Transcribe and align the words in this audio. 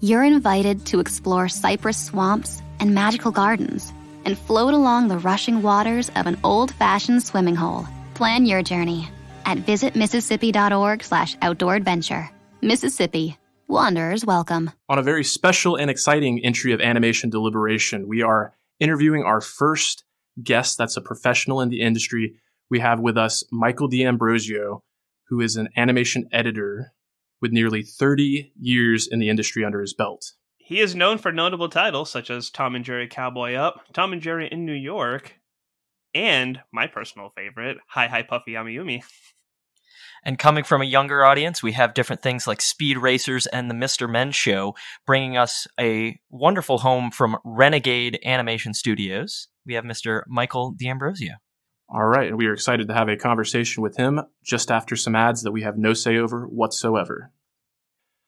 you're 0.00 0.24
invited 0.24 0.86
to 0.86 1.00
explore 1.00 1.48
cypress 1.48 2.06
swamps 2.06 2.62
and 2.78 2.94
magical 2.94 3.30
gardens 3.30 3.92
and 4.24 4.36
float 4.36 4.74
along 4.74 5.08
the 5.08 5.18
rushing 5.18 5.62
waters 5.62 6.10
of 6.16 6.26
an 6.26 6.38
old-fashioned 6.44 7.22
swimming 7.22 7.54
hole. 7.54 7.86
Plan 8.14 8.46
your 8.46 8.62
journey 8.62 9.08
at 9.46 9.58
visitmississippi.org 9.58 11.02
slash 11.02 11.36
outdoor 11.42 11.74
adventure. 11.74 12.30
Mississippi. 12.60 13.38
Wanderers 13.68 14.24
welcome. 14.24 14.70
On 14.88 14.98
a 14.98 15.02
very 15.02 15.22
special 15.22 15.76
and 15.76 15.90
exciting 15.90 16.44
entry 16.44 16.72
of 16.72 16.80
Animation 16.80 17.30
Deliberation, 17.30 18.08
we 18.08 18.20
are 18.20 18.52
interviewing 18.80 19.22
our 19.22 19.40
first 19.40 20.04
guest 20.42 20.76
that's 20.76 20.96
a 20.96 21.00
professional 21.00 21.60
in 21.60 21.68
the 21.68 21.80
industry. 21.80 22.34
We 22.68 22.80
have 22.80 22.98
with 22.98 23.16
us 23.16 23.44
Michael 23.52 23.88
D'Ambrosio, 23.88 24.82
who 25.28 25.40
is 25.40 25.56
an 25.56 25.68
animation 25.76 26.28
editor 26.32 26.92
with 27.40 27.52
nearly 27.52 27.82
30 27.82 28.52
years 28.60 29.08
in 29.10 29.18
the 29.18 29.28
industry 29.28 29.64
under 29.64 29.80
his 29.80 29.94
belt. 29.94 30.32
He 30.58 30.80
is 30.80 30.94
known 30.94 31.18
for 31.18 31.32
notable 31.32 31.68
titles 31.68 32.10
such 32.10 32.30
as 32.30 32.50
Tom 32.50 32.74
and 32.74 32.84
Jerry 32.84 33.08
Cowboy 33.08 33.54
Up, 33.54 33.80
Tom 33.92 34.12
and 34.12 34.22
Jerry 34.22 34.48
in 34.50 34.64
New 34.64 34.72
York, 34.72 35.40
and 36.14 36.60
my 36.72 36.86
personal 36.86 37.30
favorite, 37.30 37.78
Hi 37.88 38.06
Hi 38.06 38.22
Puffy 38.22 38.56
Ami 38.56 38.74
Yumi. 38.74 39.02
And 40.24 40.38
coming 40.38 40.64
from 40.64 40.82
a 40.82 40.86
younger 40.86 41.24
audience, 41.24 41.62
we 41.62 41.72
have 41.72 41.94
different 41.94 42.22
things 42.22 42.46
like 42.46 42.60
Speed 42.60 42.98
Racers 42.98 43.46
and 43.46 43.70
the 43.70 43.74
Mr. 43.74 44.08
Men 44.08 44.32
Show, 44.32 44.74
bringing 45.06 45.36
us 45.36 45.66
a 45.78 46.20
wonderful 46.28 46.78
home 46.78 47.10
from 47.10 47.38
Renegade 47.44 48.18
Animation 48.24 48.74
Studios. 48.74 49.48
We 49.64 49.74
have 49.74 49.84
Mr. 49.84 50.22
Michael 50.28 50.72
D'Ambrosio. 50.78 51.34
All 51.92 52.06
right, 52.06 52.28
and 52.28 52.38
we 52.38 52.46
are 52.46 52.52
excited 52.52 52.86
to 52.86 52.94
have 52.94 53.08
a 53.08 53.16
conversation 53.16 53.82
with 53.82 53.96
him 53.96 54.20
just 54.44 54.70
after 54.70 54.94
some 54.94 55.16
ads 55.16 55.42
that 55.42 55.50
we 55.50 55.62
have 55.62 55.76
no 55.76 55.92
say 55.92 56.16
over 56.18 56.46
whatsoever. 56.46 57.32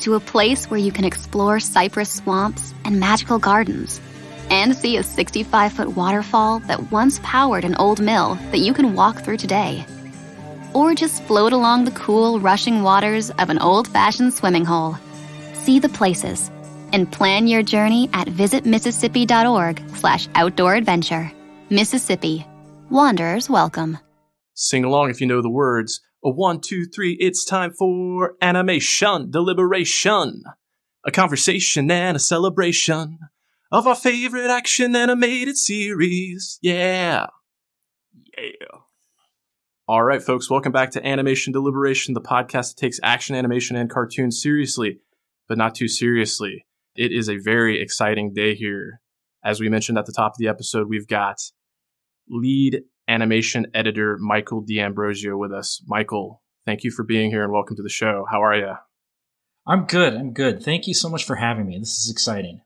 to 0.00 0.14
a 0.14 0.20
place 0.20 0.70
where 0.70 0.80
you 0.80 0.92
can 0.92 1.04
explore 1.04 1.60
cypress 1.60 2.12
swamps 2.12 2.74
and 2.84 3.00
magical 3.00 3.38
gardens 3.38 4.00
and 4.50 4.76
see 4.76 4.96
a 4.96 5.02
65 5.02 5.72
foot 5.72 5.96
waterfall 5.96 6.60
that 6.60 6.90
once 6.90 7.20
powered 7.22 7.64
an 7.64 7.74
old 7.76 8.00
mill 8.00 8.36
that 8.50 8.58
you 8.58 8.72
can 8.72 8.94
walk 8.94 9.20
through 9.20 9.36
today. 9.36 9.84
Or 10.72 10.94
just 10.94 11.22
float 11.24 11.52
along 11.52 11.84
the 11.84 11.90
cool, 11.92 12.38
rushing 12.38 12.82
waters 12.82 13.30
of 13.30 13.50
an 13.50 13.58
old 13.58 13.88
fashioned 13.88 14.34
swimming 14.34 14.64
hole. 14.64 14.96
See 15.54 15.78
the 15.78 15.88
places 15.88 16.50
and 16.92 17.10
plan 17.10 17.48
your 17.48 17.62
journey 17.62 18.08
at 18.12 18.28
visitmississippi.org 18.28 19.82
slash 19.94 20.28
outdoor 20.34 20.74
adventure. 20.74 21.32
Mississippi. 21.70 22.46
Wanderers 22.90 23.50
welcome. 23.50 23.98
Sing 24.54 24.84
along 24.84 25.10
if 25.10 25.20
you 25.20 25.26
know 25.26 25.42
the 25.42 25.50
words. 25.50 26.00
One, 26.34 26.60
two, 26.60 26.86
three, 26.86 27.16
it's 27.20 27.44
time 27.44 27.72
for 27.72 28.34
animation 28.42 29.30
deliberation. 29.30 30.42
A 31.04 31.12
conversation 31.12 31.88
and 31.88 32.16
a 32.16 32.20
celebration 32.20 33.20
of 33.70 33.86
our 33.86 33.94
favorite 33.94 34.50
action 34.50 34.96
animated 34.96 35.56
series. 35.56 36.58
Yeah. 36.60 37.26
Yeah. 38.36 38.78
All 39.86 40.02
right, 40.02 40.20
folks, 40.20 40.50
welcome 40.50 40.72
back 40.72 40.90
to 40.92 41.06
Animation 41.06 41.52
Deliberation, 41.52 42.14
the 42.14 42.20
podcast 42.20 42.74
that 42.74 42.80
takes 42.80 42.98
action, 43.04 43.36
animation, 43.36 43.76
and 43.76 43.88
cartoons 43.88 44.42
seriously, 44.42 44.98
but 45.48 45.58
not 45.58 45.76
too 45.76 45.86
seriously. 45.86 46.66
It 46.96 47.12
is 47.12 47.28
a 47.28 47.38
very 47.38 47.80
exciting 47.80 48.32
day 48.34 48.56
here. 48.56 49.00
As 49.44 49.60
we 49.60 49.68
mentioned 49.68 49.96
at 49.96 50.06
the 50.06 50.12
top 50.12 50.32
of 50.32 50.38
the 50.38 50.48
episode, 50.48 50.88
we've 50.88 51.06
got 51.06 51.36
lead 52.28 52.82
animation 53.08 53.66
editor 53.74 54.18
Michael 54.18 54.62
D'Ambrosio 54.62 55.36
with 55.36 55.52
us. 55.52 55.82
Michael, 55.86 56.42
thank 56.64 56.84
you 56.84 56.90
for 56.90 57.04
being 57.04 57.30
here 57.30 57.42
and 57.42 57.52
welcome 57.52 57.76
to 57.76 57.82
the 57.82 57.88
show. 57.88 58.24
How 58.30 58.42
are 58.42 58.56
you? 58.56 58.74
I'm 59.66 59.86
good. 59.86 60.14
I'm 60.14 60.32
good. 60.32 60.62
Thank 60.62 60.86
you 60.86 60.94
so 60.94 61.08
much 61.08 61.24
for 61.24 61.36
having 61.36 61.66
me. 61.66 61.78
This 61.78 62.04
is 62.04 62.10
exciting. 62.10 62.60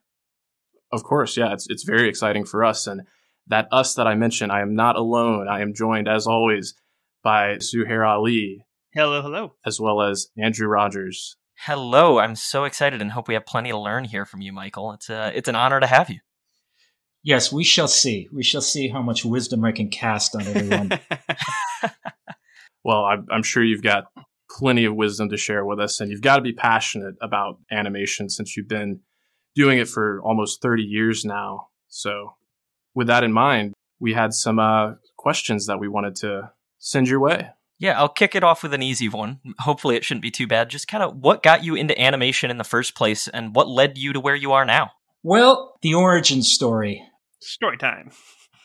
Of 0.93 1.05
course, 1.05 1.37
yeah, 1.37 1.53
it's 1.53 1.69
it's 1.71 1.85
very 1.85 2.09
exciting 2.09 2.45
for 2.45 2.65
us 2.65 2.87
and 2.87 3.03
that 3.47 3.69
us 3.73 3.95
that 3.95 4.07
I 4.07 4.15
mentioned, 4.15 4.53
I 4.53 4.61
am 4.61 4.75
not 4.75 4.97
alone. 4.97 5.49
I 5.49 5.61
am 5.61 5.75
joined 5.75 6.09
as 6.09 6.27
always 6.27 6.75
by 7.23 7.57
Zuhair 7.57 8.09
Ali. 8.09 8.65
Hello, 8.93 9.23
hello. 9.23 9.55
As 9.65 9.81
well 9.81 10.03
as 10.03 10.29
Andrew 10.37 10.67
Rogers. 10.69 11.37
Hello, 11.67 12.19
I'm 12.19 12.37
so 12.37 12.65
excited 12.65 13.03
and 13.03 13.13
hope 13.13 13.29
we 13.29 13.35
have 13.35 13.45
plenty 13.45 13.71
to 13.71 13.79
learn 13.79 14.05
here 14.05 14.25
from 14.25 14.41
you, 14.41 14.53
Michael. 14.53 14.93
It's 14.93 15.11
a, 15.11 15.31
it's 15.37 15.49
an 15.49 15.55
honor 15.55 15.79
to 15.79 15.87
have 15.87 16.09
you. 16.09 16.21
Yes, 17.23 17.53
we 17.53 17.65
shall 17.65 17.89
see. 17.89 18.29
We 18.33 18.43
shall 18.43 18.63
see 18.63 18.89
how 18.89 19.03
much 19.03 19.25
wisdom 19.25 19.65
I 19.65 19.73
can 19.73 19.89
cast 19.89 20.35
on 20.35 20.43
everyone. 20.43 20.91
well, 22.85 23.05
I'm, 23.05 23.27
I'm 23.31 23.43
sure 23.43 23.63
you've 23.63 23.83
got 23.83 24.05
plenty 24.51 24.85
of 24.85 24.95
wisdom 24.95 25.29
to 25.31 25.37
share 25.37 25.65
with 25.65 25.81
us, 25.81 26.01
and 26.01 26.11
you've 26.11 26.23
got 26.23 26.37
to 26.37 26.43
be 26.43 26.53
passionate 26.53 27.15
about 27.21 27.59
animation 27.71 28.29
since 28.29 28.57
you've 28.57 28.69
been 28.69 29.01
doing 29.55 29.79
it 29.79 29.89
for 29.89 30.21
almost 30.23 30.63
30 30.63 30.83
years 30.83 31.25
now. 31.25 31.69
So, 31.89 32.35
with 32.95 33.09
that 33.09 33.25
in 33.25 33.33
mind, 33.33 33.75
we 33.99 34.15
had 34.15 34.33
some 34.33 34.59
uh, 34.59 34.95
questions 35.17 35.67
that 35.67 35.79
we 35.79 35.89
wanted 35.89 36.17
to 36.17 36.51
send 36.79 37.09
your 37.09 37.21
way. 37.21 37.51
Yeah, 37.79 37.99
I'll 37.99 38.09
kick 38.09 38.35
it 38.35 38.45
off 38.45 38.63
with 38.63 38.75
an 38.75 38.83
easy 38.83 39.09
one. 39.09 39.41
Hopefully, 39.61 39.97
it 39.97 40.05
shouldn't 40.05 40.23
be 40.23 40.31
too 40.31 40.47
bad. 40.47 40.69
Just 40.69 40.89
kind 40.89 41.03
of 41.03 41.17
what 41.17 41.43
got 41.43 41.65
you 41.65 41.75
into 41.75 41.99
animation 42.01 42.51
in 42.51 42.59
the 42.59 42.65
first 42.65 42.95
place 42.95 43.27
and 43.29 43.55
what 43.55 43.69
led 43.69 43.97
you 43.97 44.13
to 44.13 44.21
where 44.21 44.35
you 44.35 44.53
are 44.53 44.65
now? 44.65 44.91
Well, 45.23 45.77
the 45.83 45.95
origin 45.95 46.43
story. 46.43 47.03
Story 47.43 47.79
time. 47.79 48.11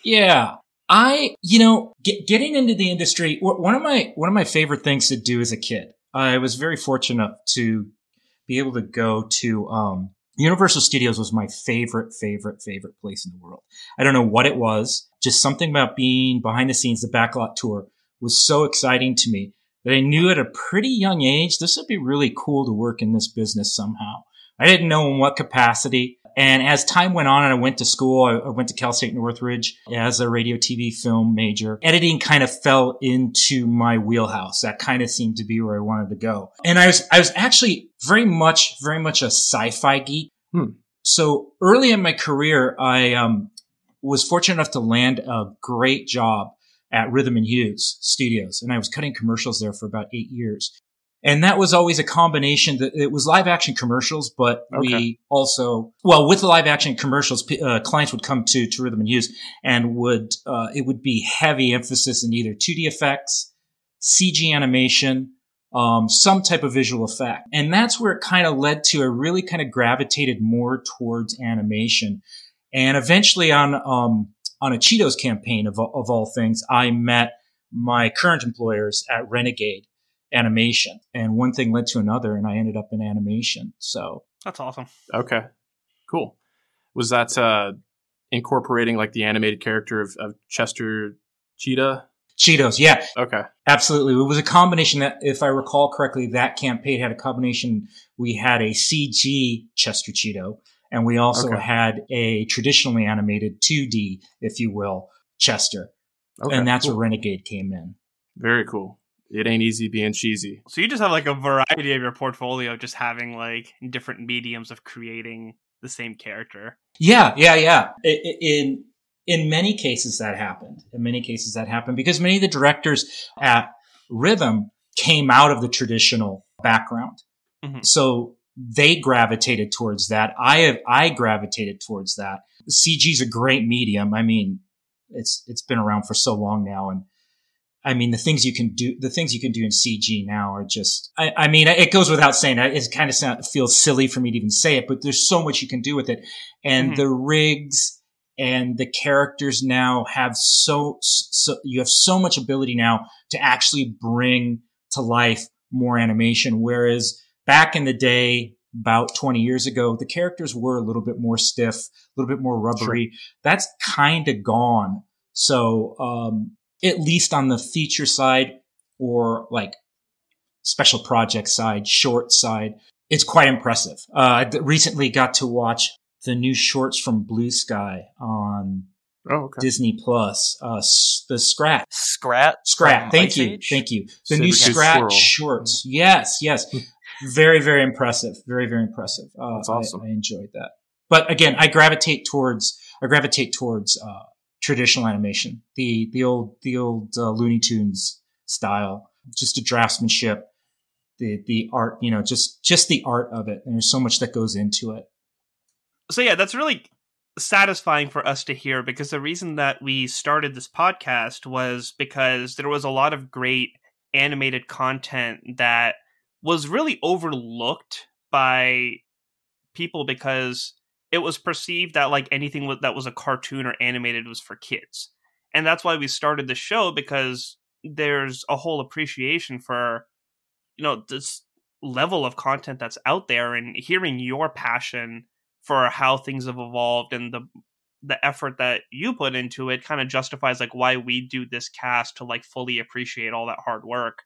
Yeah. 0.03 0.56
I, 0.88 1.36
you 1.41 1.59
know, 1.59 1.94
get, 2.03 2.28
getting 2.28 2.56
into 2.56 2.75
the 2.75 2.91
industry, 2.91 3.40
one 3.41 3.74
of 3.74 3.81
my, 3.81 4.13
one 4.16 4.30
of 4.30 4.34
my 4.34 4.44
favorite 4.44 4.84
things 4.84 5.08
to 5.08 5.18
do 5.18 5.41
as 5.41 5.52
a 5.52 5.58
kid, 5.58 5.88
I 6.13 6.38
was 6.38 6.56
very 6.56 6.78
fortunate 6.78 7.31
to 7.53 7.88
be 8.47 8.59
able 8.59 8.74
to 8.74 8.81
go 8.81 9.28
to, 9.40 9.68
um, 9.69 10.12
Universal 10.38 10.81
Studios 10.81 11.18
was 11.18 11.31
my 11.31 11.47
favorite, 11.47 12.13
favorite, 12.13 12.62
favorite 12.62 13.00
place 13.02 13.25
in 13.25 13.31
the 13.31 13.44
world. 13.44 13.63
I 13.97 14.03
don't 14.03 14.13
know 14.13 14.22
what 14.22 14.46
it 14.46 14.58
was. 14.58 15.07
Just 15.24 15.42
something 15.42 15.69
about 15.69 15.96
being 15.96 16.42
behind 16.42 16.69
the 16.69 16.74
scenes, 16.74 17.02
the 17.02 17.07
backlot 17.07 17.56
tour 17.56 17.88
was 18.19 18.46
so 18.46 18.66
exciting 18.66 19.16
to 19.16 19.31
me 19.31 19.53
that 19.86 19.94
I 19.94 20.02
knew 20.02 20.30
at 20.30 20.38
a 20.38 20.46
pretty 20.46 20.90
young 20.90 21.22
age, 21.22 21.57
this 21.57 21.78
would 21.78 21.88
be 21.88 21.97
really 21.97 22.34
cool 22.36 22.66
to 22.66 22.74
work 22.74 23.02
in 23.02 23.13
this 23.13 23.28
business 23.28 23.74
somehow. 23.74 24.24
I 24.59 24.66
didn't 24.66 24.90
know 24.90 25.09
in 25.09 25.19
what 25.19 25.36
capacity. 25.36 26.19
And 26.35 26.66
as 26.66 26.84
time 26.85 27.13
went 27.13 27.28
on 27.28 27.44
and 27.44 27.53
I 27.53 27.57
went 27.57 27.78
to 27.79 27.85
school, 27.85 28.25
I 28.25 28.50
went 28.50 28.69
to 28.69 28.75
Cal 28.75 28.94
State 28.94 29.13
Northridge 29.13 29.78
as 29.94 30.19
a 30.19 30.29
radio 30.29 30.57
TV 30.57 30.94
film 30.94 31.34
major. 31.35 31.79
Editing 31.81 32.19
kind 32.19 32.44
of 32.44 32.62
fell 32.62 32.97
into 33.01 33.68
my 33.68 33.97
wheelhouse. 33.97 34.62
That 34.62 34.79
kind 34.79 35.01
of 35.01 35.09
seemed 35.09 35.38
to 35.38 35.45
be 35.45 35.62
where 35.62 35.78
I 35.78 35.81
wanted 35.81 36.09
to 36.09 36.16
go. 36.16 36.51
And 36.63 36.78
I 36.78 36.88
was, 36.88 37.03
I 37.12 37.19
was 37.19 37.31
actually 37.35 37.90
very 38.06 38.25
much, 38.25 38.75
very 38.84 39.00
much 39.00 39.22
a 39.22 39.28
sci-fi 39.28 40.00
geek. 40.00 40.31
Hmm. 40.51 40.72
So 41.03 41.53
early 41.62 41.91
in 41.91 42.01
my 42.01 42.13
career, 42.13 42.75
I, 42.79 43.13
um, 43.13 43.51
was 44.06 44.24
fortunate 44.24 44.56
enough 44.56 44.72
to 44.72 44.79
land 44.79 45.19
a 45.19 45.45
great 45.62 46.07
job 46.07 46.50
at 46.91 47.12
Rhythm 47.12 47.38
and 47.38 47.45
Hues 47.45 47.97
Studios, 48.01 48.62
and 48.62 48.72
I 48.72 48.78
was 48.78 48.88
cutting 48.88 49.13
commercials 49.13 49.59
there 49.59 49.74
for 49.74 49.85
about 49.88 50.07
eight 50.13 50.29
years. 50.29 50.72
And 51.25 51.44
that 51.44 51.58
was 51.58 51.74
always 51.74 51.97
a 51.97 52.03
combination 52.03 52.78
that 52.78 52.94
it 52.94 53.12
was 53.12 53.25
live 53.25 53.47
action 53.47 53.74
commercials, 53.74 54.30
but 54.30 54.68
okay. 54.72 54.80
we 54.80 55.19
also, 55.28 55.91
well, 56.03 56.28
with 56.30 56.41
the 56.41 56.47
live 56.47 56.68
action 56.68 56.95
commercials, 56.95 57.44
uh, 57.63 57.80
clients 57.80 58.12
would 58.12 58.22
come 58.22 58.45
to, 58.45 58.68
to 58.68 58.83
Rhythm 58.83 59.00
and 59.00 59.10
Hues 59.10 59.36
and 59.63 59.95
would, 59.95 60.33
uh, 60.45 60.68
it 60.75 60.86
would 60.86 61.01
be 61.01 61.27
heavy 61.27 61.74
emphasis 61.74 62.24
in 62.24 62.31
either 62.31 62.51
2D 62.51 62.86
effects, 62.86 63.51
CG 64.04 64.54
animation, 64.54 65.31
um, 65.74 66.07
some 66.07 66.44
type 66.44 66.62
of 66.62 66.72
visual 66.72 67.04
effect. 67.04 67.48
And 67.51 67.74
that's 67.74 68.00
where 68.00 68.12
it 68.12 68.22
kind 68.22 68.45
of 68.45 68.60
led 68.60 68.83
to, 68.86 69.01
I 69.01 69.06
really 69.06 69.42
kind 69.42 69.63
of 69.63 69.72
gravitated 69.72 70.38
more 70.42 70.83
towards 71.00 71.39
animation. 71.42 72.22
And 72.72 72.95
eventually 72.95 73.51
on, 73.51 73.74
um, 73.74 74.30
on 74.62 74.74
a 74.74 74.77
Cheetos 74.77 75.19
campaign 75.19 75.66
of, 75.66 75.80
of 75.80 76.07
all 76.07 76.31
things, 76.36 76.62
I 76.69 76.92
met 76.92 77.31
my 77.74 78.10
current 78.10 78.44
employers 78.44 79.04
at 79.10 79.27
Renegade 79.27 79.88
animation. 80.36 81.00
And 81.14 81.36
one 81.36 81.54
thing 81.54 81.72
led 81.72 81.88
to 81.88 82.00
another, 82.00 82.36
and 82.36 82.46
I 82.46 82.58
ended 82.58 82.76
up 82.78 82.90
in 82.92 83.02
animation. 83.02 83.74
So 83.80 84.24
that's 84.44 84.60
awesome. 84.60 84.86
Okay, 85.14 85.42
cool. 86.10 86.38
Was 86.94 87.10
that 87.10 87.38
uh, 87.38 87.74
incorporating 88.32 88.96
like 88.98 89.14
the 89.14 89.24
animated 89.24 89.62
character 89.62 90.02
of, 90.02 90.16
of 90.20 90.36
Chester 90.50 91.18
Cheetah? 91.58 92.06
Cheetos, 92.38 92.80
yeah. 92.80 93.06
Okay. 93.18 93.42
Absolutely. 93.66 94.14
It 94.14 94.28
was 94.28 94.38
a 94.38 94.44
combination 94.44 95.00
that, 95.00 95.18
if 95.22 95.42
I 95.42 95.48
recall 95.48 95.90
correctly, 95.94 96.28
that 96.34 96.58
campaign 96.58 97.00
had 97.00 97.12
a 97.12 97.16
combination. 97.16 97.88
We 98.18 98.36
had 98.36 98.62
a 98.62 98.72
CG 98.72 99.68
Chester 99.76 100.12
Cheeto 100.12 100.58
And 100.92 101.06
we 101.06 101.18
also 101.18 101.48
Okay. 101.48 101.62
had 101.62 102.02
a 102.12 102.44
traditionally 102.46 103.06
animated 103.06 103.62
2D, 103.62 104.20
if 104.42 104.60
you 104.60 104.70
will, 104.74 105.08
Chester. 105.40 105.92
Okay, 106.44 106.56
and 106.58 106.68
that's 106.68 106.86
cool. 106.86 106.96
where 106.98 107.04
Renegade 107.04 107.46
came 107.46 107.72
in. 107.72 107.96
very 108.38 108.66
cool. 108.66 109.00
It 109.30 109.48
ain't 109.48 109.63
easy 109.63 109.88
being 109.89 110.13
cheesy. 110.13 110.62
So 110.69 110.81
you 110.81 110.88
just 110.88 111.01
have 111.01 111.12
like 111.12 111.25
a 111.25 111.33
variety 111.33 111.94
of 111.94 112.01
your 112.01 112.12
portfolio, 112.12 112.77
just 112.77 112.94
having 112.95 113.36
like 113.36 113.74
different 113.89 114.22
mediums 114.22 114.72
of 114.72 114.83
creating 114.83 115.56
the 115.81 115.89
same 115.89 116.16
character. 116.16 116.77
Yeah, 117.00 117.33
yeah, 117.36 117.56
yeah. 117.56 117.89
I- 118.06 118.10
I- 118.25 118.38
In 118.42 118.83
in 119.27 119.50
many 119.50 119.75
cases 119.75 120.19
that 120.19 120.38
happened. 120.38 120.83
In 120.94 121.01
many 121.01 121.19
cases 121.22 121.54
that 121.56 121.68
happened 121.68 121.98
because 121.98 122.19
many 122.19 122.36
of 122.36 122.42
the 122.42 122.48
directors 122.48 123.30
at 123.42 123.69
Rhythm 124.10 124.69
came 124.95 125.31
out 125.31 125.50
of 125.51 125.62
the 125.62 125.68
traditional 125.68 126.45
background. 126.62 127.24
Mhm. 127.63 127.83
So 127.83 128.36
they 128.56 128.95
gravitated 129.00 129.72
towards 129.72 130.07
that. 130.10 130.33
I 130.39 130.60
have, 130.60 130.77
I 130.88 131.10
gravitated 131.10 131.81
towards 131.86 132.16
that. 132.16 132.42
CG 132.69 133.12
is 133.12 133.19
a 133.22 133.25
great 133.27 133.66
medium. 133.66 134.13
I 134.13 134.22
mean, 134.22 134.60
it's 135.10 135.44
it's 135.48 135.63
been 135.63 135.80
around 135.80 136.04
for 136.04 136.13
so 136.13 136.36
long 136.36 136.63
now 136.63 136.89
and 136.92 137.04
I 137.86 137.94
mean, 137.94 138.10
the 138.10 138.18
things 138.18 138.44
you 138.44 138.54
can 138.54 138.74
do, 138.74 138.96
the 139.00 139.12
things 139.12 139.34
you 139.34 139.40
can 139.40 139.52
do 139.52 139.64
in 139.64 139.70
CG 139.70 140.26
now 140.26 140.54
are 140.56 140.66
just, 140.68 141.12
I, 141.18 141.32
I 141.38 141.48
mean, 141.48 141.68
it 141.68 141.92
goes 141.92 142.10
without 142.10 142.36
saying. 142.36 142.58
It 142.58 142.88
kind 142.92 143.10
of 143.10 143.16
sound, 143.16 143.46
feels 143.46 143.80
silly 143.80 144.08
for 144.08 144.20
me 144.22 144.32
to 144.32 144.38
even 144.38 144.50
say 144.50 144.76
it, 144.78 144.88
but 144.88 145.04
there's 145.04 145.28
so 145.30 145.44
much 145.44 145.62
you 145.62 145.68
can 145.68 145.82
do 145.82 145.96
with 145.96 146.10
it. 146.10 146.26
And 146.64 146.94
Mhm. 146.94 146.96
the 146.96 147.08
rigs 147.10 148.02
and 148.40 148.78
the 148.78 148.88
characters 148.88 149.62
now 149.64 150.04
have 150.12 150.36
so, 150.36 150.98
so, 151.02 151.58
you 151.64 151.80
have 151.80 151.88
so 151.88 152.18
much 152.20 152.38
ability 152.38 152.76
now 152.76 153.02
to 153.30 153.38
actually 153.42 153.96
bring 154.02 154.62
to 154.92 155.02
life 155.02 155.46
more 155.72 155.98
animation. 156.00 156.62
Whereas 156.62 157.22
back 157.46 157.76
in 157.76 157.86
the 157.86 157.94
day, 157.94 158.56
about 158.82 159.16
20 159.16 159.40
years 159.40 159.68
ago, 159.68 159.96
the 159.98 160.06
characters 160.06 160.54
were 160.56 160.78
a 160.78 160.82
little 160.82 161.02
bit 161.04 161.16
more 161.20 161.38
stiff, 161.38 161.76
a 161.76 161.90
little 162.18 162.36
bit 162.36 162.42
more 162.42 162.60
rubbery. 162.60 163.12
That's 163.44 163.68
kind 163.96 164.28
of 164.28 164.44
gone. 164.44 165.04
So, 165.34 165.96
um, 166.00 166.58
at 166.86 167.00
least 167.00 167.34
on 167.34 167.48
the 167.50 167.58
feature 167.58 168.06
side 168.06 168.54
or 169.00 169.48
like 169.52 169.74
special 170.64 171.00
project 171.00 171.48
side, 171.50 171.88
short 171.88 172.32
side, 172.32 172.76
it's 173.10 173.24
quite 173.24 173.48
impressive. 173.48 173.98
Uh, 174.16 174.20
I 174.20 174.44
d- 174.46 174.60
recently 174.60 175.10
got 175.10 175.34
to 175.36 175.48
watch 175.48 175.90
the 176.26 176.36
new 176.36 176.56
shorts 176.56 177.00
from 177.00 177.24
Blue 177.24 177.52
Sky 177.52 178.06
on 178.20 178.86
Oh, 179.30 179.46
okay. 179.46 179.60
Disney 179.60 179.98
Plus. 180.04 180.56
Uh, 180.62 180.82
the 181.30 181.40
Scrat. 181.40 181.88
Scrat. 181.90 182.58
Scrat. 182.64 183.12
Thank 183.12 183.30
Ice 183.32 183.38
you. 183.38 183.50
Age? 183.54 183.68
Thank 183.72 183.90
you. 183.92 184.06
The 184.06 184.36
Saber 184.36 184.44
new 184.44 184.52
Tooth 184.52 184.58
Scrat 184.74 184.94
Squirrel. 184.96 185.10
shorts. 185.10 185.84
Yes. 185.86 186.38
Yes. 186.42 186.66
very, 187.34 187.60
very 187.60 187.82
impressive. 187.82 188.36
Very, 188.46 188.68
very 188.68 188.84
impressive. 188.84 189.26
Uh, 189.40 189.56
That's 189.56 189.70
I- 189.70 189.74
awesome. 189.74 190.02
I, 190.04 190.08
enjoyed 190.10 190.50
that. 190.54 190.72
But 191.10 191.30
again, 191.32 191.56
I 191.58 191.68
gravitate 191.68 192.26
towards, 192.30 192.80
I 193.02 193.08
gravitate 193.08 193.54
towards, 193.54 194.00
uh, 194.00 194.24
traditional 194.65 195.07
animation, 195.07 195.62
the, 195.75 196.09
the 196.12 196.23
old, 196.23 196.56
the 196.63 196.75
old, 196.75 197.13
uh, 197.17 197.29
Looney 197.29 197.59
Tunes 197.59 198.21
style, 198.47 199.12
just 199.35 199.56
the 199.56 199.62
draftsmanship, 199.62 200.41
the, 201.19 201.44
the 201.45 201.69
art, 201.71 202.00
you 202.01 202.09
know, 202.09 202.23
just, 202.23 202.63
just 202.63 202.88
the 202.88 203.03
art 203.06 203.29
of 203.31 203.47
it. 203.47 203.62
And 203.65 203.75
there's 203.75 203.91
so 203.91 204.00
much 204.00 204.19
that 204.19 204.33
goes 204.33 204.56
into 204.56 204.91
it. 204.91 205.06
So 206.09 206.21
yeah, 206.21 206.33
that's 206.33 206.56
really 206.56 206.83
satisfying 207.38 208.09
for 208.09 208.27
us 208.27 208.44
to 208.45 208.56
hear 208.56 208.81
because 208.81 209.12
the 209.12 209.21
reason 209.21 209.56
that 209.57 209.83
we 209.83 210.07
started 210.07 210.56
this 210.56 210.67
podcast 210.67 211.45
was 211.45 211.94
because 211.97 212.56
there 212.56 212.69
was 212.69 212.83
a 212.83 212.89
lot 212.89 213.13
of 213.13 213.29
great 213.29 213.77
animated 214.15 214.67
content 214.67 215.57
that 215.57 215.95
was 216.41 216.67
really 216.67 216.97
overlooked 217.03 218.07
by 218.31 218.94
people 219.75 220.06
because 220.06 220.73
it 221.15 221.19
was 221.19 221.38
perceived 221.38 221.94
that 221.94 222.12
like 222.12 222.27
anything 222.29 222.77
that 222.81 222.94
was 222.94 223.06
a 223.06 223.12
cartoon 223.12 223.65
or 223.65 223.73
animated 223.79 224.27
was 224.27 224.41
for 224.41 224.57
kids. 224.57 225.12
And 225.53 225.65
that's 225.65 225.85
why 225.85 225.95
we 225.95 226.09
started 226.09 226.50
the 226.50 226.56
show 226.56 226.91
because 226.91 227.56
there's 227.85 228.44
a 228.50 228.57
whole 228.57 228.81
appreciation 228.81 229.59
for 229.59 230.07
you 230.75 230.83
know 230.83 231.06
this 231.07 231.44
level 231.81 232.25
of 232.25 232.35
content 232.35 232.79
that's 232.79 232.97
out 233.06 233.29
there 233.29 233.53
and 233.53 233.77
hearing 233.77 234.19
your 234.19 234.50
passion 234.50 235.23
for 235.62 235.88
how 235.88 236.17
things 236.17 236.47
have 236.47 236.59
evolved 236.59 237.13
and 237.13 237.33
the 237.33 237.47
the 238.03 238.23
effort 238.25 238.57
that 238.57 238.81
you 238.91 239.13
put 239.13 239.35
into 239.35 239.69
it 239.69 239.85
kind 239.85 240.01
of 240.01 240.09
justifies 240.09 240.59
like 240.59 240.75
why 240.75 240.97
we 240.97 241.21
do 241.21 241.45
this 241.45 241.69
cast 241.69 242.17
to 242.17 242.25
like 242.25 242.44
fully 242.44 242.79
appreciate 242.79 243.31
all 243.31 243.45
that 243.45 243.59
hard 243.63 243.85
work 243.85 244.23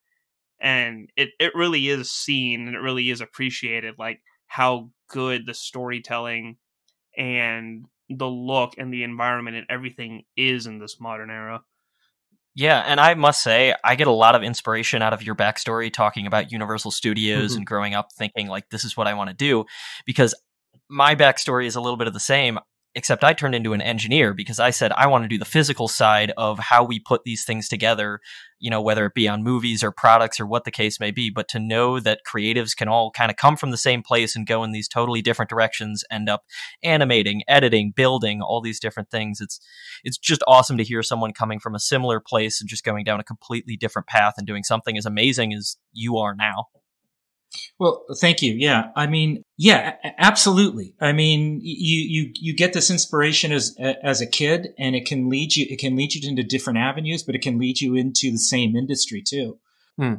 and 0.59 1.11
it 1.15 1.29
it 1.39 1.53
really 1.53 1.87
is 1.89 2.09
seen 2.09 2.65
and 2.65 2.75
it 2.75 2.79
really 2.79 3.11
is 3.11 3.21
appreciated 3.21 3.93
like 3.99 4.21
how 4.47 4.89
good 5.07 5.45
the 5.45 5.53
storytelling 5.53 6.57
and 7.19 7.85
the 8.09 8.25
look 8.27 8.73
and 8.79 8.91
the 8.91 9.03
environment 9.03 9.55
and 9.57 9.67
everything 9.69 10.23
is 10.35 10.65
in 10.65 10.79
this 10.79 10.99
modern 10.99 11.29
era 11.29 11.61
Yeah, 12.55 12.83
and 12.85 12.99
I 12.99 13.13
must 13.13 13.43
say, 13.43 13.75
I 13.83 13.95
get 13.95 14.07
a 14.07 14.11
lot 14.11 14.35
of 14.35 14.41
inspiration 14.43 15.01
out 15.01 15.13
of 15.13 15.21
your 15.21 15.35
backstory 15.35 15.93
talking 15.93 16.25
about 16.25 16.51
Universal 16.51 16.91
Studios 16.91 17.53
Mhm. 17.53 17.57
and 17.57 17.65
growing 17.67 17.93
up 17.93 18.07
thinking, 18.17 18.47
like, 18.47 18.69
this 18.69 18.83
is 18.83 18.97
what 18.97 19.07
I 19.07 19.13
want 19.13 19.29
to 19.29 19.35
do. 19.35 19.65
Because 20.05 20.33
my 20.89 21.15
backstory 21.15 21.67
is 21.67 21.75
a 21.75 21.81
little 21.81 21.95
bit 21.95 22.07
of 22.07 22.13
the 22.13 22.19
same, 22.19 22.59
except 22.95 23.23
I 23.23 23.33
turned 23.33 23.55
into 23.55 23.73
an 23.73 23.81
engineer 23.81 24.33
because 24.33 24.59
I 24.59 24.71
said 24.71 24.91
I 24.93 25.07
want 25.07 25.23
to 25.23 25.27
do 25.27 25.37
the 25.37 25.45
physical 25.45 25.87
side 25.87 26.33
of 26.37 26.57
how 26.57 26.83
we 26.83 26.99
put 26.99 27.23
these 27.23 27.45
things 27.45 27.67
together, 27.67 28.19
you 28.59 28.71
know, 28.71 28.81
whether 28.81 29.05
it 29.05 29.13
be 29.13 29.27
on 29.27 29.43
movies 29.43 29.83
or 29.83 29.91
products 29.91 30.39
or 30.39 30.47
what 30.47 30.65
the 30.65 30.71
case 30.71 30.99
may 30.99 31.11
be. 31.11 31.29
But 31.29 31.47
to 31.49 31.59
know 31.59 31.99
that 31.99 32.21
creatives 32.27 32.75
can 32.75 32.87
all 32.87 33.11
kind 33.11 33.29
of 33.29 33.37
come 33.37 33.57
from 33.57 33.69
the 33.71 33.77
same 33.77 34.01
place 34.01 34.35
and 34.35 34.47
go 34.47 34.63
in 34.63 34.71
these 34.71 34.87
totally 34.87 35.21
different 35.21 35.49
directions, 35.49 36.03
end 36.09 36.29
up 36.29 36.43
animating, 36.83 37.43
editing, 37.47 37.93
building, 37.95 38.41
all 38.41 38.59
these 38.59 38.79
different 38.79 39.11
things. 39.11 39.39
It's 39.39 39.59
it's 40.03 40.17
just 40.17 40.43
awesome 40.47 40.77
to 40.77 40.83
hear 40.83 41.03
someone 41.03 41.33
coming 41.33 41.59
from 41.59 41.75
a 41.75 41.79
similar 41.79 42.19
place 42.19 42.59
and 42.59 42.69
just 42.69 42.83
going 42.83 43.03
down 43.03 43.19
a 43.19 43.23
completely 43.23 43.77
different 43.77 44.07
path 44.07 44.33
and 44.37 44.47
doing 44.47 44.63
something 44.63 44.97
as 44.97 45.05
amazing 45.05 45.53
as 45.53 45.77
you 45.93 46.17
are 46.17 46.33
now. 46.35 46.65
Well, 47.79 48.05
thank 48.19 48.41
you. 48.41 48.53
Yeah. 48.53 48.89
I 48.95 49.07
mean, 49.07 49.43
yeah, 49.57 49.95
absolutely. 50.17 50.95
I 51.01 51.13
mean, 51.13 51.59
you, 51.63 52.25
you, 52.25 52.31
you 52.35 52.55
get 52.55 52.73
this 52.73 52.91
inspiration 52.91 53.51
as, 53.51 53.75
as 54.03 54.21
a 54.21 54.27
kid 54.27 54.69
and 54.77 54.95
it 54.95 55.05
can 55.05 55.29
lead 55.29 55.55
you, 55.55 55.65
it 55.69 55.79
can 55.79 55.95
lead 55.95 56.13
you 56.13 56.29
into 56.29 56.43
different 56.43 56.79
avenues, 56.79 57.23
but 57.23 57.35
it 57.35 57.41
can 57.41 57.57
lead 57.57 57.81
you 57.81 57.95
into 57.95 58.31
the 58.31 58.37
same 58.37 58.75
industry 58.75 59.23
too. 59.27 59.57
Hmm. 59.97 60.13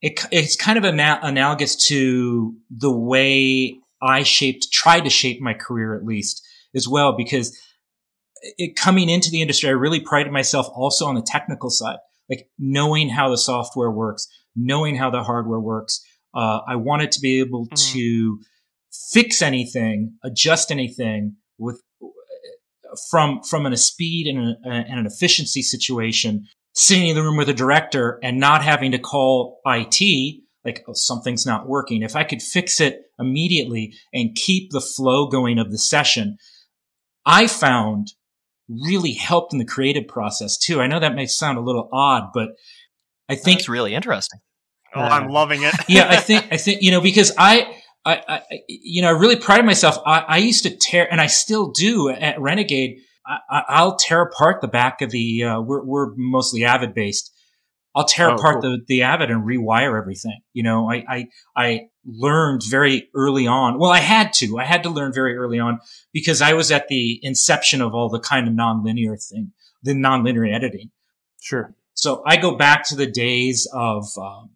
It, 0.00 0.24
it's 0.30 0.56
kind 0.56 0.78
of 0.78 0.84
ana- 0.84 1.20
analogous 1.22 1.76
to 1.88 2.54
the 2.70 2.90
way 2.90 3.78
I 4.00 4.22
shaped, 4.22 4.72
tried 4.72 5.04
to 5.04 5.10
shape 5.10 5.42
my 5.42 5.52
career 5.52 5.94
at 5.94 6.04
least 6.04 6.42
as 6.74 6.88
well, 6.88 7.14
because 7.16 7.58
it 8.56 8.76
coming 8.76 9.10
into 9.10 9.30
the 9.30 9.42
industry, 9.42 9.68
I 9.68 9.72
really 9.72 10.00
prided 10.00 10.32
myself 10.32 10.68
also 10.74 11.04
on 11.04 11.16
the 11.16 11.26
technical 11.26 11.68
side, 11.68 11.98
like 12.30 12.48
knowing 12.58 13.10
how 13.10 13.28
the 13.28 13.36
software 13.36 13.90
works, 13.90 14.26
knowing 14.56 14.96
how 14.96 15.10
the 15.10 15.22
hardware 15.22 15.60
works. 15.60 16.02
Uh, 16.34 16.60
I 16.66 16.76
wanted 16.76 17.12
to 17.12 17.20
be 17.20 17.40
able 17.40 17.66
Mm. 17.66 17.92
to 17.92 18.38
fix 19.12 19.42
anything, 19.42 20.14
adjust 20.24 20.70
anything 20.70 21.36
with 21.58 21.82
from 23.10 23.42
from 23.42 23.66
an, 23.66 23.72
a 23.72 23.76
speed 23.76 24.26
and, 24.26 24.56
a, 24.64 24.68
and 24.70 24.98
an 25.00 25.06
efficiency 25.06 25.62
situation. 25.62 26.46
Sitting 26.74 27.08
in 27.08 27.16
the 27.16 27.22
room 27.22 27.36
with 27.36 27.48
a 27.48 27.54
director 27.54 28.18
and 28.22 28.38
not 28.38 28.62
having 28.62 28.92
to 28.92 28.98
call 28.98 29.60
IT, 29.66 30.40
like 30.64 30.84
oh, 30.88 30.92
something's 30.94 31.44
not 31.44 31.68
working. 31.68 32.02
If 32.02 32.14
I 32.14 32.24
could 32.24 32.40
fix 32.42 32.80
it 32.80 33.02
immediately 33.18 33.94
and 34.12 34.34
keep 34.36 34.70
the 34.70 34.80
flow 34.80 35.26
going 35.26 35.58
of 35.58 35.70
the 35.72 35.78
session, 35.78 36.36
I 37.26 37.46
found 37.48 38.12
really 38.68 39.12
helped 39.14 39.52
in 39.52 39.58
the 39.58 39.64
creative 39.64 40.06
process 40.06 40.56
too. 40.56 40.80
I 40.80 40.86
know 40.86 41.00
that 41.00 41.16
may 41.16 41.26
sound 41.26 41.58
a 41.58 41.62
little 41.62 41.88
odd, 41.92 42.30
but 42.32 42.50
I 43.28 43.34
think 43.34 43.60
It's 43.60 43.68
really 43.68 43.94
interesting. 43.94 44.40
Oh 44.94 45.00
i'm 45.00 45.28
loving 45.28 45.62
it 45.62 45.74
yeah, 45.88 46.08
I 46.08 46.16
think 46.16 46.46
I 46.52 46.56
think 46.56 46.82
you 46.82 46.90
know 46.90 47.00
because 47.00 47.32
I. 47.38 47.76
I, 48.02 48.22
I, 48.26 48.42
you 48.66 49.02
know, 49.02 49.08
I 49.08 49.10
really 49.10 49.36
prided 49.36 49.66
myself. 49.66 49.98
I, 50.06 50.20
I 50.20 50.36
used 50.38 50.62
to 50.62 50.74
tear, 50.74 51.06
and 51.12 51.20
I 51.20 51.26
still 51.26 51.70
do 51.70 52.08
at 52.08 52.40
Renegade. 52.40 53.00
I, 53.26 53.36
I, 53.50 53.62
I'll 53.68 53.96
tear 53.96 54.22
apart 54.22 54.62
the 54.62 54.68
back 54.68 55.02
of 55.02 55.10
the. 55.10 55.44
Uh, 55.44 55.60
we're 55.60 55.84
we're 55.84 56.14
mostly 56.16 56.64
Avid 56.64 56.94
based. 56.94 57.30
I'll 57.94 58.06
tear 58.06 58.30
Oh, 58.30 58.36
apart 58.36 58.62
cool. 58.62 58.70
the 58.70 58.78
the 58.86 59.02
Avid 59.02 59.30
and 59.30 59.46
rewire 59.46 59.98
everything. 60.00 60.40
You 60.54 60.62
know, 60.62 60.90
I, 60.90 61.04
I 61.06 61.28
I 61.54 61.80
learned 62.06 62.62
very 62.66 63.10
early 63.14 63.46
on. 63.46 63.78
Well, 63.78 63.90
I 63.90 63.98
had 63.98 64.32
to. 64.34 64.58
I 64.58 64.64
had 64.64 64.82
to 64.84 64.88
learn 64.88 65.12
very 65.12 65.36
early 65.36 65.58
on 65.58 65.78
because 66.10 66.40
I 66.40 66.54
was 66.54 66.70
at 66.70 66.88
the 66.88 67.20
inception 67.22 67.82
of 67.82 67.94
all 67.94 68.08
the 68.08 68.18
kind 68.20 68.48
of 68.48 68.54
nonlinear 68.54 69.22
thing, 69.22 69.52
the 69.82 69.92
nonlinear 69.92 70.50
editing. 70.50 70.90
Sure. 71.38 71.74
So 71.92 72.22
I 72.24 72.38
go 72.38 72.56
back 72.56 72.84
to 72.88 72.96
the 72.96 73.06
days 73.06 73.68
of 73.74 74.06
um, 74.18 74.52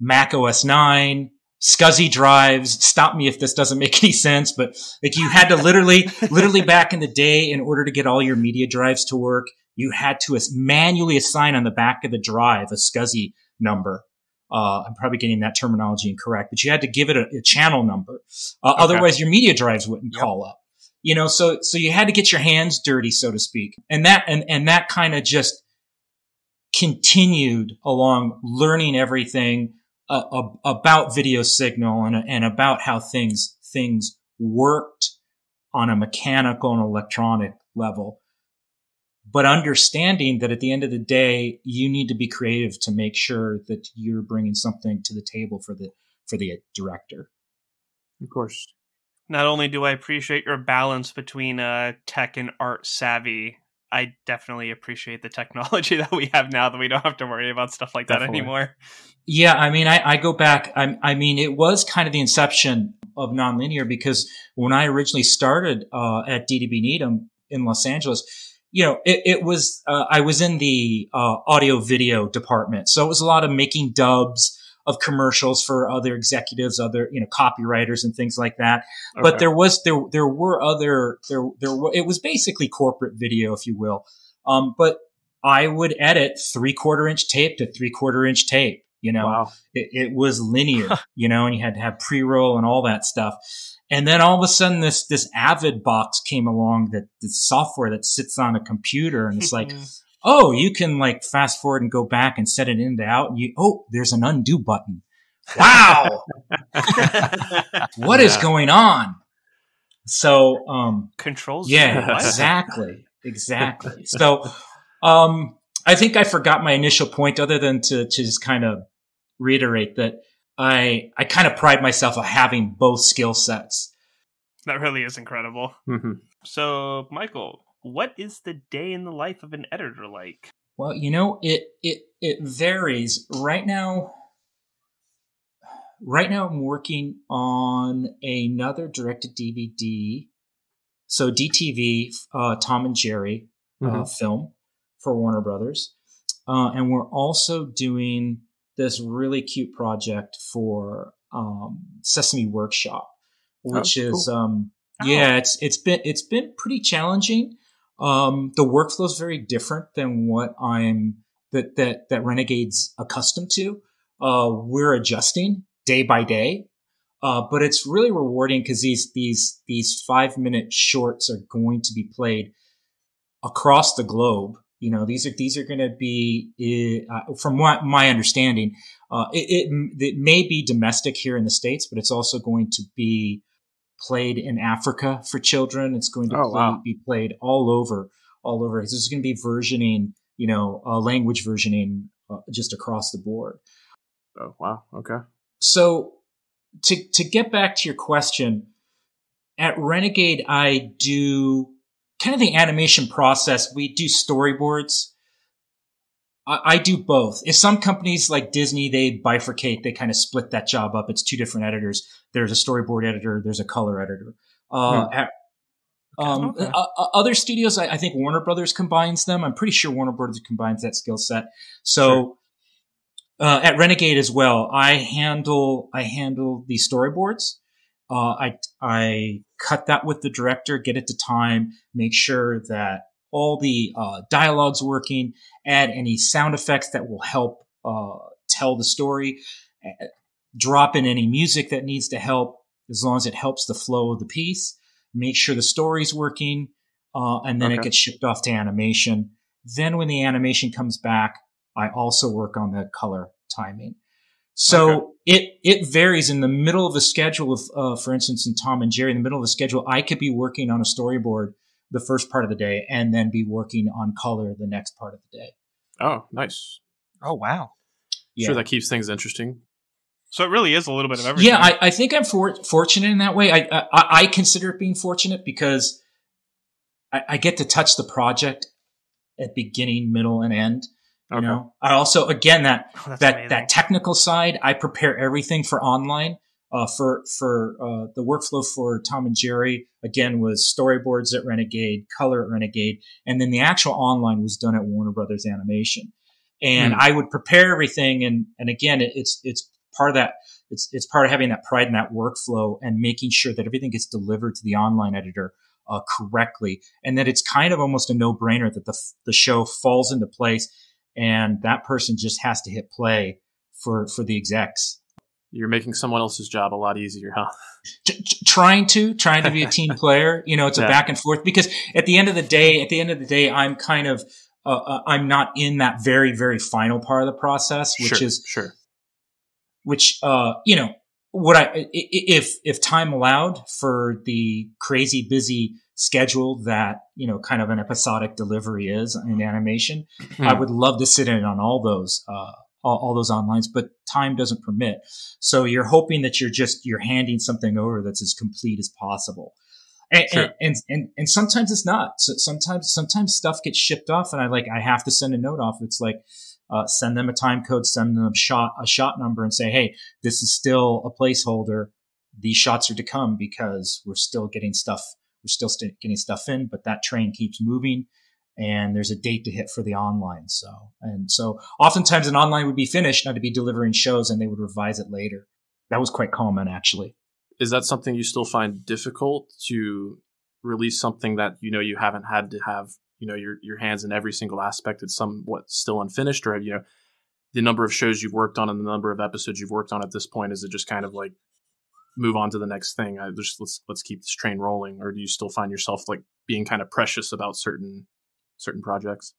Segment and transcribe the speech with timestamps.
[0.00, 1.30] Mac OS 9,
[1.62, 2.84] SCSI drives.
[2.84, 6.60] Stop me if this doesn't make any sense, but like you had to literally, literally
[6.60, 9.46] back in the day, in order to get all your media drives to work,
[9.76, 14.04] you had to manually assign on the back of the drive a SCSI number.
[14.52, 17.42] Uh, I'm probably getting that terminology incorrect, but you had to give it a, a
[17.42, 18.20] channel number.
[18.62, 18.84] Uh, okay.
[18.84, 20.22] Otherwise, your media drives wouldn't yep.
[20.22, 20.60] call up.
[21.02, 24.06] You know, so so you had to get your hands dirty, so to speak, and
[24.06, 25.62] that and and that kind of just
[26.74, 29.74] continued along learning everything
[30.08, 35.10] uh, about video signal and and about how things things worked
[35.72, 38.20] on a mechanical and electronic level.
[39.30, 42.92] But understanding that at the end of the day you need to be creative to
[42.92, 45.90] make sure that you're bringing something to the table for the
[46.26, 47.30] for the director.
[48.22, 48.66] Of course.
[49.28, 53.58] Not only do i appreciate your balance between uh, tech and art savvy
[53.94, 57.50] i definitely appreciate the technology that we have now that we don't have to worry
[57.50, 58.38] about stuff like definitely.
[58.38, 58.76] that anymore
[59.26, 62.20] yeah i mean i, I go back I, I mean it was kind of the
[62.20, 68.24] inception of nonlinear because when i originally started uh, at ddb needham in los angeles
[68.74, 72.88] you know, it, it was, uh, I was in the uh, audio video department.
[72.88, 77.20] So it was a lot of making dubs of commercials for other executives, other, you
[77.20, 78.84] know, copywriters and things like that.
[79.16, 79.22] Okay.
[79.22, 83.54] But there was, there, there were other, there, there were, it was basically corporate video,
[83.54, 84.04] if you will.
[84.46, 84.98] Um, but
[85.42, 88.82] I would edit three quarter inch tape to three quarter inch tape.
[89.00, 89.52] You know, wow.
[89.74, 92.82] it, it was linear, you know, and you had to have pre roll and all
[92.82, 93.34] that stuff.
[93.90, 97.90] And then all of a sudden this, this Avid box came along that the software
[97.90, 99.72] that sits on a computer and it's like,
[100.24, 103.30] oh, you can like fast forward and go back and set it in to out
[103.30, 105.02] and you, oh, there's an undo button.
[105.58, 106.24] Wow.
[107.96, 108.26] what yeah.
[108.26, 109.14] is going on?
[110.06, 111.70] So, um, controls.
[111.70, 113.04] Yeah, exactly.
[113.24, 114.04] Exactly.
[114.06, 114.44] So,
[115.02, 118.84] um, I think I forgot my initial point other than to, to just kind of
[119.38, 120.20] reiterate that
[120.56, 123.92] I I kind of pride myself on having both skill sets.
[124.66, 125.74] That really is incredible.
[125.88, 126.12] Mm-hmm.
[126.44, 130.50] So, Michael, what is the day in the life of an editor like?
[130.76, 133.26] Well, you know, it it it varies.
[133.30, 134.14] Right now,
[136.00, 140.26] right now I'm working on another directed DVD.
[141.06, 143.48] So DTV, uh, Tom and Jerry
[143.82, 144.04] uh, mm-hmm.
[144.04, 144.54] film
[144.98, 145.94] for Warner Brothers,
[146.48, 148.40] uh, and we're also doing
[148.78, 153.10] this really cute project for um, Sesame Workshop,
[153.62, 154.70] which oh, is um,
[155.02, 155.06] oh.
[155.06, 157.58] yeah, it's it's been it's been pretty challenging.
[157.98, 161.18] Um, the workflow is very different than what I'm
[161.52, 163.80] that that that Renegade's accustomed to.
[164.20, 166.66] Uh, we're adjusting day by day,
[167.22, 171.92] uh, but it's really rewarding because these these these five minute shorts are going to
[171.94, 172.52] be played
[173.44, 176.50] across the globe you know, these are these are going to be,
[177.10, 178.74] uh, from what my understanding,
[179.10, 182.68] uh, it, it, it may be domestic here in the states, but it's also going
[182.72, 183.40] to be
[184.06, 185.94] played in Africa for children.
[185.94, 186.80] It's going to oh, play, wow.
[186.84, 188.10] be played all over,
[188.42, 188.80] all over.
[188.80, 193.18] This is going to be versioning, you know, uh, language versioning uh, just across the
[193.18, 193.58] board.
[194.38, 194.82] Oh wow!
[194.92, 195.24] Okay.
[195.60, 196.14] So
[196.82, 198.68] to to get back to your question,
[199.58, 201.70] at Renegade, I do
[202.20, 205.10] kind of the animation process, we do storyboards.
[206.46, 207.40] I, I, do both.
[207.44, 211.06] If some companies like Disney, they bifurcate, they kind of split that job up.
[211.08, 212.06] It's two different editors.
[212.32, 214.34] There's a storyboard editor, there's a color editor.
[214.70, 215.06] Uh,
[216.18, 216.24] hmm.
[216.24, 216.70] um, okay.
[216.72, 219.44] uh, other studios, I, I, think Warner Brothers combines them.
[219.44, 221.46] I'm pretty sure Warner Brothers combines that skill set.
[221.82, 222.08] So,
[223.40, 223.46] sure.
[223.46, 227.58] uh, at Renegade as well, I handle I handle the storyboards.
[228.10, 233.02] Uh, I I cut that with the director, get it to time, make sure that
[233.34, 235.32] all the uh, dialogue's working,
[235.66, 238.18] add any sound effects that will help uh,
[238.48, 239.40] tell the story,
[240.56, 244.12] drop in any music that needs to help as long as it helps the flow
[244.12, 244.78] of the piece.
[245.14, 246.68] Make sure the story's working,
[247.14, 247.80] uh, and then okay.
[247.80, 249.30] it gets shipped off to animation.
[249.76, 251.38] Then when the animation comes back,
[251.76, 253.94] I also work on the color timing.
[254.54, 255.06] So okay.
[255.26, 258.82] it it varies in the middle of the schedule of, uh, for instance, in Tom
[258.82, 261.54] and Jerry, in the middle of the schedule, I could be working on a storyboard
[261.94, 265.14] the first part of the day and then be working on color the next part
[265.14, 265.52] of the day.
[266.00, 266.80] Oh, nice.
[267.22, 267.70] Oh, wow.
[268.34, 268.46] Yeah.
[268.46, 269.60] Sure, that keeps things interesting.
[270.30, 271.52] So it really is a little bit of everything.
[271.52, 273.52] Yeah, I, I think I'm for, fortunate in that way.
[273.52, 276.02] I, I, I consider it being fortunate because
[277.12, 278.66] I, I get to touch the project
[279.38, 280.88] at beginning, middle, and end.
[281.30, 281.46] You okay.
[281.46, 283.48] know, I also again that oh, that amazing.
[283.48, 284.58] that technical side.
[284.62, 286.36] I prepare everything for online.
[286.74, 292.06] Uh, for for uh, the workflow for Tom and Jerry again was storyboards at Renegade,
[292.18, 296.12] color at Renegade, and then the actual online was done at Warner Brothers Animation.
[296.60, 296.98] And mm.
[296.98, 300.34] I would prepare everything, and and again, it, it's it's part of that.
[300.70, 303.90] It's it's part of having that pride in that workflow and making sure that everything
[303.90, 305.52] gets delivered to the online editor
[305.88, 309.64] uh, correctly, and that it's kind of almost a no brainer that the the show
[309.64, 310.68] falls into place
[311.16, 313.38] and that person just has to hit play
[313.72, 315.00] for for the execs.
[315.56, 317.50] You're making someone else's job a lot easier, huh?
[318.46, 320.42] Trying to trying to be a team player.
[320.46, 320.86] You know, it's Yeah.
[320.86, 323.18] a back and forth because at the end of the day, at the end of
[323.20, 324.22] the day, I'm kind of
[324.66, 328.26] uh, uh, I'm not in that very very final part of the process, which sure,
[328.26, 328.72] is sure.
[329.84, 330.90] which uh you know
[331.30, 337.60] what I if if time allowed for the crazy busy schedule that you know kind
[337.62, 340.06] of an episodic delivery is in animation,
[340.40, 340.58] I Hmm.
[340.60, 342.52] would love to sit in on all those uh
[342.84, 344.98] all, all those onlines, but time doesn't permit.
[345.40, 349.54] So you're hoping that you're just you're handing something over that's as complete as possible.
[350.12, 350.42] And, Sure.
[350.42, 352.20] and, and, and, and sometimes it's not.
[352.20, 355.38] So sometimes, sometimes stuff gets shipped off and I like, I have to send a
[355.38, 355.76] note off.
[355.80, 356.16] It's like,
[356.70, 359.70] uh, send them a time code, send them a shot, a shot number and say,
[359.70, 361.86] Hey, this is still a placeholder.
[362.38, 365.02] These shots are to come because we're still getting stuff.
[365.42, 368.06] We're still st- getting stuff in, but that train keeps moving
[368.56, 370.48] and there's a date to hit for the online.
[370.48, 370.68] So,
[371.02, 374.46] and so oftentimes an online would be finished, not to be delivering shows and they
[374.46, 375.48] would revise it later.
[375.90, 377.16] That was quite common actually.
[377.60, 380.18] Is that something you still find difficult to
[380.62, 384.02] release something that you know you haven't had to have you know your your hands
[384.04, 385.02] in every single aspect?
[385.02, 386.82] It's somewhat still unfinished, or have you know
[387.52, 390.02] the number of shows you've worked on and the number of episodes you've worked on
[390.02, 390.52] at this point?
[390.52, 391.32] Is it just kind of like
[392.16, 393.20] move on to the next thing?
[393.20, 396.22] I just let's let's keep this train rolling, or do you still find yourself like
[396.48, 398.06] being kind of precious about certain
[398.56, 399.34] certain projects?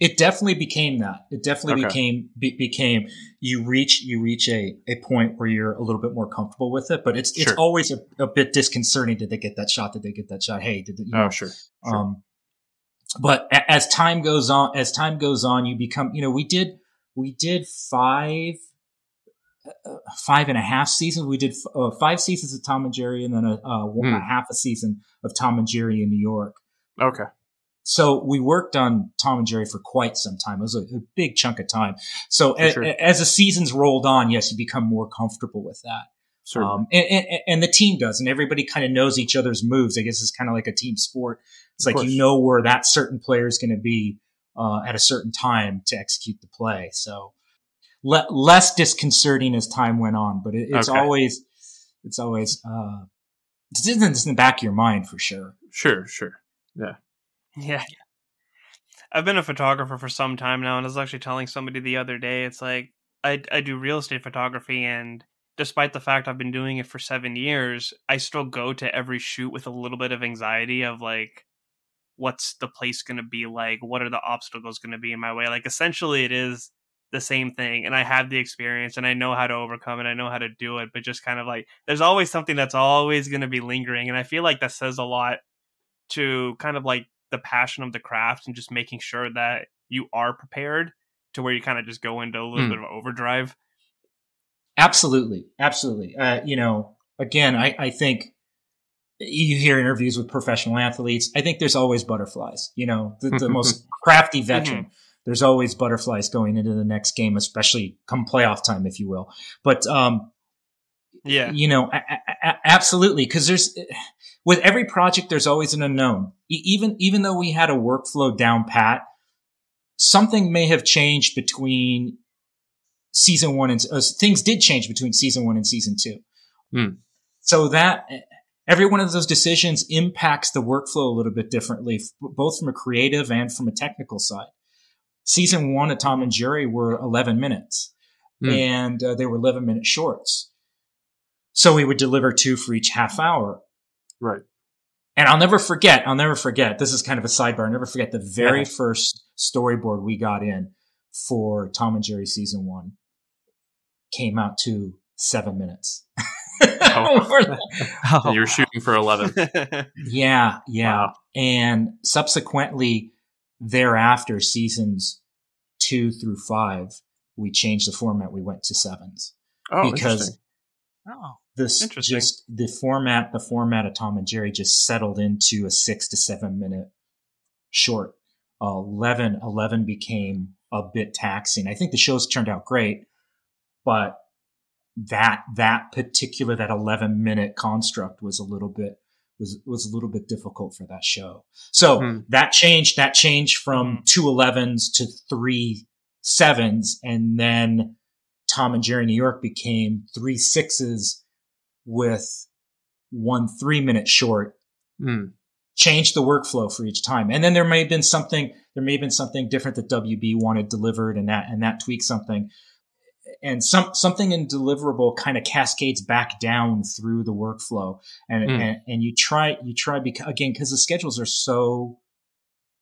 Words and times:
It 0.00 0.16
definitely 0.16 0.54
became 0.54 0.98
that. 0.98 1.26
It 1.30 1.44
definitely 1.44 1.84
Okay. 1.84 1.88
became 1.88 2.30
be, 2.36 2.56
became 2.56 3.08
you 3.40 3.64
reach 3.64 4.02
you 4.02 4.20
reach 4.20 4.48
a, 4.48 4.74
a 4.88 4.96
point 5.00 5.34
where 5.38 5.48
you're 5.48 5.74
a 5.74 5.82
little 5.82 6.00
bit 6.00 6.12
more 6.12 6.26
comfortable 6.28 6.72
with 6.72 6.90
it, 6.90 7.02
but 7.04 7.16
it's 7.16 7.38
it's 7.38 7.52
always 7.52 7.92
a, 7.92 7.98
a 8.18 8.26
bit 8.26 8.52
disconcerting. 8.52 9.16
Did 9.16 9.30
they 9.30 9.36
get 9.36 9.54
that 9.56 9.70
shot? 9.70 9.92
Did 9.92 10.02
they 10.02 10.12
get 10.12 10.28
that 10.30 10.42
shot? 10.42 10.62
Hey, 10.62 10.82
did 10.82 10.96
they, 10.96 11.04
you 11.04 11.12
know, 11.12 11.26
Oh, 11.26 11.30
sure. 11.30 11.50
sure. 11.88 11.96
Um, 11.96 12.22
but 13.20 13.46
a- 13.52 13.70
as 13.70 13.86
time 13.88 14.22
goes 14.22 14.50
on, 14.50 14.76
as 14.76 14.90
time 14.90 15.18
goes 15.18 15.44
on, 15.44 15.66
you 15.66 15.76
become, 15.76 16.10
you 16.14 16.22
know, 16.22 16.30
we 16.30 16.42
did, 16.42 16.78
we 17.14 17.32
did 17.32 17.66
five, 17.68 18.54
uh, 19.84 19.96
five 20.26 20.48
and 20.48 20.58
a 20.58 20.62
half 20.62 20.88
seasons. 20.88 21.26
We 21.26 21.36
did 21.36 21.52
f- 21.52 21.72
uh, 21.76 21.90
five 22.00 22.20
seasons 22.20 22.54
of 22.54 22.64
Tom 22.64 22.84
and 22.84 22.92
Jerry 22.94 23.24
and 23.24 23.32
then 23.32 23.44
a, 23.44 23.54
uh, 23.64 23.86
one, 23.86 24.08
a 24.08 24.18
Hmm. 24.20 24.26
half 24.28 24.46
a 24.50 24.54
season 24.54 25.02
of 25.22 25.32
Tom 25.38 25.58
and 25.58 25.68
Jerry 25.68 26.02
in 26.02 26.10
New 26.10 26.18
York. 26.18 26.54
okay. 27.00 27.24
So 27.88 28.24
we 28.24 28.40
worked 28.40 28.74
on 28.74 29.12
Tom 29.22 29.38
and 29.38 29.46
Jerry 29.46 29.64
for 29.64 29.78
quite 29.78 30.16
some 30.16 30.36
time. 30.44 30.58
It 30.58 30.62
was 30.62 30.74
a, 30.74 30.80
a 30.96 31.00
big 31.14 31.36
chunk 31.36 31.60
of 31.60 31.68
time. 31.68 31.94
So 32.28 32.56
a- 32.58 32.72
sure. 32.72 32.82
a- 32.82 33.00
as 33.00 33.20
the 33.20 33.24
seasons 33.24 33.72
rolled 33.72 34.04
on, 34.06 34.28
yes, 34.30 34.50
you 34.50 34.56
become 34.56 34.84
more 34.84 35.08
comfortable 35.08 35.62
with 35.62 35.80
that. 35.84 36.06
Certainly. 36.42 36.74
Um, 36.74 36.86
and, 36.92 37.06
and, 37.10 37.26
and 37.46 37.62
the 37.62 37.68
team 37.68 37.96
does, 37.98 38.18
and 38.18 38.28
everybody 38.28 38.64
kind 38.64 38.84
of 38.84 38.90
knows 38.90 39.18
each 39.20 39.36
other's 39.36 39.62
moves. 39.64 39.96
I 39.96 40.02
guess 40.02 40.20
it's 40.20 40.32
kind 40.32 40.50
of 40.50 40.54
like 40.54 40.66
a 40.66 40.72
team 40.72 40.96
sport. 40.96 41.40
It's 41.76 41.86
Of 41.86 41.90
like 41.90 41.96
course. 41.96 42.08
you 42.10 42.18
know 42.18 42.38
where 42.40 42.60
that 42.62 42.86
certain 42.86 43.20
player 43.20 43.46
is 43.46 43.56
going 43.58 43.70
to 43.70 43.80
be 43.80 44.18
uh, 44.56 44.80
at 44.84 44.96
a 44.96 44.98
certain 44.98 45.30
time 45.30 45.82
to 45.86 45.96
execute 45.96 46.40
the 46.40 46.48
play. 46.48 46.90
So 46.92 47.34
le- 48.02 48.26
less 48.30 48.74
disconcerting 48.74 49.54
as 49.54 49.68
time 49.68 49.98
went 50.00 50.16
on, 50.16 50.40
but 50.44 50.54
it, 50.56 50.68
it's 50.72 50.88
Okay. 50.88 50.98
always 50.98 51.44
it's 52.02 52.18
always 52.18 52.60
uh, 52.68 53.04
it's 53.70 53.86
in 53.88 54.00
the 54.00 54.34
back 54.36 54.58
of 54.58 54.62
your 54.64 54.72
mind 54.72 55.08
for 55.08 55.18
sure. 55.20 55.54
sure. 55.70 56.04
Sure. 56.08 56.40
Yeah. 56.74 56.94
I've 59.12 59.24
been 59.24 59.38
a 59.38 59.42
photographer 59.42 59.98
for 59.98 60.08
some 60.08 60.36
time 60.36 60.60
now, 60.60 60.76
and 60.78 60.84
I 60.86 60.88
was 60.88 60.96
actually 60.96 61.20
telling 61.20 61.46
somebody 61.46 61.80
the 61.80 61.96
other 61.96 62.18
day, 62.18 62.44
it's 62.44 62.60
like 62.62 62.92
I 63.24 63.42
I 63.52 63.60
do 63.60 63.78
real 63.78 63.98
estate 63.98 64.22
photography, 64.22 64.84
and 64.84 65.24
despite 65.56 65.92
the 65.92 66.00
fact 66.00 66.28
I've 66.28 66.38
been 66.38 66.50
doing 66.52 66.78
it 66.78 66.86
for 66.86 66.98
seven 66.98 67.36
years, 67.36 67.94
I 68.08 68.18
still 68.18 68.44
go 68.44 68.72
to 68.74 68.94
every 68.94 69.18
shoot 69.18 69.50
with 69.50 69.66
a 69.66 69.70
little 69.70 69.98
bit 69.98 70.12
of 70.12 70.22
anxiety 70.22 70.82
of 70.82 71.00
like, 71.00 71.46
what's 72.16 72.54
the 72.56 72.68
place 72.68 73.02
going 73.02 73.18
to 73.18 73.22
be 73.24 73.46
like? 73.46 73.80
What 73.82 74.02
are 74.02 74.10
the 74.10 74.22
obstacles 74.22 74.78
going 74.80 74.92
to 74.92 74.98
be 74.98 75.12
in 75.12 75.20
my 75.20 75.32
way? 75.34 75.48
Like, 75.48 75.66
essentially, 75.66 76.24
it 76.24 76.32
is 76.32 76.70
the 77.12 77.20
same 77.20 77.52
thing, 77.52 77.86
and 77.86 77.94
I 77.96 78.04
have 78.04 78.30
the 78.30 78.38
experience, 78.38 78.96
and 78.98 79.06
I 79.06 79.14
know 79.14 79.34
how 79.34 79.46
to 79.48 79.54
overcome 79.54 80.00
it, 80.00 80.06
I 80.06 80.14
know 80.14 80.30
how 80.30 80.38
to 80.38 80.48
do 80.50 80.78
it, 80.78 80.90
but 80.94 81.04
just 81.04 81.24
kind 81.24 81.40
of 81.40 81.46
like, 81.46 81.68
there's 81.86 82.00
always 82.02 82.30
something 82.30 82.56
that's 82.56 82.74
always 82.76 83.28
going 83.28 83.42
to 83.42 83.48
be 83.48 83.60
lingering, 83.60 84.08
and 84.10 84.18
I 84.18 84.24
feel 84.24 84.42
like 84.44 84.60
that 84.60 84.72
says 84.72 84.98
a 84.98 85.04
lot 85.04 85.38
to 86.10 86.56
kind 86.58 86.76
of 86.76 86.84
like 86.84 87.06
the 87.30 87.38
passion 87.38 87.82
of 87.84 87.92
the 87.92 88.00
craft 88.00 88.46
and 88.46 88.54
just 88.56 88.70
making 88.70 89.00
sure 89.00 89.32
that 89.32 89.66
you 89.88 90.08
are 90.12 90.32
prepared 90.32 90.92
to 91.34 91.42
where 91.42 91.52
you 91.52 91.60
kind 91.60 91.78
of 91.78 91.84
just 91.86 92.00
go 92.02 92.20
into 92.20 92.38
a 92.40 92.44
little 92.44 92.64
Hmm. 92.64 92.70
bit 92.70 92.78
of 92.78 92.84
overdrive. 92.84 93.56
Absolutely, 94.78 95.46
absolutely. 95.58 96.16
Uh, 96.16 96.40
you 96.44 96.56
know, 96.56 96.96
again, 97.18 97.56
I, 97.56 97.74
I 97.78 97.90
think 97.90 98.34
you 99.18 99.56
hear 99.56 99.78
interviews 99.78 100.18
with 100.18 100.28
professional 100.28 100.76
athletes. 100.78 101.30
I 101.34 101.40
think 101.40 101.58
there's 101.58 101.76
always 101.76 102.04
butterflies. 102.04 102.72
You 102.74 102.86
know, 102.86 103.16
the, 103.20 103.30
the 103.30 103.48
most 103.48 103.86
crafty 104.02 104.42
veteran. 104.42 104.90
There's 105.24 105.42
always 105.42 105.74
butterflies 105.74 106.28
going 106.28 106.56
into 106.56 106.74
the 106.74 106.84
next 106.84 107.16
game, 107.16 107.36
especially 107.36 107.96
come 108.06 108.26
playoff 108.26 108.62
time, 108.62 108.86
if 108.86 109.00
you 109.00 109.08
will. 109.08 109.32
But 109.64 109.84
um, 109.86 110.30
Yeah. 111.26 111.50
you 111.52 111.68
know, 111.68 111.90
a- 111.92 111.96
a- 111.96 112.48
a- 112.50 112.58
absolutely, 112.64 113.24
because 113.26 113.46
there's 113.46 113.76
with 114.44 114.58
every 114.60 114.84
project, 114.84 115.28
there's 115.28 115.46
always 115.46 115.74
an 115.74 115.82
unknown. 115.82 116.32
E- 116.50 116.62
even 116.64 116.96
even 116.98 117.22
though 117.22 117.36
we 117.38 117.52
had 117.52 117.70
a 117.70 117.74
workflow 117.74 118.36
down 118.36 118.64
pat, 118.66 119.02
something 119.96 120.52
may 120.52 120.66
have 120.66 120.84
changed 120.84 121.34
between 121.34 122.18
season 123.12 123.56
one 123.56 123.70
and 123.70 123.84
uh, 123.90 124.00
things 124.20 124.42
did 124.42 124.60
change 124.60 124.88
between 124.88 125.12
season 125.12 125.44
one 125.44 125.56
and 125.56 125.66
season 125.66 125.96
two. 126.00 126.18
Hmm. 126.72 126.94
So 127.40 127.68
that 127.68 128.06
every 128.68 128.86
one 128.86 129.00
of 129.00 129.12
those 129.12 129.26
decisions 129.26 129.86
impacts 129.88 130.50
the 130.50 130.60
workflow 130.60 131.06
a 131.12 131.14
little 131.16 131.32
bit 131.32 131.50
differently, 131.50 132.00
both 132.20 132.58
from 132.58 132.68
a 132.68 132.72
creative 132.72 133.30
and 133.30 133.52
from 133.54 133.68
a 133.68 133.72
technical 133.72 134.18
side. 134.18 134.48
Season 135.24 135.72
one 135.74 135.90
of 135.90 135.98
Tom 135.98 136.22
and 136.22 136.30
Jerry 136.32 136.66
were 136.66 136.92
11 136.98 137.40
minutes 137.40 137.92
Hmm. 138.42 138.50
and 138.50 139.02
uh, 139.02 139.14
they 139.14 139.24
were 139.24 139.36
11 139.36 139.64
minute 139.64 139.86
shorts. 139.86 140.50
So 141.56 141.74
we 141.74 141.84
would 141.84 141.96
deliver 141.96 142.32
two 142.32 142.54
for 142.56 142.74
each 142.74 142.90
half 142.90 143.18
hour. 143.18 143.60
Right. 144.20 144.42
And 145.16 145.26
I'll 145.26 145.38
never 145.38 145.58
forget, 145.58 146.06
I'll 146.06 146.14
never 146.14 146.34
forget, 146.36 146.78
this 146.78 146.92
is 146.92 147.00
kind 147.02 147.18
of 147.18 147.24
a 147.24 147.28
sidebar, 147.28 147.64
I'll 147.64 147.72
never 147.72 147.86
forget 147.86 148.12
the 148.12 148.18
very 148.34 148.60
Yeah. 148.60 148.64
first 148.76 149.24
storyboard 149.38 150.02
we 150.02 150.18
got 150.18 150.42
in 150.42 150.72
for 151.28 151.68
Tom 151.70 151.94
and 151.94 152.04
Jerry 152.04 152.26
season 152.26 152.66
one 152.66 152.92
came 154.14 154.38
out 154.38 154.58
to 154.64 154.98
seven 155.16 155.58
minutes. 155.58 156.04
Oh. 156.62 157.56
Oh, 158.24 158.32
you're 158.32 158.46
shooting 158.46 158.80
for 158.82 158.94
11. 158.94 159.34
yeah, 160.06 160.58
yeah. 160.68 160.96
Wow. 161.06 161.12
And 161.34 161.88
subsequently 162.04 163.12
thereafter, 163.60 164.40
seasons 164.40 165.20
two 165.78 166.10
through 166.12 166.36
five, 166.46 166.88
we 167.36 167.50
changed 167.50 167.88
the 167.88 167.96
format. 167.96 168.30
We 168.32 168.42
went 168.42 168.62
to 168.64 168.74
sevens 168.74 169.34
Oh, 169.72 169.90
because 169.90 170.12
interesting. 170.12 170.36
oh. 171.08 171.32
This 171.56 171.86
just 172.00 172.44
the 172.48 172.68
format 172.68 173.32
the 173.32 173.40
format 173.40 173.86
of 173.86 173.94
Tom 173.94 174.16
and 174.18 174.26
Jerry 174.26 174.52
just 174.52 174.84
settled 174.84 175.18
into 175.18 175.64
a 175.66 175.70
six 175.70 176.08
to 176.08 176.16
seven 176.16 176.58
minute 176.58 176.88
short. 177.70 178.14
Uh, 178.62 178.78
11, 178.78 179.40
11 179.42 179.84
became 179.84 180.54
a 180.72 180.80
bit 180.82 181.12
taxing. 181.12 181.66
I 181.68 181.74
think 181.74 181.90
the 181.90 181.98
shows 181.98 182.26
turned 182.26 182.48
out 182.48 182.64
great, 182.64 183.04
but 183.84 184.16
that 184.96 185.42
that 185.56 185.92
particular 185.92 186.56
that 186.56 186.70
11 186.70 187.22
minute 187.22 187.54
construct 187.56 188.22
was 188.22 188.38
a 188.38 188.44
little 188.44 188.70
bit 188.70 188.98
was 189.38 189.58
was 189.66 189.84
a 189.84 189.94
little 189.94 190.08
bit 190.08 190.26
difficult 190.26 190.74
for 190.74 190.86
that 190.86 191.04
show. 191.04 191.44
So 191.72 192.00
Hmm. 192.00 192.18
that 192.30 192.52
changed 192.52 192.96
that 192.96 193.12
changed 193.12 193.58
from 193.58 193.96
Hmm. 193.98 194.02
two 194.06 194.22
11s 194.22 194.90
to 194.94 195.06
three 195.28 195.86
sevens 196.22 196.98
and 197.04 197.38
then 197.38 197.96
Tom 198.48 198.72
and 198.74 198.82
Jerry 198.82 199.04
New 199.04 199.14
York 199.14 199.42
became 199.42 200.06
three 200.14 200.38
sixes 200.38 201.22
with 201.86 202.46
one 203.10 203.48
three 203.48 203.80
minute 203.80 204.08
short 204.08 204.54
Hmm. 205.00 205.26
changed 205.76 206.14
the 206.16 206.22
workflow 206.22 206.74
for 206.74 206.84
each 206.84 207.02
time. 207.04 207.30
And 207.30 207.44
then 207.44 207.52
there 207.54 207.64
may 207.64 207.80
have 207.80 207.88
been 207.88 208.02
something, 208.02 208.52
there 208.74 208.82
may 208.82 208.92
have 208.92 209.00
been 209.00 209.10
something 209.10 209.48
different 209.48 209.76
that 209.76 209.88
WB 209.90 210.34
wanted 210.34 210.68
delivered 210.68 211.16
and 211.18 211.28
that, 211.28 211.46
and 211.50 211.62
that 211.62 211.80
tweaked 211.80 212.02
something. 212.04 212.50
and 213.42 213.62
some 213.62 213.92
something 213.92 214.32
in 214.32 214.46
deliverable 214.46 215.14
kind 215.16 215.36
of 215.36 215.44
cascades 215.44 216.00
back 216.00 216.40
down 216.40 216.82
through 216.82 217.22
the 217.24 217.34
workflow 217.34 217.98
and 218.30 218.48
Mm. 218.48 218.60
and, 218.60 218.76
and 218.86 219.02
you 219.02 219.12
try 219.14 219.58
you 219.64 219.74
try 219.74 219.98
because 219.98 220.26
again 220.28 220.52
because 220.52 220.70
the 220.70 220.78
schedules 220.78 221.18
are 221.20 221.26
so 221.26 221.98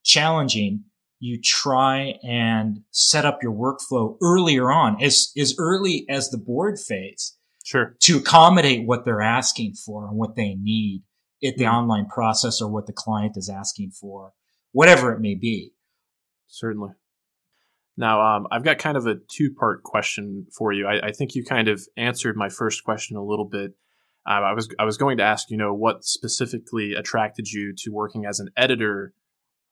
challenging 0.04 0.84
you 1.18 1.40
try 1.42 2.14
and 2.22 2.82
set 2.90 3.24
up 3.24 3.42
your 3.42 3.52
workflow 3.52 4.16
earlier 4.22 4.70
on 4.70 5.02
as 5.02 5.32
as 5.36 5.54
early 5.58 6.04
as 6.08 6.30
the 6.30 6.38
board 6.38 6.78
phase 6.78 7.36
Sure. 7.64 7.96
to 8.00 8.18
accommodate 8.18 8.87
what 8.87 9.05
they're 9.05 9.22
asking 9.22 9.72
for 9.74 10.07
and 10.07 10.16
what 10.16 10.37
they 10.37 10.55
need 10.55 11.03
at 11.42 11.57
the 11.57 11.64
Mhm. 11.64 11.72
online 11.72 12.07
process 12.07 12.61
or 12.61 12.70
what 12.70 12.87
the 12.87 12.92
client 12.92 13.37
is 13.37 13.48
asking 13.48 13.90
for 13.90 14.33
whatever 14.72 15.12
it 15.12 15.20
may 15.20 15.35
be 15.35 15.72
Certainly. 16.46 16.90
Now, 17.96 18.20
um, 18.20 18.46
I've 18.53 18.64
got 18.64 18.79
kind 18.79 18.96
of 18.96 19.07
a 19.07 19.16
two 19.16 19.53
part 19.55 19.83
question 19.83 20.46
for 20.57 20.72
you. 20.72 20.87
I, 20.87 21.09
I 21.09 21.12
think 21.12 21.35
you 21.35 21.44
kind 21.44 21.68
of 21.68 21.81
answered 21.96 22.37
my 22.37 22.48
first 22.48 22.85
question 22.85 23.16
a 23.16 23.24
little 23.24 23.44
bit. 23.44 23.72
Uh, 24.27 24.40
I 24.42 24.53
was 24.53 24.68
I 24.79 24.85
was 24.85 24.96
going 24.96 25.16
to 25.18 25.22
ask, 25.24 25.50
you 25.50 25.57
know, 25.57 25.74
what 25.74 26.05
specifically 26.05 26.94
attracted 26.94 27.48
you 27.50 27.72
to 27.79 27.90
working 27.90 28.24
as 28.27 28.40
an 28.40 28.50
editor 28.57 29.14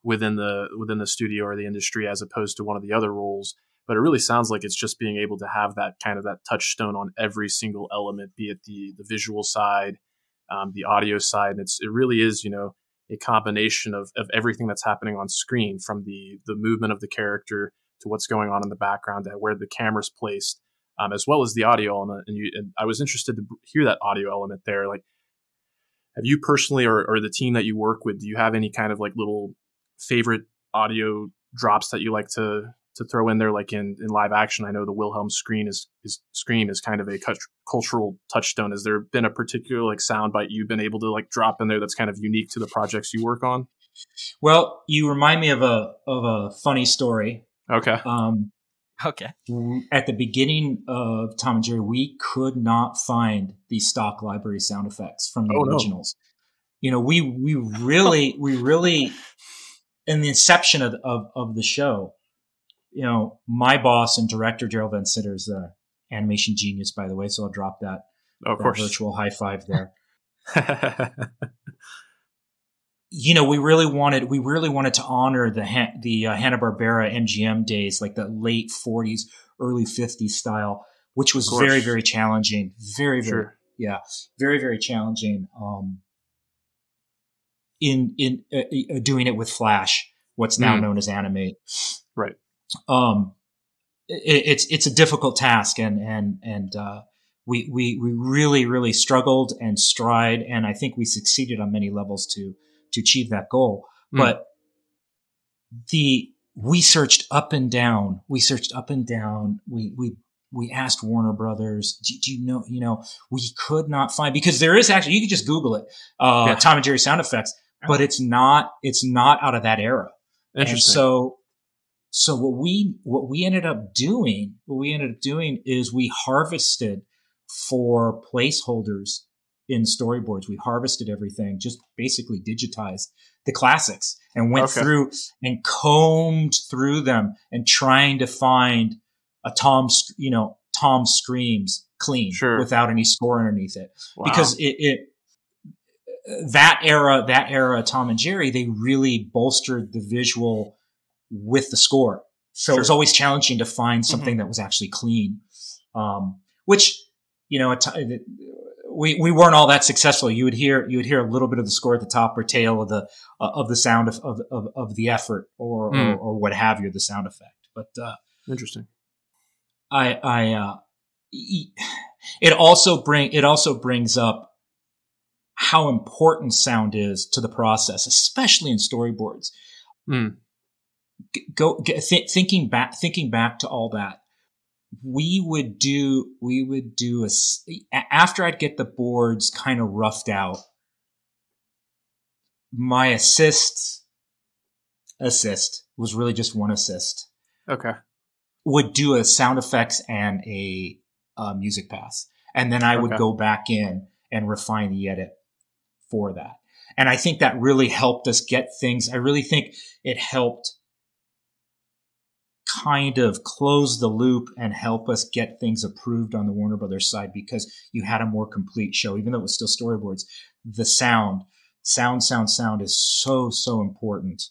within 0.02 0.36
the 0.36 0.68
within 0.78 0.98
the 0.98 1.06
studio 1.06 1.44
or 1.44 1.56
the 1.56 1.66
industry 1.66 2.06
as 2.08 2.22
opposed 2.22 2.56
to 2.56 2.64
one 2.64 2.76
of 2.76 2.82
the 2.82 2.92
other 2.92 3.12
roles. 3.12 3.54
But 3.92 3.98
it 3.98 4.00
really 4.00 4.20
sounds 4.20 4.48
like 4.48 4.64
it's 4.64 4.74
just 4.74 4.98
being 4.98 5.18
able 5.18 5.36
to 5.36 5.46
have 5.54 5.74
that 5.74 5.96
kind 6.02 6.16
of 6.16 6.24
that 6.24 6.38
touchstone 6.48 6.96
on 6.96 7.12
every 7.18 7.50
single 7.50 7.90
element, 7.92 8.32
be 8.34 8.44
it 8.44 8.60
the 8.64 8.94
the 8.96 9.04
visual 9.06 9.42
side, 9.42 9.98
um, 10.50 10.72
the 10.74 10.84
audio 10.84 11.18
side. 11.18 11.50
And 11.50 11.60
it's 11.60 11.76
it 11.78 11.90
really 11.90 12.22
is, 12.22 12.42
you 12.42 12.50
know, 12.50 12.74
a 13.10 13.18
combination 13.18 13.92
of, 13.92 14.10
of 14.16 14.30
everything 14.32 14.66
that's 14.66 14.82
happening 14.82 15.16
on 15.16 15.28
screen 15.28 15.78
from 15.78 16.04
the 16.06 16.38
the 16.46 16.54
movement 16.56 16.90
of 16.90 17.00
the 17.00 17.06
character 17.06 17.70
to 18.00 18.08
what's 18.08 18.26
going 18.26 18.48
on 18.48 18.62
in 18.64 18.70
the 18.70 18.76
background 18.76 19.26
to 19.26 19.32
where 19.32 19.54
the 19.54 19.66
camera's 19.66 20.08
placed 20.10 20.58
um, 20.98 21.12
as 21.12 21.26
well 21.26 21.42
as 21.42 21.52
the 21.52 21.64
audio 21.64 21.92
element 21.94 22.24
and 22.26 22.38
you 22.38 22.50
and 22.54 22.72
i 22.78 22.86
was 22.86 22.98
interested 22.98 23.36
to 23.36 23.42
hear 23.64 23.84
that 23.84 23.98
audio 24.02 24.30
element 24.30 24.62
there 24.64 24.88
like 24.88 25.02
have 26.16 26.24
you 26.24 26.38
personally 26.38 26.84
or, 26.84 27.04
or 27.04 27.20
the 27.20 27.30
team 27.30 27.52
that 27.52 27.64
you 27.64 27.76
work 27.76 28.04
with 28.04 28.20
do 28.20 28.26
you 28.26 28.36
have 28.36 28.54
any 28.54 28.70
kind 28.70 28.92
of 28.92 28.98
like 28.98 29.12
little 29.14 29.50
favorite 30.00 30.42
audio 30.74 31.28
drops 31.54 31.90
that 31.90 32.00
you 32.00 32.10
like 32.10 32.28
to 32.28 32.62
to 32.96 33.04
throw 33.04 33.28
in 33.28 33.38
there 33.38 33.50
like 33.52 33.72
in, 33.72 33.96
in 34.00 34.06
live 34.08 34.32
action 34.32 34.64
i 34.64 34.70
know 34.70 34.84
the 34.84 34.92
wilhelm 34.92 35.30
screen 35.30 35.66
is, 35.68 35.88
is 36.04 36.20
scream 36.32 36.68
is 36.70 36.80
kind 36.80 37.00
of 37.00 37.08
a 37.08 37.18
cult- 37.18 37.38
cultural 37.70 38.18
touchstone 38.32 38.70
has 38.70 38.82
there 38.84 39.00
been 39.00 39.24
a 39.24 39.30
particular 39.30 39.82
like 39.82 40.00
sound 40.00 40.32
bite 40.32 40.48
you've 40.50 40.68
been 40.68 40.80
able 40.80 40.98
to 41.00 41.10
like 41.10 41.30
drop 41.30 41.56
in 41.60 41.68
there 41.68 41.80
that's 41.80 41.94
kind 41.94 42.10
of 42.10 42.16
unique 42.20 42.48
to 42.50 42.58
the 42.60 42.66
projects 42.66 43.12
you 43.14 43.22
work 43.24 43.42
on 43.42 43.66
well 44.40 44.82
you 44.88 45.08
remind 45.08 45.40
me 45.40 45.50
of 45.50 45.62
a 45.62 45.92
of 46.06 46.24
a 46.24 46.50
funny 46.62 46.84
story 46.84 47.44
okay 47.70 47.98
um, 48.04 48.50
Okay. 49.04 49.30
at 49.90 50.06
the 50.06 50.12
beginning 50.12 50.84
of 50.86 51.36
Tom 51.36 51.56
and 51.56 51.64
Jerry, 51.64 51.80
we 51.80 52.16
could 52.20 52.56
not 52.56 52.96
find 52.96 53.54
the 53.68 53.80
stock 53.80 54.22
library 54.22 54.60
sound 54.60 54.86
effects 54.86 55.28
from 55.28 55.48
the 55.48 55.54
Oh, 55.58 55.64
no. 55.64 55.72
originals. 55.74 56.14
You 56.80 56.92
know, 56.92 57.00
we 57.00 57.20
we 57.20 57.56
really 57.56 58.36
we 58.38 58.56
really 58.56 59.10
in 60.06 60.20
the 60.20 60.28
inception 60.28 60.82
of, 60.82 60.94
of 61.02 61.26
of 61.34 61.56
the 61.56 61.64
show, 61.64 62.14
you 62.92 63.02
know, 63.02 63.40
my 63.46 63.80
boss 63.82 64.18
and 64.18 64.28
director 64.28 64.68
Darrell 64.68 64.90
Van 64.90 65.06
Citters 65.06 65.42
is 65.42 65.48
an 65.48 65.72
animation 66.10 66.54
genius, 66.56 66.92
by 66.92 67.08
the 67.08 67.14
way. 67.14 67.28
So 67.28 67.44
I'll 67.44 67.50
drop 67.50 67.80
that, 67.80 68.04
of 68.44 68.58
that 68.58 68.62
course 68.62 68.80
virtual 68.80 69.14
high 69.14 69.30
five 69.30 69.64
there. 69.66 69.92
you 73.10 73.34
know, 73.34 73.44
we 73.44 73.58
really 73.58 73.86
wanted 73.86 74.24
we 74.24 74.38
really 74.38 74.68
wanted 74.68 74.94
to 74.94 75.02
honor 75.02 75.50
the 75.50 75.64
Han- 75.64 76.00
the 76.02 76.26
uh, 76.26 76.34
Hanna 76.34 76.58
Barbera 76.58 77.12
MGM 77.12 77.66
days, 77.66 78.00
like 78.00 78.14
the 78.14 78.28
late 78.28 78.70
'40s, 78.86 79.22
early 79.60 79.84
'50s 79.84 80.30
style, 80.30 80.84
which 81.14 81.34
was 81.34 81.48
very 81.48 81.80
very 81.80 82.02
challenging, 82.02 82.72
very 82.96 83.20
very 83.20 83.30
sure 83.30 83.58
yeah, 83.78 83.98
very 84.38 84.58
very 84.58 84.78
challenging. 84.78 85.48
Um, 85.60 85.98
in 87.80 88.14
in 88.18 88.44
uh, 88.52 88.58
uh, 88.58 89.00
doing 89.02 89.26
it 89.26 89.36
with 89.36 89.50
Flash, 89.50 90.10
what's 90.36 90.58
now 90.58 90.76
Mm. 90.76 90.82
known 90.82 90.98
as 90.98 91.08
Animate, 91.08 91.56
right 92.16 92.34
um, 92.88 93.34
it, 94.08 94.42
it's 94.46 94.66
it's 94.70 94.86
a 94.86 94.94
difficult 94.94 95.36
task, 95.36 95.78
and 95.78 96.00
and 96.00 96.38
and 96.42 96.76
uh, 96.76 97.02
we 97.46 97.68
we 97.72 97.98
we 97.98 98.12
really 98.12 98.66
really 98.66 98.92
struggled 98.92 99.52
and 99.60 99.78
stride, 99.78 100.42
and 100.42 100.66
I 100.66 100.72
think 100.72 100.96
we 100.96 101.04
succeeded 101.04 101.60
on 101.60 101.72
many 101.72 101.90
levels 101.90 102.26
to 102.34 102.54
to 102.92 103.00
achieve 103.00 103.30
that 103.30 103.48
goal. 103.50 103.86
Mm. 104.14 104.18
But 104.18 104.46
the 105.90 106.30
we 106.54 106.80
searched 106.80 107.26
up 107.30 107.52
and 107.52 107.70
down, 107.70 108.20
we 108.28 108.40
searched 108.40 108.72
up 108.74 108.90
and 108.90 109.06
down, 109.06 109.60
we 109.68 109.92
we 109.96 110.16
we 110.52 110.70
asked 110.70 111.02
Warner 111.02 111.32
Brothers, 111.32 111.98
do, 112.06 112.14
do 112.22 112.32
you 112.32 112.44
know, 112.44 112.64
you 112.68 112.80
know, 112.80 113.02
we 113.30 113.40
could 113.56 113.88
not 113.88 114.12
find 114.12 114.34
because 114.34 114.60
there 114.60 114.76
is 114.76 114.90
actually 114.90 115.14
you 115.14 115.20
can 115.20 115.28
just 115.28 115.46
Google 115.46 115.76
it, 115.76 115.84
uh, 116.20 116.44
Yeah. 116.48 116.54
Tom 116.56 116.76
and 116.76 116.84
Jerry 116.84 116.98
sound 116.98 117.20
effects, 117.20 117.54
but 117.86 118.00
it's 118.00 118.20
not 118.20 118.70
it's 118.82 119.04
not 119.04 119.38
out 119.42 119.54
of 119.54 119.62
that 119.62 119.80
era. 119.80 120.08
And 120.54 120.78
so, 120.78 121.38
so 122.14 122.36
what 122.36 122.58
we 122.60 122.94
what 123.04 123.28
we 123.30 123.42
ended 123.42 123.64
up 123.64 123.94
doing, 123.94 124.56
what 124.66 124.76
we 124.76 124.92
ended 124.92 125.12
up 125.12 125.20
doing 125.22 125.62
is 125.64 125.94
we 125.94 126.12
harvested 126.14 127.00
for 127.68 128.22
placeholders 128.32 129.20
in 129.66 129.84
storyboards. 129.84 130.46
We 130.46 130.58
harvested 130.62 131.08
everything, 131.08 131.58
just 131.58 131.78
basically 131.96 132.38
digitized 132.46 133.08
the 133.46 133.52
classics 133.52 134.18
and 134.34 134.52
went 134.52 134.64
Okay. 134.70 134.82
through 134.82 135.10
and 135.42 135.64
combed 135.64 136.52
through 136.70 137.00
them 137.00 137.34
and 137.50 137.66
trying 137.66 138.18
to 138.18 138.26
find 138.26 138.96
a 139.44 139.50
Tom, 139.50 139.88
you 140.18 140.30
know, 140.30 140.58
Tom 140.78 141.06
screams 141.06 141.86
clean 141.98 142.30
Sure. 142.30 142.58
without 142.58 142.90
any 142.90 143.04
score 143.04 143.38
underneath 143.38 143.76
it 143.76 143.90
Wow. 144.18 144.24
because 144.24 144.54
it, 144.58 144.76
it 144.78 145.00
that 146.52 146.80
era 146.84 147.24
that 147.26 147.50
era 147.50 147.82
tom 147.82 148.08
and 148.10 148.18
jerry 148.18 148.50
they 148.50 148.68
really 148.68 149.28
bolstered 149.32 149.92
the 149.92 150.04
visual 150.08 150.76
with 151.32 151.70
the 151.70 151.76
score 151.76 152.22
so 152.52 152.74
it 152.74 152.78
was 152.78 152.90
always 152.90 153.12
challenging 153.12 153.58
to 153.58 153.64
find 153.64 154.04
something 154.06 154.36
that 154.36 154.46
was 154.46 154.58
actually 154.58 154.88
clean 154.88 155.40
um, 155.94 156.40
which 156.66 156.96
you 157.48 157.58
know 157.58 157.74
ti- 157.74 158.20
we, 158.94 159.18
we 159.18 159.30
weren't 159.30 159.54
all 159.54 159.66
that 159.66 159.82
successful 159.82 160.30
you 160.30 160.44
would 160.44 160.54
hear 160.54 160.86
you 160.88 160.98
would 160.98 161.06
hear 161.06 161.26
a 161.26 161.30
little 161.30 161.48
bit 161.48 161.58
of 161.58 161.64
the 161.64 161.70
score 161.70 161.94
at 161.94 162.00
the 162.00 162.06
top 162.06 162.36
or 162.36 162.42
tail 162.44 162.82
of 162.82 162.88
the 162.88 163.08
uh, 163.40 163.50
of 163.54 163.68
the 163.68 163.76
sound 163.76 164.08
of, 164.08 164.20
of, 164.22 164.40
of, 164.50 164.68
of 164.76 164.94
the 164.94 165.08
effort 165.08 165.48
or, 165.58 165.88
or 165.88 165.92
Mm. 165.92 166.18
or 166.20 166.38
what 166.38 166.52
have 166.52 166.80
you 166.80 166.90
the 166.90 167.00
sound 167.00 167.26
effect 167.26 167.56
but 167.74 167.88
uh, 168.00 168.14
interesting 168.48 168.86
I, 169.90 170.14
I, 170.24 170.52
uh, 170.54 170.76
it 172.40 172.52
also 172.52 173.02
bring, 173.02 173.32
it 173.32 173.44
also 173.44 173.78
brings 173.78 174.16
up 174.16 174.52
how 175.54 175.88
important 175.90 176.54
sound 176.54 176.94
is 176.94 177.26
to 177.32 177.40
the 177.40 177.48
process, 177.48 178.06
especially 178.06 178.70
in 178.70 178.78
storyboards. 178.78 179.50
Mm. 180.08 180.36
Go, 181.54 181.80
g- 181.84 182.00
th- 182.00 182.30
thinking 182.30 182.68
back, 182.68 182.94
thinking 182.98 183.30
back 183.30 183.58
to 183.60 183.68
all 183.68 183.90
that, 183.90 184.22
we 185.02 185.42
would 185.44 185.78
do, 185.78 186.32
we 186.40 186.64
would 186.64 186.94
do 186.96 187.24
a, 187.24 187.28
a- 187.94 188.06
after 188.14 188.44
I'd 188.44 188.58
get 188.58 188.76
the 188.76 188.84
boards 188.84 189.50
kind 189.50 189.80
of 189.80 189.88
roughed 189.90 190.28
out, 190.28 190.58
my 192.72 193.08
assist, 193.08 194.04
assist 195.20 195.84
was 195.96 196.14
really 196.14 196.32
just 196.32 196.54
one 196.54 196.70
assist 196.70 197.28
okay 197.68 197.92
would 198.64 198.92
do 198.92 199.14
a 199.14 199.24
sound 199.24 199.58
effects 199.58 200.02
and 200.08 200.40
a, 200.46 200.98
uh 201.36 201.54
music 201.54 201.88
pass. 201.88 202.28
And 202.54 202.72
then 202.72 202.82
I 202.84 202.96
would 202.96 203.12
Okay. 203.12 203.18
go 203.18 203.32
back 203.32 203.64
in 203.68 204.06
and 204.30 204.48
refine 204.48 204.90
the 204.90 205.08
edit 205.08 205.30
for 206.10 206.32
that. 206.34 206.56
And 206.96 207.08
I 207.08 207.16
think 207.16 207.38
that 207.40 207.60
really 207.60 207.88
helped 207.88 208.28
us 208.28 208.40
get 208.40 208.68
things. 208.80 209.08
I 209.08 209.16
really 209.16 209.42
think 209.42 209.74
it 210.04 210.18
helped 210.18 210.72
kind 212.84 213.18
of 213.18 213.42
close 213.44 213.98
the 214.00 214.08
loop 214.08 214.48
and 214.56 214.72
help 214.72 215.08
us 215.08 215.28
get 215.32 215.58
things 215.60 215.84
approved 215.84 216.34
on 216.34 216.46
the 216.46 216.52
Warner 216.52 216.76
Brothers 216.76 217.10
side 217.10 217.32
because 217.32 217.72
you 217.92 218.04
had 218.04 218.20
a 218.20 218.26
more 218.26 218.46
complete 218.46 218.94
show, 218.94 219.16
even 219.16 219.32
though 219.32 219.38
it 219.38 219.42
was 219.42 219.54
still 219.54 219.68
storyboards. 219.68 220.22
The 220.64 220.84
sound, 220.84 221.42
sound, 221.82 222.22
sound, 222.22 222.50
sound 222.50 222.82
is 222.82 222.96
so, 222.96 223.50
so 223.50 223.80
important. 223.80 224.42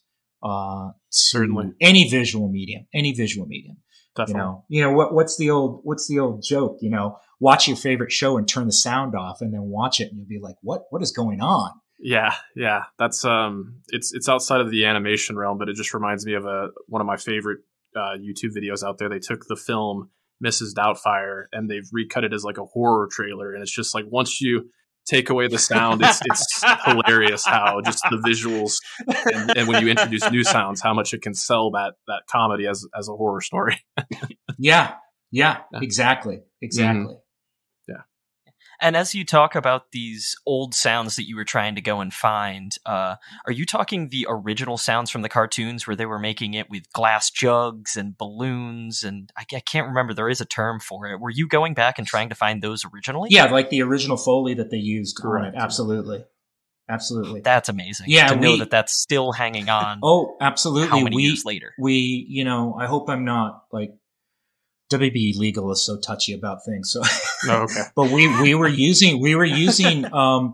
Uh, 0.43 0.91
Certainly. 1.09 1.73
any 1.79 2.09
visual 2.09 2.49
medium, 2.49 2.87
any 2.93 3.13
visual 3.13 3.47
medium. 3.47 3.77
definitely 4.15 4.39
You 4.39 4.43
know, 4.43 4.65
you 4.69 4.81
know 4.81 4.91
what? 4.91 5.13
What's 5.13 5.37
the 5.37 5.49
old? 5.49 5.81
What's 5.83 6.07
the 6.07 6.19
old 6.19 6.43
joke? 6.43 6.77
You 6.81 6.89
know, 6.89 7.17
watch 7.39 7.67
your 7.67 7.77
favorite 7.77 8.11
show 8.11 8.37
and 8.37 8.47
turn 8.47 8.65
the 8.65 8.73
sound 8.73 9.15
off, 9.15 9.41
and 9.41 9.53
then 9.53 9.61
watch 9.63 9.99
it, 9.99 10.09
and 10.09 10.17
you'll 10.17 10.27
be 10.27 10.39
like, 10.39 10.55
"What? 10.61 10.85
What 10.89 11.03
is 11.03 11.11
going 11.11 11.41
on?" 11.41 11.71
Yeah, 11.99 12.33
yeah, 12.55 12.85
that's 12.97 13.23
um, 13.23 13.81
it's 13.89 14.11
it's 14.13 14.27
outside 14.27 14.59
of 14.59 14.71
the 14.71 14.85
animation 14.85 15.37
realm, 15.37 15.59
but 15.59 15.69
it 15.69 15.75
just 15.75 15.93
reminds 15.93 16.25
me 16.25 16.33
of 16.33 16.45
a 16.45 16.69
one 16.87 17.01
of 17.01 17.05
my 17.05 17.17
favorite 17.17 17.59
uh, 17.95 18.17
YouTube 18.17 18.55
videos 18.57 18.83
out 18.87 18.97
there. 18.97 19.09
They 19.09 19.19
took 19.19 19.45
the 19.47 19.55
film 19.55 20.09
Mrs. 20.43 20.73
Doubtfire 20.75 21.45
and 21.51 21.69
they've 21.69 21.87
recut 21.91 22.23
it 22.23 22.33
as 22.33 22.43
like 22.43 22.57
a 22.57 22.65
horror 22.65 23.07
trailer, 23.11 23.53
and 23.53 23.61
it's 23.61 23.73
just 23.73 23.93
like 23.93 24.05
once 24.09 24.41
you 24.41 24.69
take 25.07 25.29
away 25.29 25.47
the 25.47 25.57
sound, 25.57 26.01
it's 26.03 26.19
it's 26.25 26.63
hilarious 26.85 27.45
how 27.45 27.81
just 27.81 28.03
the 28.09 28.17
visuals 28.17 28.75
and, 29.33 29.57
and 29.57 29.67
when 29.67 29.81
you 29.83 29.89
introduce 29.89 30.29
new 30.31 30.43
sounds, 30.43 30.81
how 30.81 30.93
much 30.93 31.13
it 31.13 31.21
can 31.21 31.33
sell 31.33 31.71
that 31.71 31.93
that 32.07 32.23
comedy 32.31 32.67
as 32.67 32.85
as 32.97 33.07
a 33.09 33.13
horror 33.13 33.41
story. 33.41 33.77
Yeah, 34.57 34.93
Yeah, 35.31 35.57
Yeah. 35.71 35.79
exactly. 35.81 36.41
Exactly. 36.61 37.15
And 38.81 38.95
as 38.95 39.13
you 39.13 39.23
talk 39.23 39.55
about 39.55 39.91
these 39.91 40.35
old 40.45 40.73
sounds 40.73 41.15
that 41.15 41.27
you 41.27 41.35
were 41.35 41.45
trying 41.45 41.75
to 41.75 41.81
go 41.81 42.01
and 42.01 42.11
find, 42.11 42.75
uh, 42.85 43.15
are 43.45 43.51
you 43.51 43.65
talking 43.65 44.09
the 44.09 44.25
original 44.27 44.77
sounds 44.77 45.11
from 45.11 45.21
the 45.21 45.29
cartoons 45.29 45.85
where 45.85 45.95
they 45.95 46.07
were 46.07 46.19
making 46.19 46.55
it 46.55 46.67
with 46.69 46.91
glass 46.91 47.29
jugs 47.29 47.95
and 47.95 48.17
balloons? 48.17 49.03
And 49.03 49.31
I, 49.37 49.45
I 49.53 49.59
can't 49.59 49.87
remember. 49.87 50.15
There 50.15 50.29
is 50.29 50.41
a 50.41 50.45
term 50.45 50.79
for 50.79 51.05
it. 51.05 51.19
Were 51.19 51.29
you 51.29 51.47
going 51.47 51.75
back 51.75 51.99
and 51.99 52.07
trying 52.07 52.29
to 52.29 52.35
find 52.35 52.61
those 52.61 52.83
originally? 52.91 53.29
Yeah, 53.31 53.45
like 53.45 53.69
the 53.69 53.83
original 53.83 54.17
Foley 54.17 54.55
that 54.55 54.71
they 54.71 54.77
used 54.77 55.17
Correct. 55.17 55.55
it. 55.55 55.59
Absolutely. 55.59 56.25
Absolutely. 56.89 57.39
That's 57.39 57.69
amazing. 57.69 58.07
Yeah, 58.09 58.27
to 58.27 58.35
know 58.35 58.57
that 58.57 58.69
that's 58.69 58.93
still 58.93 59.31
hanging 59.31 59.69
on. 59.69 59.99
oh, 60.03 60.35
absolutely. 60.41 60.89
how 60.89 60.99
many 60.99 61.15
we, 61.15 61.23
years 61.23 61.45
later? 61.45 61.73
we, 61.79 62.25
you 62.27 62.43
know, 62.43 62.75
I 62.77 62.87
hope 62.87 63.09
I'm 63.09 63.23
not 63.23 63.63
like 63.71 63.91
WB 64.91 65.35
legal 65.37 65.71
is 65.71 65.85
so 65.85 65.97
touchy 65.99 66.33
about 66.33 66.59
things. 66.65 66.91
So, 66.91 67.01
Oh, 67.49 67.63
okay. 67.63 67.83
but 67.95 68.11
we, 68.11 68.27
we 68.41 68.53
were 68.55 68.67
using, 68.67 69.21
we 69.21 69.35
were 69.35 69.45
using, 69.45 70.11
um, 70.13 70.53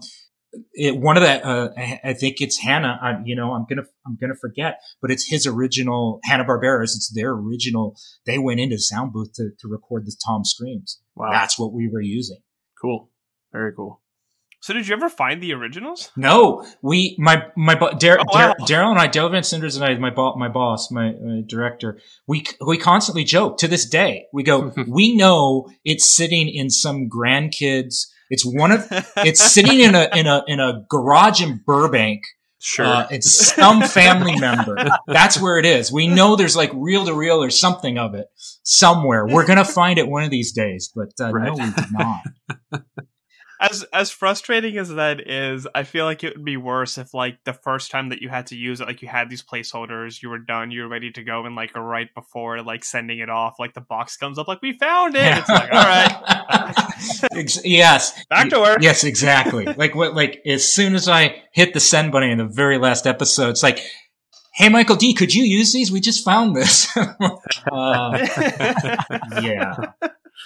it, 0.73 0.97
one 0.97 1.17
of 1.17 1.23
the, 1.23 1.45
uh, 1.45 1.69
I 2.03 2.13
think 2.13 2.37
it's 2.39 2.57
Hanna. 2.57 2.97
I, 3.01 3.21
you 3.25 3.35
know, 3.35 3.53
I'm 3.53 3.65
gonna, 3.69 3.83
I'm 4.05 4.17
gonna 4.19 4.35
forget, 4.39 4.79
but 5.01 5.11
it's 5.11 5.27
his 5.27 5.45
original 5.45 6.19
Hanna 6.23 6.45
Barbera's. 6.45 6.95
It's 6.95 7.11
their 7.13 7.31
original. 7.31 7.95
They 8.25 8.37
went 8.39 8.59
into 8.59 8.75
the 8.77 8.81
sound 8.81 9.11
booth 9.13 9.33
to, 9.33 9.49
to 9.59 9.67
record 9.67 10.05
the 10.05 10.15
Tom 10.25 10.45
screams. 10.45 10.99
Wow. 11.15 11.31
That's 11.31 11.59
what 11.59 11.73
we 11.73 11.89
were 11.89 12.01
using. 12.01 12.39
cool. 12.81 13.09
Very 13.51 13.73
cool. 13.73 14.01
So 14.59 14.73
did 14.73 14.87
you 14.87 14.95
ever 14.95 15.07
find 15.07 15.41
the 15.41 15.53
originals? 15.53 16.11
No, 16.17 16.65
we 16.81 17.15
my 17.19 17.45
my 17.55 17.75
bo- 17.75 17.93
Dar- 17.97 18.19
Oh, 18.19 18.23
wow. 18.33 18.53
Darrell 18.65 18.89
and 18.91 18.99
I, 18.99 19.07
Darrell 19.07 19.29
Van 19.29 19.43
Citters 19.43 19.75
and 19.75 19.85
I, 19.85 19.95
my 19.97 20.09
bo- 20.09 20.35
my 20.35 20.49
boss, 20.49 20.89
my, 20.91 21.13
my 21.13 21.43
director, 21.45 21.99
we 22.27 22.43
we 22.65 22.77
constantly 22.77 23.23
joke 23.23 23.57
to 23.59 23.67
this 23.67 23.87
day. 23.87 24.25
We 24.33 24.43
go, 24.43 24.73
we 24.87 25.15
know 25.15 25.69
it's 25.85 26.09
sitting 26.09 26.49
in 26.49 26.69
some 26.69 27.07
grandkids. 27.07 28.07
It's 28.29 28.43
one 28.45 28.71
of 28.71 28.87
it's 29.17 29.39
sitting 29.53 29.79
in 29.79 29.95
a 29.95 30.09
in 30.13 30.27
a 30.27 30.43
in 30.47 30.59
a 30.59 30.83
garage 30.89 31.41
in 31.41 31.61
Burbank. 31.65 32.23
Sure. 32.59 32.85
Uh, 32.87 33.07
it's 33.11 33.29
some 33.53 33.83
family 33.83 34.35
member. 34.39 34.75
That's 35.07 35.39
where 35.39 35.59
it 35.59 35.65
is. 35.65 35.91
We 35.91 36.07
know 36.07 36.35
there's 36.35 36.55
like 36.55 36.71
reel 36.73 37.05
to 37.05 37.13
reel 37.13 37.41
or 37.41 37.51
something 37.51 37.99
of 37.99 38.15
it 38.15 38.25
somewhere. 38.63 39.27
We're 39.27 39.45
gonna 39.45 39.63
find 39.63 39.99
it 39.99 40.07
one 40.09 40.23
of 40.23 40.31
these 40.31 40.51
days, 40.53 40.91
but 40.93 41.11
uh, 41.21 41.29
no, 41.31 41.53
we 41.53 41.71
did 41.71 41.85
not. 41.93 42.81
As 43.59 43.83
as 43.91 44.11
frustrating 44.11 44.77
as 44.77 44.89
that 44.89 45.27
is, 45.27 45.67
I 45.73 45.83
feel 45.83 46.05
like 46.05 46.23
it 46.23 46.35
would 46.35 46.45
be 46.45 46.57
worse 46.57 46.97
if 46.97 47.13
like 47.13 47.43
the 47.43 47.53
first 47.53 47.89
time 47.89 48.09
that 48.09 48.21
you 48.21 48.29
had 48.29 48.47
to 48.47 48.55
use 48.55 48.81
it, 48.81 48.87
like 48.87 49.01
you 49.01 49.07
had 49.07 49.29
these 49.29 49.43
placeholders, 49.43 50.21
you 50.21 50.29
were 50.29 50.37
done, 50.37 50.69
you 50.69 50.83
were 50.83 50.87
ready 50.87 51.11
to 51.11 51.23
go, 51.23 51.43
and 51.45 51.55
like 51.55 51.75
right 51.75 52.13
before 52.13 52.61
like 52.61 52.83
sending 52.83 53.19
it 53.19 53.29
off, 53.29 53.55
like 53.59 53.73
the 53.73 53.81
box 53.81 54.15
comes 54.15 54.37
up, 54.37 54.47
like 54.47 54.61
we 54.61 54.77
found 54.77 55.15
it. 55.15 55.37
It's 55.37 55.49
like, 55.49 55.71
all 55.71 55.83
right, 55.83 57.27
Ex- 57.33 57.65
yes. 57.65 58.23
back 58.29 58.49
to 58.49 58.59
work. 58.59 58.79
Yes, 58.81 59.03
exactly. 59.03 59.65
like 59.65 59.95
what? 59.95 60.13
Like 60.13 60.41
as 60.45 60.67
soon 60.71 60.95
as 60.95 61.07
I 61.09 61.41
hit 61.53 61.73
the 61.73 61.79
send 61.79 62.11
button 62.11 62.29
in 62.29 62.37
the 62.37 62.45
very 62.45 62.77
last 62.77 63.07
episode, 63.07 63.49
it's 63.49 63.63
like, 63.63 63.79
"Hey, 64.53 64.69
Michael 64.69 64.95
D, 64.95 65.13
could 65.13 65.33
you 65.33 65.43
use 65.43 65.73
these? 65.73 65.91
We 65.91 65.99
just 65.99 66.23
found 66.23 66.55
this." 66.55 66.95
uh, 66.97 67.17
yeah, 69.41 69.75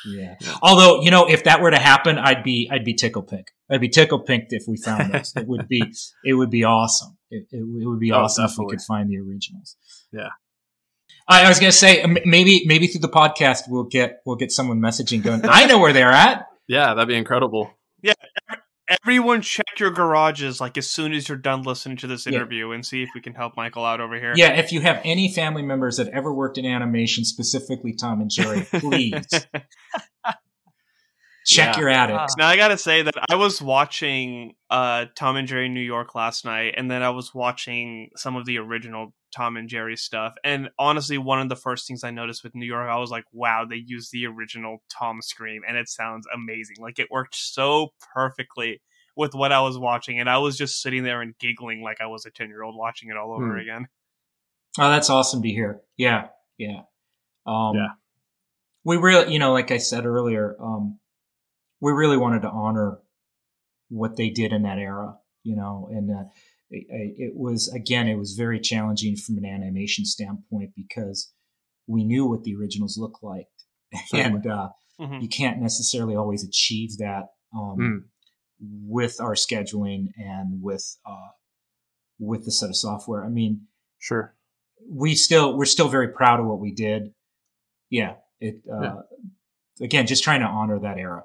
yeah. 0.05 0.35
Although 0.61 1.01
you 1.01 1.11
know, 1.11 1.27
if 1.27 1.43
that 1.45 1.61
were 1.61 1.71
to 1.71 1.79
happen, 1.79 2.17
I'd 2.17 2.43
be 2.43 2.69
I'd 2.71 2.83
be 2.85 2.93
tickle 2.93 3.23
pink. 3.23 3.47
I'd 3.69 3.81
be 3.81 3.89
tickle 3.89 4.19
pink 4.19 4.45
if 4.49 4.63
we 4.67 4.77
found 4.77 5.13
this. 5.13 5.33
It 5.35 5.47
would 5.47 5.67
be 5.67 5.83
it 6.25 6.33
would 6.33 6.49
be 6.49 6.63
awesome. 6.63 7.17
It, 7.29 7.47
it, 7.51 7.57
it 7.59 7.87
would 7.87 7.99
be 7.99 8.11
Oh, 8.11 8.21
awesome 8.21 8.45
if 8.45 8.57
we 8.57 8.67
could 8.67 8.81
find 8.81 9.09
the 9.09 9.17
originals. 9.17 9.75
Yeah. 10.11 10.29
I, 11.27 11.45
I 11.45 11.49
was 11.49 11.59
gonna 11.59 11.71
say 11.71 12.05
maybe 12.25 12.63
maybe 12.65 12.87
through 12.87 13.01
the 13.01 13.09
podcast 13.09 13.63
we'll 13.69 13.83
get 13.83 14.21
we'll 14.25 14.35
get 14.35 14.51
someone 14.51 14.79
messaging 14.79 15.23
going. 15.23 15.41
I 15.45 15.65
know 15.65 15.79
where 15.79 15.93
they're 15.93 16.11
at. 16.11 16.45
yeah, 16.67 16.93
that'd 16.93 17.07
be 17.07 17.15
incredible. 17.15 17.71
Everyone, 19.03 19.41
check 19.41 19.79
your 19.79 19.91
garages 19.91 20.59
like 20.59 20.77
as 20.77 20.89
soon 20.89 21.13
as 21.13 21.29
you're 21.29 21.37
done 21.37 21.63
listening 21.63 21.97
to 21.97 22.07
this 22.07 22.25
Yeah. 22.25 22.33
interview, 22.33 22.71
and 22.71 22.85
see 22.85 23.03
if 23.03 23.09
we 23.15 23.21
can 23.21 23.33
help 23.33 23.55
Michael 23.55 23.85
out 23.85 24.01
over 24.01 24.15
here. 24.19 24.33
Yeah, 24.35 24.53
if 24.53 24.71
you 24.71 24.81
have 24.81 24.99
any 25.05 25.33
family 25.33 25.61
members 25.61 25.97
that 25.97 26.09
ever 26.09 26.33
worked 26.33 26.57
in 26.57 26.65
animation, 26.65 27.23
specifically 27.23 27.93
Tom 27.93 28.19
and 28.21 28.29
Jerry, 28.29 28.65
please 28.79 29.27
check 31.45 31.75
Yeah. 31.75 31.79
your 31.79 31.89
attics. 31.89 32.33
Now 32.37 32.47
I 32.47 32.57
gotta 32.57 32.77
say 32.77 33.01
that 33.03 33.13
I 33.29 33.35
was 33.35 33.61
watching 33.61 34.55
uh, 34.69 35.05
Tom 35.15 35.37
and 35.37 35.47
Jerry 35.47 35.69
New 35.69 35.79
York 35.81 36.13
last 36.13 36.43
night, 36.43 36.73
and 36.75 36.91
then 36.91 37.01
I 37.01 37.09
was 37.11 37.33
watching 37.33 38.09
some 38.17 38.35
of 38.35 38.45
the 38.45 38.57
original 38.57 39.13
Tom 39.31 39.57
and 39.57 39.67
Jerry 39.69 39.95
stuff. 39.97 40.35
And 40.43 40.69
honestly, 40.77 41.17
one 41.17 41.39
of 41.41 41.49
the 41.49 41.55
first 41.55 41.87
things 41.87 42.03
I 42.03 42.11
noticed 42.11 42.43
with 42.43 42.55
New 42.55 42.65
York, 42.65 42.89
I 42.89 42.97
was 42.97 43.11
like, 43.11 43.25
"Wow, 43.31 43.65
they 43.69 43.77
used 43.77 44.11
the 44.11 44.27
original 44.27 44.83
Tom 44.89 45.21
scream, 45.21 45.61
and 45.67 45.77
it 45.77 45.89
sounds 45.89 46.27
amazing. 46.33 46.77
Like 46.79 46.99
it 46.99 47.09
worked 47.11 47.35
so 47.35 47.93
perfectly 48.13 48.81
with 49.15 49.33
what 49.33 49.51
I 49.51 49.61
was 49.61 49.77
watching." 49.77 50.19
And 50.19 50.29
I 50.29 50.37
was 50.37 50.57
just 50.57 50.81
sitting 50.81 51.03
there 51.03 51.21
and 51.21 51.37
giggling 51.39 51.81
like 51.81 52.01
I 52.01 52.07
was 52.07 52.25
a 52.25 52.31
ten 52.31 52.49
year 52.49 52.63
old 52.63 52.75
watching 52.77 53.09
it 53.09 53.17
all 53.17 53.33
over 53.33 53.53
Hmm. 53.53 53.59
again. 53.59 53.87
Oh, 54.79 54.89
that's 54.89 55.09
awesome 55.09 55.41
to 55.41 55.49
hear. 55.49 55.81
Yeah, 55.97 56.29
yeah. 56.57 56.83
Um, 57.45 57.75
Yeah. 57.75 57.87
We 58.83 58.97
really, 58.97 59.31
you 59.33 59.37
know, 59.37 59.51
like 59.53 59.69
I 59.69 59.77
said 59.77 60.05
earlier, 60.05 60.55
um, 60.59 60.99
we 61.81 61.91
really 61.91 62.17
wanted 62.17 62.41
to 62.43 62.49
honor 62.49 62.99
what 63.89 64.15
they 64.15 64.29
did 64.29 64.53
in 64.53 64.63
that 64.63 64.79
era, 64.79 65.17
you 65.43 65.55
know, 65.55 65.87
and 65.91 66.09
uh, 66.09 66.23
it, 66.71 67.15
it 67.17 67.33
was 67.35 67.71
again, 67.73 68.07
it 68.07 68.15
was 68.17 68.33
very 68.33 68.59
challenging 68.59 69.15
from 69.15 69.37
an 69.37 69.45
animation 69.45 70.05
standpoint 70.05 70.71
because 70.75 71.31
we 71.87 72.03
knew 72.03 72.25
what 72.25 72.43
the 72.43 72.55
originals 72.55 72.97
looked 72.97 73.21
like, 73.23 73.47
and 74.13 74.45
uh, 74.47 74.69
Mhm. 74.99 75.21
you 75.21 75.27
can't 75.29 75.59
necessarily 75.61 76.15
always 76.15 76.43
achieve 76.43 76.97
that 76.97 77.29
um, 77.55 77.77
Mm. 77.79 78.03
with 78.61 79.19
our 79.19 79.33
scheduling 79.33 80.07
and 80.17 80.61
with 80.61 80.97
uh, 81.05 81.29
with 82.19 82.45
the 82.45 82.51
set 82.51 82.69
of 82.69 82.75
software. 82.75 83.25
I 83.25 83.29
mean, 83.29 83.67
Sure. 83.99 84.35
we 84.87 85.15
still 85.15 85.57
we're 85.57 85.65
still 85.65 85.89
very 85.89 86.09
proud 86.09 86.39
of 86.39 86.45
what 86.45 86.59
we 86.59 86.71
did. 86.73 87.13
Yeah, 87.89 88.15
it 88.39 88.61
uh, 88.71 88.81
Yeah. 88.81 89.01
again 89.81 90.05
just 90.07 90.23
trying 90.23 90.41
to 90.41 90.45
honor 90.47 90.79
that 90.79 90.97
era. 90.99 91.23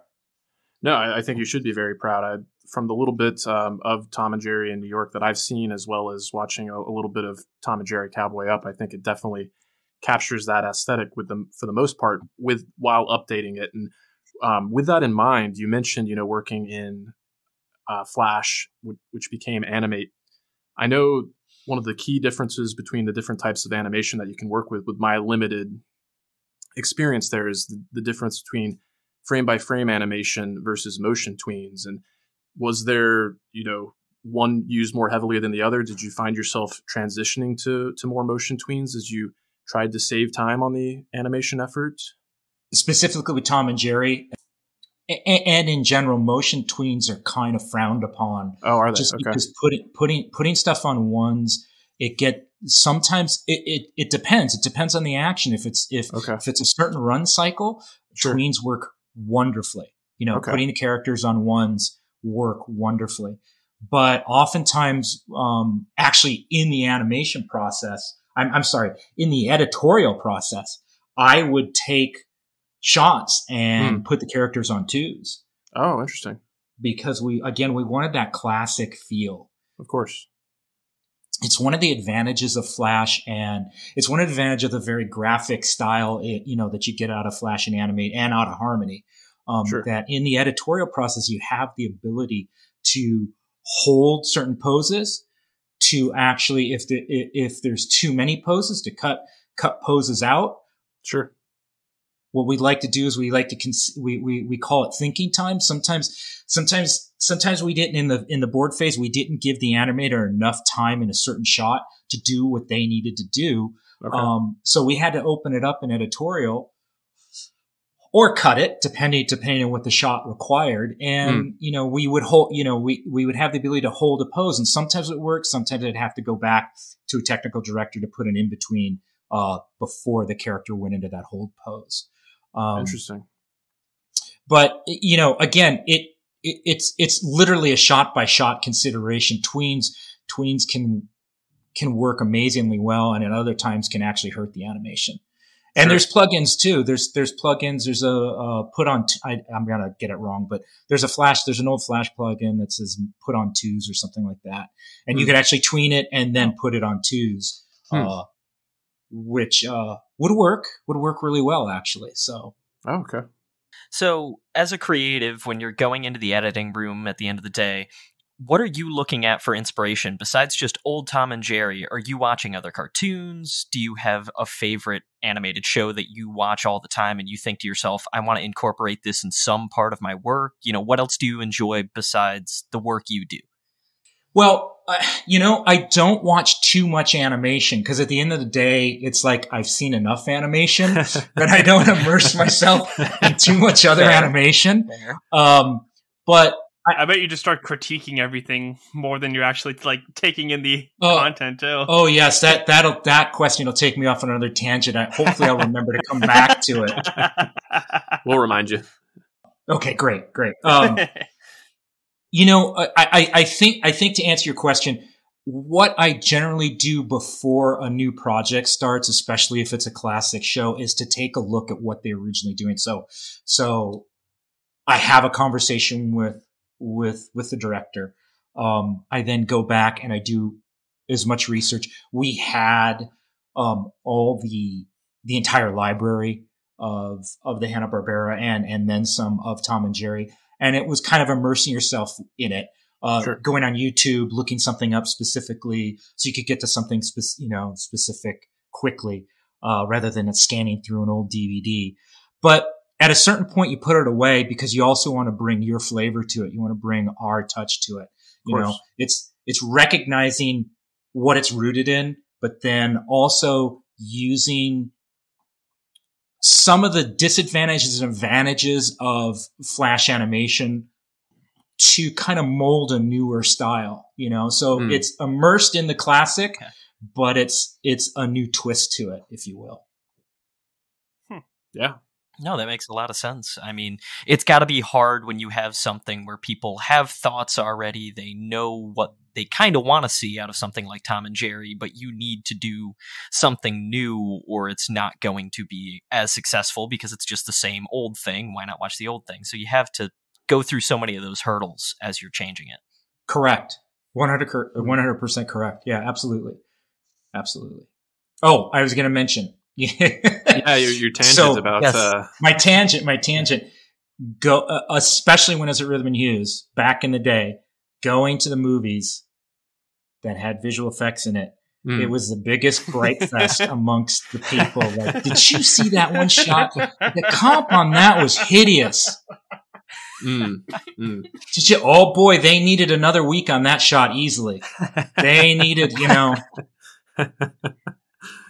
No, 0.83 0.93
I, 0.93 1.19
I 1.19 1.23
think 1.23 1.39
you 1.39 1.45
should 1.45 1.62
be 1.62 1.73
very 1.73 1.95
proud. 1.95 2.25
I, 2.25 2.43
from 2.71 2.87
the 2.87 2.95
little 2.95 3.15
bit 3.15 3.47
um, 3.47 3.81
of 3.83 4.11
Tom 4.11 4.33
and 4.33 4.43
Jerry 4.43 4.73
in 4.73 4.81
New 4.81 4.89
York 4.89 5.12
that 5.12 5.23
I've 5.23 5.39
seen, 5.39 5.73
as 5.73 5.87
well 5.89 6.11
as 6.11 6.31
watching 6.33 6.69
a, 6.69 6.79
a 6.79 6.93
little 6.93 7.11
bit 7.11 7.25
of 7.25 7.41
Tom 7.65 7.81
and 7.81 7.89
Jerry 7.89 8.11
Cowboy 8.15 8.49
Up, 8.49 8.65
I 8.67 8.73
think 8.73 8.93
it 8.93 9.03
definitely 9.03 9.51
captures 10.03 10.47
that 10.47 10.65
aesthetic 10.65 11.09
with 11.17 11.29
them 11.29 11.51
for 11.59 11.67
the 11.67 11.73
most 11.73 11.99
part, 11.99 12.21
with 12.39 12.65
while 12.79 13.07
updating 13.07 13.57
it. 13.57 13.71
And 13.73 13.91
um, 14.43 14.71
with 14.71 14.87
that 14.87 15.03
in 15.03 15.12
mind, 15.12 15.57
you 15.57 15.69
mentioned 15.69 16.09
you 16.09 16.17
know 16.17 16.27
working 16.27 16.69
in 16.69 17.12
uh, 17.89 18.05
Flash, 18.05 18.69
which, 18.83 18.99
which 19.12 19.31
became 19.31 19.65
Animate. 19.65 20.11
I 20.79 20.87
know 20.87 21.25
one 21.67 21.79
of 21.79 21.85
the 21.85 21.95
key 21.95 22.21
differences 22.21 22.75
between 22.75 23.07
the 23.07 23.12
different 23.12 23.41
types 23.41 23.67
of 23.67 23.73
animation 23.73 24.19
that 24.19 24.29
you 24.29 24.37
can 24.37 24.49
work 24.49 24.71
with, 24.71 24.85
with 24.87 24.97
my 24.99 25.19
limited 25.19 25.81
experience, 26.77 27.31
there 27.31 27.49
is 27.49 27.67
the, 27.67 27.83
the 27.93 28.03
difference 28.03 28.43
between 28.43 28.79
frame 29.27 29.45
by 29.47 29.59
frame 29.59 29.89
animation 29.91 30.61
versus 30.62 30.99
motion 31.01 31.37
tweens? 31.37 31.83
And 31.85 32.01
was 32.59 32.85
there 32.85 33.37
you 33.53 33.65
know 33.65 33.95
one 34.23 34.65
used 34.67 34.95
more 34.95 35.09
heavily 35.09 35.39
than 35.39 35.53
the 35.53 35.62
other? 35.62 35.83
Did 35.83 36.03
you 36.03 36.11
find 36.11 36.37
yourself 36.37 36.81
transitioning 36.95 37.61
to 37.65 37.95
to 37.99 38.07
more 38.07 38.25
motion 38.25 38.57
tweens 38.57 38.95
as 38.97 39.11
you 39.11 39.33
tried 39.69 39.93
to 39.93 40.01
save 40.01 40.33
time 40.35 40.62
on 40.62 40.73
the 40.73 41.05
animation 41.15 41.61
effort? 41.61 42.01
Specifically 42.75 43.35
with 43.35 43.45
Tom 43.45 43.69
and 43.69 43.79
Jerry, 43.79 44.29
and 45.09 45.69
in 45.69 45.85
general, 45.85 46.19
motion 46.19 46.65
tweens 46.65 47.09
are 47.09 47.21
kind 47.23 47.55
of 47.55 47.62
frowned 47.71 48.03
upon 48.03 48.57
oh 48.65 48.77
are 48.79 48.91
they? 48.91 48.97
just 48.99 49.15
okay. 49.15 49.23
because 49.25 49.53
putting 49.61 49.89
putting 49.95 50.31
putting 50.33 50.55
stuff 50.57 50.85
on 50.85 51.11
ones 51.11 51.65
it 52.01 52.19
get 52.19 52.49
sometimes 52.65 53.43
it, 53.47 53.62
it 53.67 53.87
it 53.97 54.11
depends. 54.11 54.55
It 54.55 54.62
depends 54.62 54.95
on 54.97 55.05
the 55.05 55.15
action. 55.17 55.53
If 55.55 55.65
it's 55.65 55.87
if 55.91 56.12
Okay. 56.12 56.35
if 56.35 56.49
it's 56.49 56.61
a 56.61 56.65
certain 56.65 56.99
run 56.99 57.25
cycle 57.27 57.83
Sure. 58.15 58.35
tweens 58.35 58.57
work 58.65 58.93
wonderfully. 59.17 59.93
You 60.19 60.27
know 60.27 60.37
Okay. 60.37 60.51
putting 60.51 60.67
the 60.69 60.73
characters 60.75 61.25
on 61.25 61.45
ones 61.45 62.01
work 62.23 62.61
wonderfully. 62.69 63.39
But 63.91 64.25
oftentimes 64.27 65.25
um 65.37 65.87
actually 65.99 66.47
in 66.51 66.71
the 66.71 66.87
animation 66.87 67.47
process 67.49 68.19
i'm, 68.37 68.53
I'm 68.55 68.63
sorry 68.63 68.91
in 69.17 69.31
the 69.31 69.51
editorial 69.51 70.15
process 70.15 70.83
i 71.19 71.43
would 71.43 71.75
take 71.75 72.17
shots 72.81 73.45
and 73.51 73.97
Hmm. 73.99 74.03
put 74.03 74.21
the 74.21 74.27
characters 74.27 74.71
on 74.71 74.87
twos. 74.87 75.43
Oh 75.75 76.01
interesting. 76.01 76.41
Because 76.81 77.21
we 77.23 77.43
again 77.45 77.75
we 77.75 77.85
wanted 77.85 78.13
that 78.15 78.33
classic 78.33 78.97
feel. 78.97 79.51
Of 79.79 79.87
course 79.89 80.29
it's 81.42 81.61
one 81.61 81.75
of 81.75 81.81
the 81.81 81.92
advantages 81.92 82.57
of 82.57 82.68
Flash, 82.68 83.22
and 83.27 83.66
it's 83.94 84.09
one 84.09 84.20
advantage 84.20 84.64
of 84.64 84.70
the 84.70 84.81
very 84.81 85.05
graphic 85.05 85.64
style, 85.64 86.20
it, 86.22 86.42
you 86.46 86.57
know, 86.57 86.70
that 86.70 86.87
you 86.87 86.96
get 86.96 87.11
out 87.11 87.27
of 87.27 87.37
Flash 87.37 87.66
and 87.66 87.77
Animate 87.77 88.12
and 88.14 88.33
out 88.33 88.49
of 88.49 88.59
Harmony. 88.59 89.05
Um, 89.49 89.66
Sure. 89.66 89.83
That 89.85 90.07
in 90.09 90.25
the 90.25 90.38
editorial 90.38 90.88
process, 90.88 91.29
you 91.29 91.40
have 91.49 91.68
the 91.77 91.87
ability 91.87 92.49
to 92.94 93.29
hold 93.64 94.27
certain 94.27 94.57
poses, 94.61 95.25
to 95.81 96.12
actually, 96.14 96.72
if 96.72 96.88
the 96.88 97.05
if 97.09 97.62
there's 97.62 97.87
too 97.87 98.12
many 98.12 98.42
poses, 98.44 98.83
to 98.83 98.94
cut 98.94 99.20
cut 99.57 99.81
poses 99.83 100.22
out. 100.22 100.57
sure 101.03 101.33
what 102.37 102.46
we 102.46 102.59
like 102.59 102.81
to 102.81 102.88
do 102.88 103.07
is 103.07 103.16
we 103.16 103.31
like 103.31 103.49
to 103.49 103.57
cons- 103.57 103.96
we, 103.99 104.18
we 104.18 104.44
we 104.46 104.59
call 104.59 104.85
it 104.85 104.94
thinking 104.99 105.33
time. 105.33 105.59
Sometimes 105.59 106.14
sometimes 106.46 107.11
sometimes 107.16 107.62
we 107.62 107.72
didn't 107.72 107.96
in 107.96 108.09
the 108.09 108.27
in 108.29 108.40
the 108.40 108.46
board 108.46 108.72
phase 108.79 108.99
we 108.99 109.09
didn't 109.09 109.40
give 109.40 109.59
the 109.59 109.72
animator 109.72 110.29
enough 110.29 110.61
time 110.70 111.01
in 111.01 111.09
a 111.09 111.14
certain 111.14 111.46
shot 111.46 111.81
to 112.11 112.20
do 112.20 112.44
what 112.44 112.68
they 112.68 112.87
needed 112.87 113.16
to 113.16 113.25
do. 113.33 113.72
Okay. 114.05 114.18
Um, 114.18 114.59
so 114.64 114.85
we 114.85 114.96
had 114.96 115.14
to 115.14 115.22
open 115.25 115.55
it 115.55 115.64
up 115.64 115.81
in 115.83 115.90
editorial 115.90 116.75
or 118.12 118.35
cut 118.35 118.59
it 118.59 118.83
depending 118.83 119.25
depending 119.27 119.64
on 119.64 119.70
what 119.70 119.85
the 119.85 119.90
shot 119.90 120.29
required. 120.29 120.94
And 121.01 121.55
you 121.59 121.72
know, 121.72 121.87
we 121.87 122.07
would 122.07 122.22
hold, 122.22 122.51
you 122.53 122.64
know, 122.64 122.77
we 122.79 123.03
we 123.11 123.25
would 123.25 123.37
have 123.37 123.53
the 123.53 123.61
ability 123.61 123.81
to 123.81 123.90
hold 123.90 124.20
a 124.20 124.27
pose, 124.27 124.59
and 124.59 124.68
sometimes 124.68 125.09
it 125.09 125.18
works. 125.18 125.51
Sometimes 125.51 125.83
I'd 125.83 125.96
have 125.96 126.14
to 126.16 126.22
go 126.22 126.37
back 126.37 126.75
to 127.09 127.16
a 127.16 127.22
technical 127.22 127.62
director 127.62 127.99
to 127.99 128.07
put 128.14 128.27
an 128.27 128.37
in 128.37 128.51
between 128.51 129.01
uh, 129.31 129.61
before 129.79 130.27
the 130.27 130.35
character 130.35 130.77
went 130.77 130.94
into 130.94 131.09
that 131.09 131.25
hold 131.31 131.53
pose. 131.64 132.11
Um, 132.57 132.81
Interesting. 132.81 133.25
but 134.49 134.83
you 134.87 135.16
know, 135.16 135.35
again, 135.37 135.83
it, 135.87 136.09
it 136.42 136.61
it's 136.64 136.95
it's 136.99 137.23
literally 137.25 137.73
a 137.73 137.77
shot 137.77 138.14
by 138.14 138.25
shot 138.25 138.62
consideration. 138.62 139.38
Tweens 139.38 139.87
tweens 140.35 140.62
can 140.71 141.09
can 141.77 141.95
work 141.95 142.21
amazingly 142.21 142.79
well, 142.79 143.12
and 143.12 143.25
at 143.25 143.33
other 143.33 143.55
times 143.55 143.88
can 143.88 144.03
actually 144.03 144.31
hurt 144.31 144.53
the 144.55 144.64
animation. 144.66 145.19
And 145.79 145.85
Sure. 145.85 145.88
there's 145.90 146.11
plugins 146.11 146.59
too. 146.59 146.83
There's 146.83 147.12
there's 147.12 147.35
plugins. 147.37 147.85
There's 147.85 148.03
a 148.03 148.11
uh, 148.11 148.62
put 148.75 148.88
on. 148.88 149.05
T- 149.07 149.21
I, 149.25 149.42
I'm 149.55 149.66
gonna 149.66 149.95
get 150.01 150.09
it 150.09 150.16
wrong, 150.16 150.47
but 150.49 150.62
there's 150.88 151.05
a 151.05 151.09
flash. 151.09 151.42
There's 151.45 151.61
an 151.61 151.69
old 151.69 151.85
flash 151.85 152.09
plugin 152.19 152.59
that 152.61 152.73
says 152.73 152.99
put 153.25 153.35
on 153.35 153.53
twos 153.55 153.90
or 153.90 153.92
something 153.95 154.25
like 154.25 154.38
that, 154.45 154.69
and 155.07 155.19
you 155.19 155.27
Hmm. 155.27 155.31
could 155.33 155.37
actually 155.37 155.61
tween 155.61 155.92
it 155.92 156.07
and 156.12 156.35
then 156.35 156.55
put 156.59 156.75
it 156.75 156.83
on 156.83 157.03
twos, 157.05 157.62
Hmm. 157.90 157.97
uh, 158.07 158.23
which 159.25 159.65
uh, 159.65 159.97
would 160.19 160.33
work. 160.33 160.67
Would 160.87 160.99
work 160.99 161.23
really 161.23 161.43
well 161.43 161.69
actually. 161.69 162.11
So 162.15 162.55
Oh, 162.87 163.01
okay. 163.01 163.27
So, 163.91 164.41
as 164.55 164.73
a 164.73 164.79
creative, 164.79 165.45
when 165.45 165.61
you're 165.61 165.73
going 165.73 166.05
into 166.05 166.19
the 166.19 166.35
editing 166.35 166.73
room 166.73 167.07
at 167.07 167.19
the 167.19 167.29
end 167.29 167.39
of 167.39 167.43
the 167.43 167.51
day, 167.51 167.89
what 168.39 168.61
are 168.61 168.67
you 168.67 168.95
looking 168.95 169.25
at 169.25 169.43
for 169.43 169.55
inspiration 169.55 170.17
besides 170.19 170.55
just 170.55 170.79
old 170.85 171.09
Tom 171.09 171.33
and 171.33 171.43
Jerry? 171.43 171.87
Are 171.91 171.99
you 171.99 172.19
watching 172.19 172.55
other 172.55 172.71
cartoons? 172.71 173.67
Do 173.73 173.81
you 173.81 173.95
have 173.95 174.31
a 174.39 174.45
favorite 174.45 175.05
animated 175.23 175.65
show 175.65 175.91
that 175.93 176.11
you 176.11 176.31
watch 176.31 176.67
all 176.67 176.79
the 176.79 176.89
time 176.89 177.19
and 177.19 177.29
you 177.29 177.39
think 177.39 177.61
to 177.61 177.69
yourself, 177.69 178.05
I 178.13 178.21
want 178.21 178.39
to 178.39 178.45
incorporate 178.45 179.01
this 179.05 179.25
in 179.25 179.31
some 179.31 179.69
part 179.69 179.93
of 179.95 180.03
my 180.03 180.15
work? 180.15 180.53
You 180.63 180.73
know, 180.73 180.83
what 180.83 181.01
else 181.01 181.17
do 181.17 181.27
you 181.27 181.41
enjoy 181.41 181.85
besides 181.95 182.65
the 182.73 182.79
work 182.79 183.05
you 183.09 183.25
do? 183.25 183.39
Well, 184.35 184.76
uh, 184.88 184.96
you 185.27 185.38
know, 185.38 185.62
I 185.66 185.79
don't 185.90 186.22
watch 186.22 186.61
too 186.62 186.87
much 186.88 187.14
animation 187.14 187.81
because 187.81 188.01
at 188.01 188.09
the 188.09 188.20
end 188.20 188.33
of 188.33 188.38
the 188.38 188.44
day, 188.46 188.88
it's 188.90 189.25
like 189.25 189.49
I've 189.53 189.66
seen 189.66 189.94
enough 189.94 190.29
animation 190.29 190.94
that 190.94 191.49
I 191.49 191.62
don't 191.62 191.88
immerse 191.88 192.35
myself 192.35 192.92
in 193.22 193.37
too 193.37 193.59
much 193.59 193.85
other 193.85 194.03
Fair. 194.05 194.12
animation. 194.12 194.88
Um, 195.33 195.87
but 196.27 196.55
I 196.88 197.05
bet 197.05 197.20
you 197.20 197.27
just 197.27 197.40
start 197.42 197.64
critiquing 197.64 198.20
everything 198.20 198.79
more 198.94 199.18
than 199.18 199.35
you're 199.35 199.42
actually 199.42 199.75
like 199.85 200.03
taking 200.14 200.51
in 200.51 200.62
the 200.62 200.88
Oh. 201.03 201.16
content 201.18 201.59
too. 201.59 201.85
oh 201.88 202.07
yes, 202.07 202.40
that 202.42 202.66
that'll 202.66 203.01
that 203.03 203.33
question 203.33 203.66
will 203.66 203.72
take 203.72 203.99
me 203.99 204.07
off 204.07 204.22
on 204.22 204.31
another 204.31 204.51
tangent. 204.51 204.96
I, 204.96 205.07
hopefully, 205.07 205.49
I'll 205.49 205.59
remember 205.59 205.92
to 205.94 206.03
come 206.09 206.20
back 206.20 206.61
to 206.62 206.85
it. 206.85 208.20
We'll 208.25 208.38
remind 208.38 208.70
you. 208.70 208.83
Okay, 209.68 209.94
great, 209.94 210.33
great. 210.33 210.55
Um, 210.62 210.96
you 212.31 212.47
know, 212.47 212.75
I, 212.77 212.91
I, 212.97 213.31
I 213.35 213.45
think 213.45 213.85
I 213.85 213.93
think 213.93 214.17
to 214.17 214.25
answer 214.25 214.47
your 214.47 214.55
question, 214.55 215.03
what 215.45 215.95
I 215.97 216.12
generally 216.12 216.71
do 216.71 217.05
before 217.05 217.81
a 217.81 217.89
new 217.89 218.11
project 218.11 218.67
starts, 218.67 219.09
especially 219.09 219.61
if 219.61 219.73
it's 219.73 219.87
a 219.87 219.93
classic 219.93 220.43
show, 220.43 220.79
is 220.79 220.95
to 220.95 221.07
take 221.07 221.37
a 221.37 221.41
look 221.41 221.71
at 221.71 221.81
what 221.81 222.03
they're 222.03 222.19
originally 222.19 222.55
doing. 222.55 222.77
So, 222.77 223.07
so 223.45 224.07
I 224.89 224.97
have 224.97 225.25
a 225.25 225.31
conversation 225.31 226.15
with 226.15 226.45
with 226.81 227.31
with 227.33 227.51
the 227.51 227.57
director. 227.57 228.15
Um, 228.57 229.05
I 229.11 229.23
then 229.23 229.45
go 229.45 229.62
back 229.62 230.03
and 230.03 230.12
I 230.12 230.19
do 230.19 230.57
as 231.09 231.27
much 231.27 231.49
research. 231.49 231.89
We 232.12 232.37
had 232.37 233.09
um, 233.55 233.91
all 234.05 234.41
the 234.43 234.87
the 235.25 235.37
entire 235.37 235.73
library 235.73 236.45
of 236.79 237.25
of 237.45 237.61
the 237.61 237.69
Hanna 237.69 237.89
Barbera 237.89 238.37
and 238.37 238.65
and 238.69 238.91
then 238.91 239.05
some 239.05 239.39
of 239.45 239.65
Tom 239.65 239.85
and 239.85 239.95
Jerry, 239.95 240.33
and 240.61 240.77
it 240.77 240.87
was 240.87 241.01
kind 241.01 241.23
of 241.23 241.29
immersing 241.29 241.73
yourself 241.73 242.12
in 242.38 242.53
it. 242.53 242.66
Uh, 243.03 243.23
Sure. 243.23 243.37
Going 243.37 243.62
on 243.62 243.75
YouTube, 243.75 244.29
looking 244.31 244.59
something 244.59 244.95
up 244.95 245.07
specifically, 245.07 245.99
so 246.16 246.29
you 246.29 246.35
could 246.35 246.47
get 246.47 246.61
to 246.61 246.66
something 246.66 247.03
spec- 247.03 247.38
you 247.38 247.49
know 247.49 247.73
specific 247.77 248.49
quickly, 248.73 249.27
uh, 249.62 249.85
rather 249.87 250.11
than 250.11 250.33
scanning 250.33 250.83
through 250.87 251.03
an 251.03 251.09
old 251.09 251.31
DVD. 251.31 251.95
But 252.42 252.69
at 252.99 253.11
a 253.11 253.14
certain 253.14 253.45
point, 253.45 253.71
you 253.71 253.77
put 253.77 254.01
it 254.01 254.09
away 254.09 254.42
because 254.45 254.75
you 254.75 254.83
also 254.83 255.11
want 255.11 255.29
to 255.29 255.33
bring 255.33 255.62
your 255.62 255.79
flavor 255.79 256.25
to 256.31 256.45
it. 256.45 256.53
You 256.53 256.61
want 256.61 256.71
to 256.71 256.81
bring 256.81 257.09
our 257.21 257.47
touch 257.47 257.83
to 257.83 257.99
it. 257.99 258.09
You 258.47 258.57
know, 258.59 258.75
it's 258.97 259.33
it's 259.47 259.62
recognizing 259.62 260.71
what 261.12 261.37
it's 261.37 261.53
rooted 261.53 261.88
in, 261.88 262.16
but 262.40 262.62
then 262.62 263.05
also 263.09 263.83
using 263.99 264.90
some 266.49 266.85
of 266.85 266.93
the 266.93 267.03
disadvantages 267.03 268.01
and 268.01 268.13
advantages 268.13 268.97
of 269.01 269.39
flash 269.65 270.09
animation 270.09 270.89
to 271.79 272.11
kind 272.13 272.39
of 272.39 272.47
mold 272.47 272.93
a 272.93 272.99
newer 273.01 273.43
style, 273.43 274.07
you 274.17 274.31
know. 274.31 274.49
So 274.49 274.79
Hmm. 274.79 274.91
it's 274.91 275.15
immersed 275.19 275.75
in 275.75 275.89
the 275.89 275.95
classic, 275.95 276.53
Okay. 276.57 276.71
but 277.15 277.37
it's 277.37 277.79
it's 277.83 278.13
a 278.17 278.27
new 278.29 278.51
twist 278.51 278.93
to 278.93 279.11
it, 279.11 279.23
if 279.31 279.47
you 279.47 279.59
will. 279.59 279.83
Yeah. 281.75 281.95
No, 282.38 282.57
that 282.57 282.66
makes 282.66 282.88
a 282.88 282.92
lot 282.92 283.11
of 283.11 283.16
sense. 283.16 283.59
I 283.62 283.72
mean, 283.72 283.99
it's 284.27 284.44
got 284.44 284.59
to 284.59 284.66
be 284.66 284.81
hard 284.81 285.25
when 285.25 285.38
you 285.38 285.49
have 285.49 285.75
something 285.75 286.27
where 286.27 286.37
people 286.37 286.79
have 286.79 287.11
thoughts 287.11 287.59
already. 287.59 288.12
They 288.14 288.35
know 288.35 288.92
what 288.94 289.14
they 289.35 289.44
kind 289.44 289.77
of 289.77 289.85
want 289.85 290.05
to 290.05 290.09
see 290.09 290.38
out 290.38 290.49
of 290.49 290.57
something 290.57 290.87
like 290.87 291.03
Tom 291.03 291.27
and 291.27 291.35
Jerry, 291.35 291.75
but 291.79 291.94
you 291.94 292.11
need 292.14 292.44
to 292.46 292.55
do 292.55 292.94
something 293.31 293.88
new 293.88 294.40
or 294.46 294.68
it's 294.68 294.90
not 294.90 295.20
going 295.20 295.51
to 295.55 295.64
be 295.64 296.03
as 296.11 296.33
successful 296.33 296.88
because 296.88 297.12
it's 297.12 297.25
just 297.25 297.46
the 297.46 297.53
same 297.53 297.85
old 297.90 298.18
thing. 298.18 298.55
Why 298.55 298.64
not 298.64 298.81
watch 298.81 298.99
the 298.99 299.09
old 299.09 299.27
thing? 299.27 299.44
So 299.44 299.57
you 299.57 299.66
have 299.68 299.90
to 299.92 300.11
go 300.46 300.62
through 300.62 300.81
so 300.81 300.99
many 300.99 301.16
of 301.16 301.22
those 301.22 301.42
hurdles 301.42 301.94
as 302.03 302.20
you're 302.20 302.31
changing 302.31 302.68
it. 302.68 302.81
Correct. 303.27 303.79
100 304.14 305.14
percent 305.20 305.49
correct. 305.49 305.83
Yeah, 305.85 306.03
absolutely, 306.07 306.55
absolutely. 307.35 307.87
Oh, 308.42 308.70
I 308.72 308.83
was 308.83 308.94
going 308.94 309.05
to 309.05 309.11
mention. 309.11 309.53
Yeah, 309.77 310.77
your, 310.77 310.91
your 310.91 311.11
tangent 311.15 311.35
So, 311.37 311.57
about 311.59 311.83
yes. 311.83 311.95
uh, 311.95 312.27
my 312.41 312.53
tangent, 312.53 313.05
my 313.05 313.17
tangent, 313.17 313.65
go, 314.41 314.61
uh, 314.61 314.81
especially 314.91 315.57
when 315.57 315.69
I 315.69 315.71
was 315.71 315.81
at 315.83 315.87
Rhythm 315.89 316.07
and 316.07 316.17
Hues 316.17 316.67
back 316.75 317.05
in 317.05 317.12
the 317.12 317.19
day, 317.19 317.57
going 318.03 318.39
to 318.39 318.49
the 318.49 318.57
movies 318.57 319.25
that 320.23 320.37
had 320.37 320.62
visual 320.62 320.91
effects 320.91 321.27
in 321.27 321.37
it. 321.37 321.51
mm, 321.87 322.01
It 322.01 322.07
was 322.07 322.29
the 322.31 322.41
biggest 322.43 322.87
bright 322.87 323.23
fest 323.29 323.61
amongst 323.69 324.33
the 324.33 324.39
people. 324.39 324.83
Like, 324.91 325.23
did 325.23 325.51
you 325.51 325.62
see 325.62 325.91
that 325.91 326.12
one 326.12 326.29
shot? 326.41 326.73
The 326.75 327.23
comp 327.31 327.73
on 327.73 327.91
that 327.93 328.23
was 328.23 328.39
hideous. 328.39 329.23
mm, 330.25 330.62
mm. 330.99 331.23
Did 331.55 331.69
you? 331.71 331.81
Oh 331.83 332.15
boy, 332.15 332.39
they 332.39 332.61
needed 332.61 332.91
another 332.91 333.23
week 333.23 333.51
on 333.51 333.65
that 333.65 333.83
shot 333.83 334.17
easily. 334.17 334.62
They 335.19 335.55
needed, 335.55 335.93
you 335.99 336.09
know. 336.09 336.35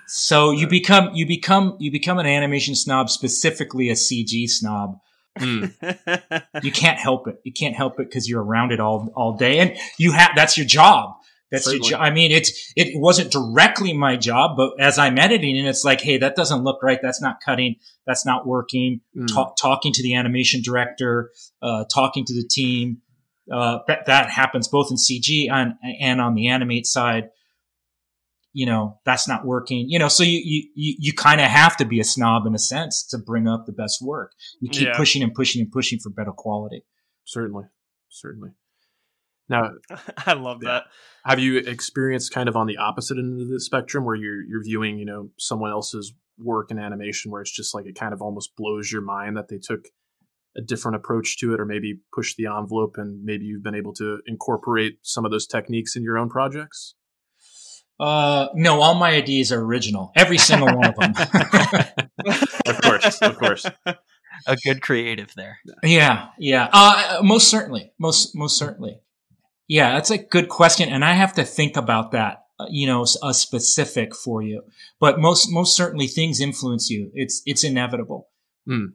So 0.06 0.50
you 0.52 0.66
become 0.68 1.10
you 1.14 1.26
become 1.26 1.76
you 1.78 1.90
become 1.90 2.18
an 2.18 2.26
animation 2.26 2.74
snob, 2.74 3.10
specifically 3.10 3.90
a 3.90 3.94
CG 3.94 4.48
snob. 4.48 4.98
Mm. 5.38 5.72
You 6.62 6.72
can't 6.72 6.98
help 6.98 7.28
it. 7.28 7.36
You 7.44 7.52
can't 7.52 7.76
help 7.76 8.00
it 8.00 8.08
because 8.08 8.28
you're 8.28 8.42
around 8.42 8.72
it 8.72 8.80
all 8.80 9.12
all 9.14 9.36
day, 9.36 9.58
and 9.58 9.76
you 9.98 10.12
have 10.12 10.30
that's 10.34 10.56
your 10.56 10.66
job. 10.66 11.14
That's 11.50 11.64
Certainly. 11.64 11.88
your 11.88 11.98
job. 11.98 12.00
I 12.02 12.10
mean, 12.10 12.32
it's 12.32 12.72
it 12.76 12.98
wasn't 12.98 13.30
directly 13.30 13.92
my 13.92 14.16
job, 14.16 14.56
but 14.56 14.72
as 14.80 14.98
I'm 14.98 15.18
editing, 15.18 15.58
and 15.58 15.68
it's 15.68 15.84
like, 15.84 16.00
hey, 16.00 16.18
that 16.18 16.34
doesn't 16.34 16.64
look 16.64 16.82
right. 16.82 16.98
That's 17.02 17.20
not 17.20 17.36
cutting. 17.44 17.76
That's 18.06 18.24
not 18.24 18.46
working. 18.46 19.00
Mm. 19.16 19.32
Talk, 19.32 19.56
talking 19.60 19.92
to 19.92 20.02
the 20.02 20.14
animation 20.14 20.62
director, 20.62 21.30
uh, 21.62 21.84
talking 21.92 22.24
to 22.24 22.34
the 22.34 22.48
team. 22.48 23.02
Uh, 23.52 23.78
that 23.86 24.06
that 24.06 24.30
happens 24.30 24.66
both 24.66 24.90
in 24.90 24.96
CG 24.96 25.48
and 25.50 25.74
and 26.00 26.20
on 26.20 26.34
the 26.34 26.48
animate 26.48 26.86
side. 26.86 27.28
You 28.58 28.64
know, 28.64 28.98
that's 29.04 29.28
not 29.28 29.44
working. 29.44 29.84
You 29.88 29.98
know, 29.98 30.08
so 30.08 30.22
you 30.22 30.40
you 30.42 30.60
you, 30.74 30.94
you 30.98 31.12
kind 31.12 31.40
of 31.42 31.48
have 31.48 31.76
to 31.76 31.84
be 31.84 32.00
a 32.00 32.04
snob 32.04 32.46
in 32.46 32.54
a 32.54 32.58
sense 32.58 33.06
to 33.10 33.18
bring 33.18 33.46
up 33.46 33.66
the 33.66 33.72
best 33.72 33.98
work. 34.00 34.32
You 34.62 34.70
keep 34.70 34.88
Yeah. 34.88 34.96
pushing 34.96 35.22
and 35.22 35.34
pushing 35.34 35.60
and 35.60 35.70
pushing 35.70 35.98
for 35.98 36.08
better 36.10 36.32
quality. 36.32 36.80
Certainly. 37.24 37.64
Certainly. 38.08 38.50
Now, 39.48 39.72
I 40.26 40.32
love 40.32 40.60
that. 40.60 40.84
have 41.24 41.38
you 41.38 41.58
experienced 41.58 42.32
kind 42.32 42.48
of 42.48 42.56
on 42.56 42.66
the 42.66 42.78
opposite 42.78 43.18
end 43.18 43.40
of 43.42 43.48
the 43.48 43.60
spectrum 43.60 44.04
where 44.06 44.16
you're 44.16 44.42
you're 44.42 44.64
viewing, 44.64 44.98
you 44.98 45.04
know, 45.04 45.28
someone 45.38 45.70
else's 45.70 46.14
work 46.38 46.70
in 46.70 46.78
animation 46.78 47.30
where 47.30 47.42
it's 47.42 47.54
just 47.54 47.74
like 47.74 47.84
it 47.86 47.94
kind 47.98 48.14
of 48.14 48.22
almost 48.22 48.56
blows 48.56 48.90
your 48.90 49.02
mind 49.02 49.36
that 49.36 49.48
they 49.48 49.58
took 49.58 49.88
a 50.56 50.62
different 50.62 50.96
approach 50.96 51.36
to 51.38 51.52
it 51.52 51.60
or 51.60 51.66
maybe 51.66 52.00
pushed 52.14 52.36
the 52.38 52.46
envelope 52.46 52.94
and 52.96 53.22
maybe 53.22 53.44
you've 53.44 53.62
been 53.62 53.74
able 53.74 53.92
to 53.92 54.20
incorporate 54.26 54.94
some 55.02 55.24
of 55.26 55.30
those 55.30 55.46
techniques 55.46 55.94
in 55.96 56.02
your 56.02 56.16
own 56.16 56.30
projects? 56.30 56.94
Uh, 57.98 58.48
no, 58.54 58.80
all 58.82 58.94
my 58.94 59.10
ideas 59.10 59.50
are 59.52 59.60
original. 59.60 60.12
Every 60.14 60.38
single 60.38 60.68
one 60.68 60.86
of 60.86 60.96
them. 60.96 61.14
Of 62.66 62.82
course. 62.82 63.02
course, 63.02 63.22
of 63.22 63.38
course. 63.38 63.66
A 64.46 64.56
good 64.56 64.82
creative 64.82 65.32
there. 65.36 65.58
Yeah, 65.82 66.28
yeah. 66.38 66.68
Uh, 66.72 67.20
most 67.22 67.48
certainly, 67.48 67.92
most 67.98 68.34
most 68.34 68.58
certainly. 68.58 68.98
Yeah, 69.68 69.92
that's 69.92 70.10
a 70.10 70.18
good 70.18 70.48
question, 70.48 70.88
and 70.88 71.04
I 71.04 71.12
have 71.12 71.34
to 71.34 71.44
think 71.44 71.76
about 71.76 72.12
that. 72.12 72.42
Uh, 72.58 72.66
you 72.68 72.86
know, 72.86 73.04
a 73.22 73.34
specific 73.34 74.14
for 74.14 74.42
you, 74.42 74.62
but 74.98 75.20
most 75.20 75.50
most 75.50 75.76
certainly 75.76 76.06
things 76.06 76.40
influence 76.40 76.90
you. 76.90 77.10
It's 77.14 77.42
it's 77.46 77.62
inevitable. 77.62 78.28
Mm. 78.68 78.88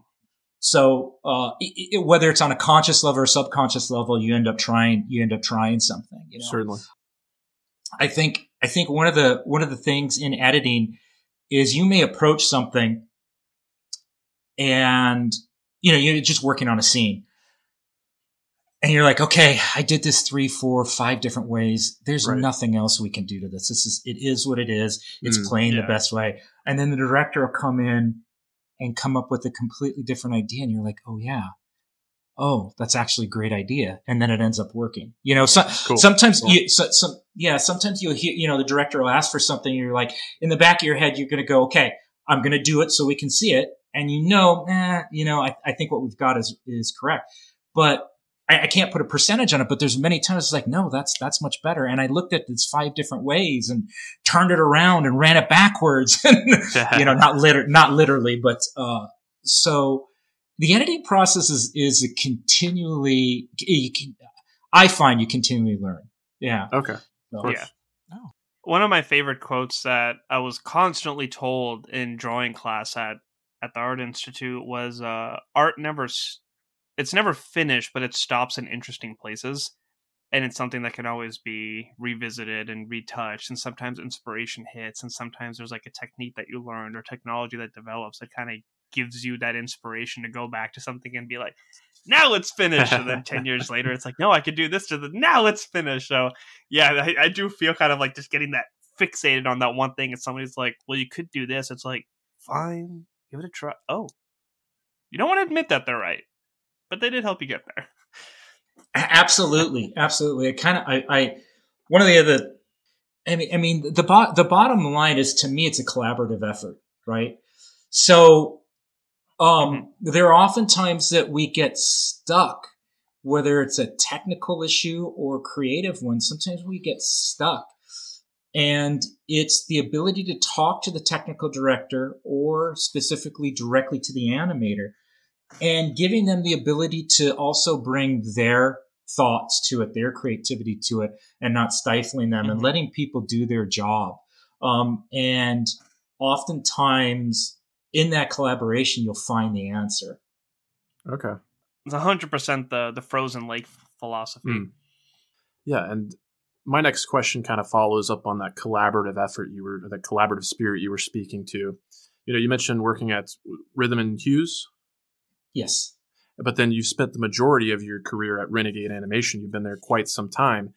So 0.60 1.16
uh, 1.26 1.52
it, 1.60 1.90
it, 1.94 2.06
whether 2.06 2.30
it's 2.30 2.42
on 2.42 2.52
a 2.52 2.56
conscious 2.56 3.04
level 3.04 3.22
or 3.22 3.26
subconscious 3.26 3.90
level, 3.90 4.22
you 4.22 4.36
end 4.36 4.48
up 4.48 4.58
trying 4.58 5.06
you 5.08 5.22
end 5.22 5.34
up 5.34 5.42
trying 5.42 5.80
something. 5.80 6.26
You 6.30 6.40
know? 6.40 6.46
Certainly. 6.50 6.80
I 8.00 8.08
think 8.08 8.48
I 8.62 8.68
think 8.68 8.90
one 8.90 9.08
of 9.08 9.16
the 9.16 9.42
one 9.46 9.64
of 9.64 9.70
the 9.70 9.76
things 9.76 10.18
in 10.18 10.34
editing 10.34 10.98
is 11.50 11.76
you 11.76 11.86
may 11.86 12.02
approach 12.02 12.46
something 12.46 13.06
and 14.58 15.34
you 15.82 15.92
know 15.92 15.98
you're 15.98 16.22
just 16.22 16.44
working 16.44 16.68
on 16.68 16.80
a 16.80 16.84
scene 16.84 17.26
and 18.82 18.92
you're 18.92 19.04
like 19.04 19.22
okay 19.22 19.60
i 19.76 19.82
did 19.82 20.04
this 20.04 20.22
three 20.22 20.48
four 20.48 20.86
five 20.86 21.22
different 21.22 21.50
ways 21.50 21.98
there's 22.06 22.28
right. 22.28 22.38
nothing 22.38 22.76
else 22.76 23.00
we 23.00 23.10
can 23.10 23.26
do 23.26 23.40
to 23.40 23.48
this 23.48 23.70
this 23.70 23.86
is 23.86 24.02
it 24.06 24.18
is 24.20 24.48
what 24.48 24.60
it 24.60 24.70
is 24.70 25.04
it's 25.22 25.38
mm, 25.40 25.46
playing 25.46 25.74
yeah. 25.74 25.82
the 25.82 25.88
best 25.88 26.12
way 26.12 26.42
and 26.66 26.80
then 26.80 26.92
the 26.92 26.98
director 26.98 27.42
will 27.42 27.54
come 27.54 27.80
in 27.80 28.22
and 28.80 28.96
come 28.96 29.16
up 29.16 29.30
with 29.30 29.46
a 29.46 29.52
completely 29.52 30.04
different 30.04 30.36
idea 30.36 30.64
and 30.64 30.72
you're 30.72 30.84
like 30.84 31.00
oh 31.08 31.18
yeah 31.18 31.48
oh 32.38 32.74
that's 32.78 32.96
actually 32.96 33.28
a 33.28 33.30
great 33.30 33.54
idea 33.54 34.00
and 34.08 34.22
then 34.22 34.32
it 34.32 34.42
ends 34.42 34.60
up 34.60 34.74
working 34.74 35.14
you 35.24 35.36
know 35.36 35.46
so, 35.46 35.64
cool. 35.86 35.98
sometimes 35.98 36.42
cool. 36.42 36.52
you 36.52 36.68
so, 36.68 36.88
some 36.92 37.21
yeah 37.36 37.58
sometimes 37.58 38.02
you'll 38.02 38.14
hear 38.14 38.34
you 38.36 38.48
know 38.48 38.58
the 38.58 38.64
director 38.64 39.02
will 39.02 39.10
ask 39.10 39.32
for 39.32 39.40
something 39.40 39.72
and 39.72 39.80
you're 39.80 39.94
like 39.94 40.12
in 40.42 40.50
the 40.50 40.58
back 40.58 40.82
of 40.82 40.86
your 40.86 40.98
head 40.98 41.18
you're 41.18 41.30
going 41.30 41.42
to 41.42 41.48
go 41.48 41.64
okay 41.64 41.94
i'm 42.28 42.42
going 42.42 42.52
to 42.52 42.62
do 42.62 42.82
it 42.82 42.92
so 42.92 43.06
we 43.06 43.16
can 43.16 43.30
see 43.30 43.54
it 43.54 43.70
and 43.94 44.10
you 44.10 44.28
know, 44.28 44.66
eh, 44.70 45.04
you 45.12 45.26
know, 45.26 45.42
I, 45.42 45.56
I 45.66 45.74
think 45.74 45.92
what 45.92 46.02
we've 46.02 46.18
got 46.18 46.38
is 46.38 46.58
is 46.66 46.96
correct, 46.98 47.32
but 47.76 48.08
I, 48.50 48.62
I, 48.62 48.68
can't 48.68 48.92
put 48.92 49.02
a 49.02 49.06
percentage 49.06 49.54
on 49.54 49.62
it. 49.62 49.68
But 49.68 49.80
there's 49.80 49.98
many 49.98 50.20
times 50.20 50.46
it's 50.46 50.54
like, 50.54 50.68
no, 50.68 50.90
that's 50.90 51.18
that's 51.20 51.42
much 51.42 51.58
better. 51.62 51.86
And 51.86 52.00
I 52.00 52.08
looked 52.08 52.34
at 52.34 52.48
this 52.48 52.66
five 52.66 52.96
different 52.96 53.24
ways 53.24 53.70
and 53.70 53.90
turned 54.26 54.52
it 54.52 54.60
around 54.60 55.06
and 55.06 55.20
ran 55.20 55.38
it 55.38 55.50
backwards, 55.50 56.24
you 56.98 57.06
know, 57.06 57.14
not 57.14 57.38
liter- 57.38 57.68
not 57.68 57.92
literally, 57.92 58.40
but 58.42 58.60
uh, 58.78 59.08
so 59.44 60.08
the 60.58 60.74
editing 60.74 61.04
process 61.04 61.50
is 61.50 61.72
is 61.76 62.04
a 62.04 62.14
continually. 62.22 63.50
You 63.60 63.92
can, 63.92 64.16
I 64.72 64.88
find 64.88 65.20
you 65.20 65.28
continually 65.28 65.78
learn. 65.82 66.04
Yeah. 66.40 66.70
Okay. 66.72 66.96
So, 67.32 67.50
yeah. 67.50 67.66
Oh. 68.14 68.32
One 68.64 68.82
of 68.82 68.90
my 68.90 69.02
favorite 69.02 69.40
quotes 69.40 69.84
that 69.84 70.18
I 70.30 70.38
was 70.40 70.60
constantly 70.60 71.28
told 71.28 71.90
in 71.90 72.18
drawing 72.18 72.54
class 72.54 72.96
at 72.96 73.18
at 73.64 73.74
the 73.74 73.80
art 73.80 74.00
institute 74.00 74.66
was 74.66 75.02
uh, 75.02 75.38
art 75.56 75.76
never 75.78 76.08
it's 76.98 77.14
never 77.14 77.34
finished 77.34 77.92
but 77.94 78.04
it 78.04 78.14
stops 78.16 78.58
in 78.58 78.68
interesting 78.68 79.16
places 79.20 79.72
and 80.32 80.46
it's 80.46 80.56
something 80.56 80.82
that 80.84 80.94
can 80.94 81.06
always 81.06 81.38
be 81.38 81.92
revisited 82.00 82.70
and 82.70 82.90
retouched 82.90 83.50
and 83.50 83.60
sometimes 83.60 84.00
inspiration 84.00 84.66
hits 84.74 85.04
and 85.04 85.12
sometimes 85.12 85.58
there's 85.58 85.72
like 85.72 85.86
a 85.86 85.92
technique 85.92 86.34
that 86.36 86.48
you 86.48 86.64
learned 86.64 86.96
or 86.96 87.02
technology 87.02 87.58
that 87.58 87.74
develops 87.74 88.20
that 88.20 88.30
kind 88.36 88.50
of 88.50 88.56
gives 88.92 89.24
you 89.24 89.38
that 89.38 89.56
inspiration 89.56 90.24
to 90.24 90.30
go 90.30 90.48
back 90.48 90.74
to 90.74 90.82
something 90.82 91.16
and 91.16 91.28
be 91.28 91.38
like 91.38 91.56
now 92.06 92.34
it's 92.34 92.52
finished 92.52 92.94
and 92.94 93.08
then 93.08 93.24
10 93.24 93.46
years 93.46 93.70
later 93.70 93.92
it's 93.92 94.06
like 94.06 94.16
no 94.20 94.32
i 94.32 94.42
could 94.42 94.56
do 94.56 94.68
this 94.68 94.88
to 94.88 94.98
the 94.98 95.10
now 95.14 95.46
it's 95.46 95.66
finished 95.66 96.08
so 96.08 96.30
yeah 96.70 96.92
I, 96.92 97.24
I 97.24 97.30
do 97.30 97.50
feel 97.50 97.74
kind 97.74 97.92
of 97.92 98.00
like 98.00 98.16
just 98.16 98.32
getting 98.32 98.52
that 98.52 98.66
fixated 99.00 99.48
on 99.48 99.60
that 99.60 99.76
one 99.76 99.94
thing 99.94 100.12
and 100.12 100.22
somebody's 100.22 100.58
like 100.58 100.76
well 100.88 100.98
you 100.98 101.08
could 101.08 101.30
do 101.32 101.46
this 101.46 101.72
it's 101.72 101.86
like 101.86 102.06
fine 102.40 103.06
Give 103.32 103.40
it 103.40 103.46
a 103.46 103.50
try. 103.50 103.74
Oh, 103.88 104.10
you 105.10 105.18
don't 105.18 105.30
want 105.30 105.40
to 105.40 105.48
admit 105.48 105.70
that 105.70 105.86
they're 105.86 105.98
right, 105.98 106.24
but 106.90 107.00
they 107.00 107.10
did 107.10 107.24
help 107.24 107.42
you 107.42 107.48
get 107.48 107.64
there. 107.76 107.88
Absolutely, 108.94 109.94
absolutely. 109.96 110.50
I 110.50 110.52
kind 110.52 110.78
of, 110.78 110.84
I, 110.86 111.04
I, 111.10 111.38
one 111.88 112.02
of 112.02 112.08
the 112.08 112.18
other, 112.18 112.56
I 113.26 113.38
mean, 113.38 113.54
I 113.54 113.58
mean, 113.58 113.94
the 113.94 114.04
bo- 114.04 114.34
the 114.36 114.44
bottom 114.44 114.84
line 114.84 115.18
is 115.18 115.34
to 115.36 115.48
me, 115.48 115.66
it's 115.66 115.80
a 115.80 115.86
collaborative 115.86 116.48
effort, 116.48 116.76
right? 117.08 117.38
So, 117.90 118.61
um, 119.42 119.92
there 120.00 120.28
are 120.28 120.34
often 120.34 120.68
times 120.68 121.10
that 121.10 121.30
we 121.30 121.48
get 121.48 121.78
stuck, 121.78 122.68
whether 123.24 123.62
it's 123.62 123.80
a 123.80 123.90
technical 124.00 124.62
issue 124.62 125.12
or 125.18 125.42
creative 125.42 126.02
one. 126.02 126.22
Sometimes 126.22 126.64
we 126.64 126.80
get 126.80 127.02
stuck 127.02 127.66
and 128.54 129.02
it's 129.28 129.66
the 129.68 129.80
ability 129.80 130.24
to 130.26 130.40
talk 130.56 130.84
to 130.84 130.92
the 130.92 131.00
technical 131.00 131.50
director 131.50 132.18
or 132.24 132.76
specifically 132.76 133.52
directly 133.52 134.00
to 134.00 134.14
the 134.14 134.28
animator 134.28 134.92
and 135.60 135.98
giving 135.98 136.26
them 136.26 136.44
the 136.44 136.54
ability 136.54 137.08
to 137.16 137.32
also 137.36 137.82
bring 137.82 138.24
their 138.36 138.78
thoughts 139.10 139.68
to 139.70 139.82
it, 139.82 139.94
their 139.96 140.12
creativity 140.12 140.80
to 140.88 141.02
it, 141.02 141.12
and 141.42 141.54
not 141.54 141.74
stifling 141.74 142.30
them 142.30 142.44
mm-hmm. 142.44 142.52
and 142.52 142.62
letting 142.62 142.92
people 142.92 143.22
do 143.22 143.48
their 143.48 143.66
job. 143.66 144.18
Um, 144.62 145.06
and 145.12 145.66
oftentimes 146.20 147.58
in 147.94 148.12
that 148.12 148.30
collaboration, 148.30 149.04
you'll 149.04 149.14
find 149.16 149.56
the 149.56 149.70
answer. 149.70 150.20
Okay. 151.10 151.34
It's 151.86 151.96
100% 151.96 152.70
the, 152.70 152.92
the 152.94 153.02
frozen 153.02 153.48
lake 153.48 153.68
philosophy. 154.00 154.50
Mm. 154.50 154.70
Yeah. 155.66 155.90
And 155.90 156.16
my 156.66 156.82
next 156.82 157.06
question 157.06 157.44
kind 157.44 157.60
of 157.60 157.68
follows 157.68 158.10
up 158.10 158.26
on 158.26 158.40
that 158.40 158.56
collaborative 158.56 159.22
effort 159.22 159.50
you 159.52 159.64
were, 159.64 159.82
that 159.90 160.04
collaborative 160.04 160.46
spirit 160.46 160.82
you 160.82 160.92
were 160.92 160.98
speaking 160.98 161.46
to. 161.52 161.78
You 162.26 162.34
know, 162.34 162.40
you 162.40 162.50
mentioned 162.50 162.82
working 162.82 163.12
at 163.12 163.30
Rhythm 163.76 164.00
and 164.00 164.20
Hues. 164.20 164.68
Yes. 165.54 165.96
But 166.38 166.56
then 166.56 166.72
you 166.72 166.84
spent 166.84 167.14
the 167.14 167.20
majority 167.20 167.72
of 167.72 167.84
your 167.84 168.00
career 168.02 168.40
at 168.40 168.50
Renegade 168.50 168.92
Animation. 168.92 169.42
You've 169.42 169.52
been 169.52 169.64
there 169.64 169.78
quite 169.82 170.08
some 170.08 170.30
time. 170.30 170.74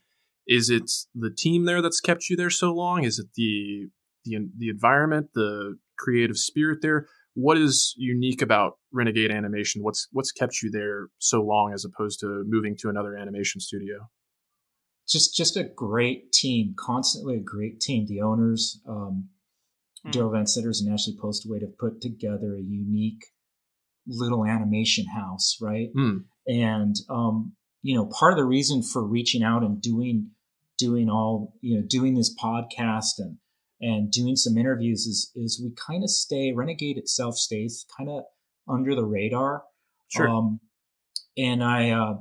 Is 0.46 0.68
it 0.68 0.90
the 1.14 1.30
team 1.30 1.64
there 1.64 1.80
that's 1.80 2.00
kept 2.00 2.28
you 2.28 2.36
there 2.36 2.50
so 2.50 2.72
long? 2.74 3.04
Is 3.04 3.18
it 3.18 3.28
the 3.34 3.88
the 4.24 4.48
the 4.56 4.68
environment, 4.68 5.28
the 5.34 5.78
creative 5.99 6.38
spirit 6.38 6.78
there? 6.82 7.07
What 7.34 7.59
is 7.59 7.95
unique 7.97 8.42
about 8.42 8.78
Renegade 8.92 9.30
Animation? 9.30 9.82
What's 9.82 10.09
what's 10.12 10.32
kept 10.32 10.62
you 10.62 10.70
there 10.70 11.09
so 11.18 11.42
long 11.42 11.72
as 11.72 11.84
opposed 11.84 12.20
to 12.20 12.45
moving 12.47 12.76
to 12.80 12.88
another 12.88 13.16
animation 13.16 13.61
studio? 13.61 14.09
just 15.09 15.36
just 15.36 15.57
a 15.57 15.64
great 15.64 16.32
team, 16.32 16.74
constantly 16.78 17.36
a 17.36 17.40
great 17.40 17.80
team. 17.80 18.07
The 18.07 18.22
owners, 18.22 18.80
um, 18.88 19.28
mm. 20.07 20.12
Darrell 20.12 20.30
Van 20.30 20.47
Citters 20.47 20.80
and 20.80 20.92
Ashley 20.92 21.16
Postlewaite, 21.20 21.62
have 21.62 21.78
put 21.78 22.01
together 22.01 22.55
a 22.55 22.61
unique 22.61 23.24
little 24.07 24.45
animation 24.45 25.07
house, 25.07 25.59
right? 25.61 25.88
Mm. 25.97 26.24
And 26.47 26.97
um, 27.11 27.53
you 27.82 27.95
know, 27.95 28.07
part 28.07 28.32
of 28.32 28.38
the 28.38 28.45
reason 28.45 28.82
for 28.82 29.07
reaching 29.07 29.42
out 29.42 29.62
and 29.62 29.80
doing 29.80 30.30
doing 30.78 31.09
all 31.09 31.55
you 31.61 31.76
know 31.76 31.86
doing 31.86 32.14
this 32.14 32.34
podcast 32.34 33.18
and 33.18 33.36
and 33.85 34.11
doing 34.11 34.37
some 34.37 34.57
interviews 34.57 35.07
is 35.07 35.30
is 35.37 35.61
we 35.62 35.72
kind 35.74 36.03
of 36.03 36.11
stay 36.11 36.53
renegade 36.55 36.99
itself 36.99 37.37
stays 37.37 37.85
kind 37.97 38.09
of 38.09 38.24
under 38.68 38.95
the 38.95 39.05
radar 39.05 39.62
sure 40.09 40.28
um, 40.28 40.61
and 41.37 41.62
i 41.62 41.91
uh, 41.91 42.14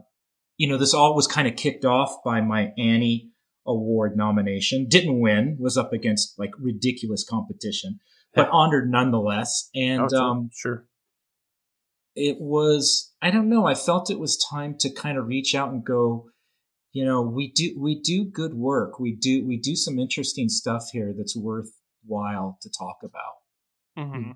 you 0.58 0.68
know, 0.68 0.78
this 0.78 0.94
all 0.94 1.16
was 1.16 1.28
kind 1.28 1.48
of 1.48 1.56
kicked 1.56 1.86
off 1.86 2.24
by 2.24 2.42
my 2.42 2.74
Annie 2.78 3.32
Award 3.66 4.16
nomination. 4.16 4.88
Didn't 4.88 5.20
win, 5.20 5.58
was 5.60 5.78
up 5.78 5.94
against 5.94 6.38
like 6.38 6.52
ridiculous 6.60 7.26
competition, 7.28 8.00
but 8.34 8.50
honored 8.52 8.90
nonetheless. 8.90 9.70
And 9.74 10.10
oh, 10.14 10.18
um, 10.18 10.50
sure, 10.54 10.86
it 12.16 12.38
was. 12.40 13.14
I 13.22 13.32
don't 13.32 13.50
know. 13.50 13.66
I 13.66 13.74
felt 13.74 14.12
it 14.12 14.20
was 14.20 14.46
time 14.50 14.76
to 14.80 14.90
kind 14.90 15.18
of 15.18 15.28
reach 15.28 15.56
out 15.56 15.72
and 15.72 15.84
go. 15.84 16.28
You 16.94 17.06
know, 17.06 17.22
we 17.22 17.52
do 17.52 17.74
we 17.78 18.00
do 18.00 18.24
good 18.24 18.54
work. 18.54 19.00
We 19.00 19.14
do 19.14 19.46
we 19.46 19.58
do 19.58 19.76
some 19.76 20.00
interesting 20.00 20.48
stuff 20.48 20.90
here 20.92 21.14
that's 21.18 21.36
worthwhile 21.36 22.58
to 22.62 22.70
talk 22.70 22.98
about. 23.04 23.36
Mm-hmm. 23.98 24.32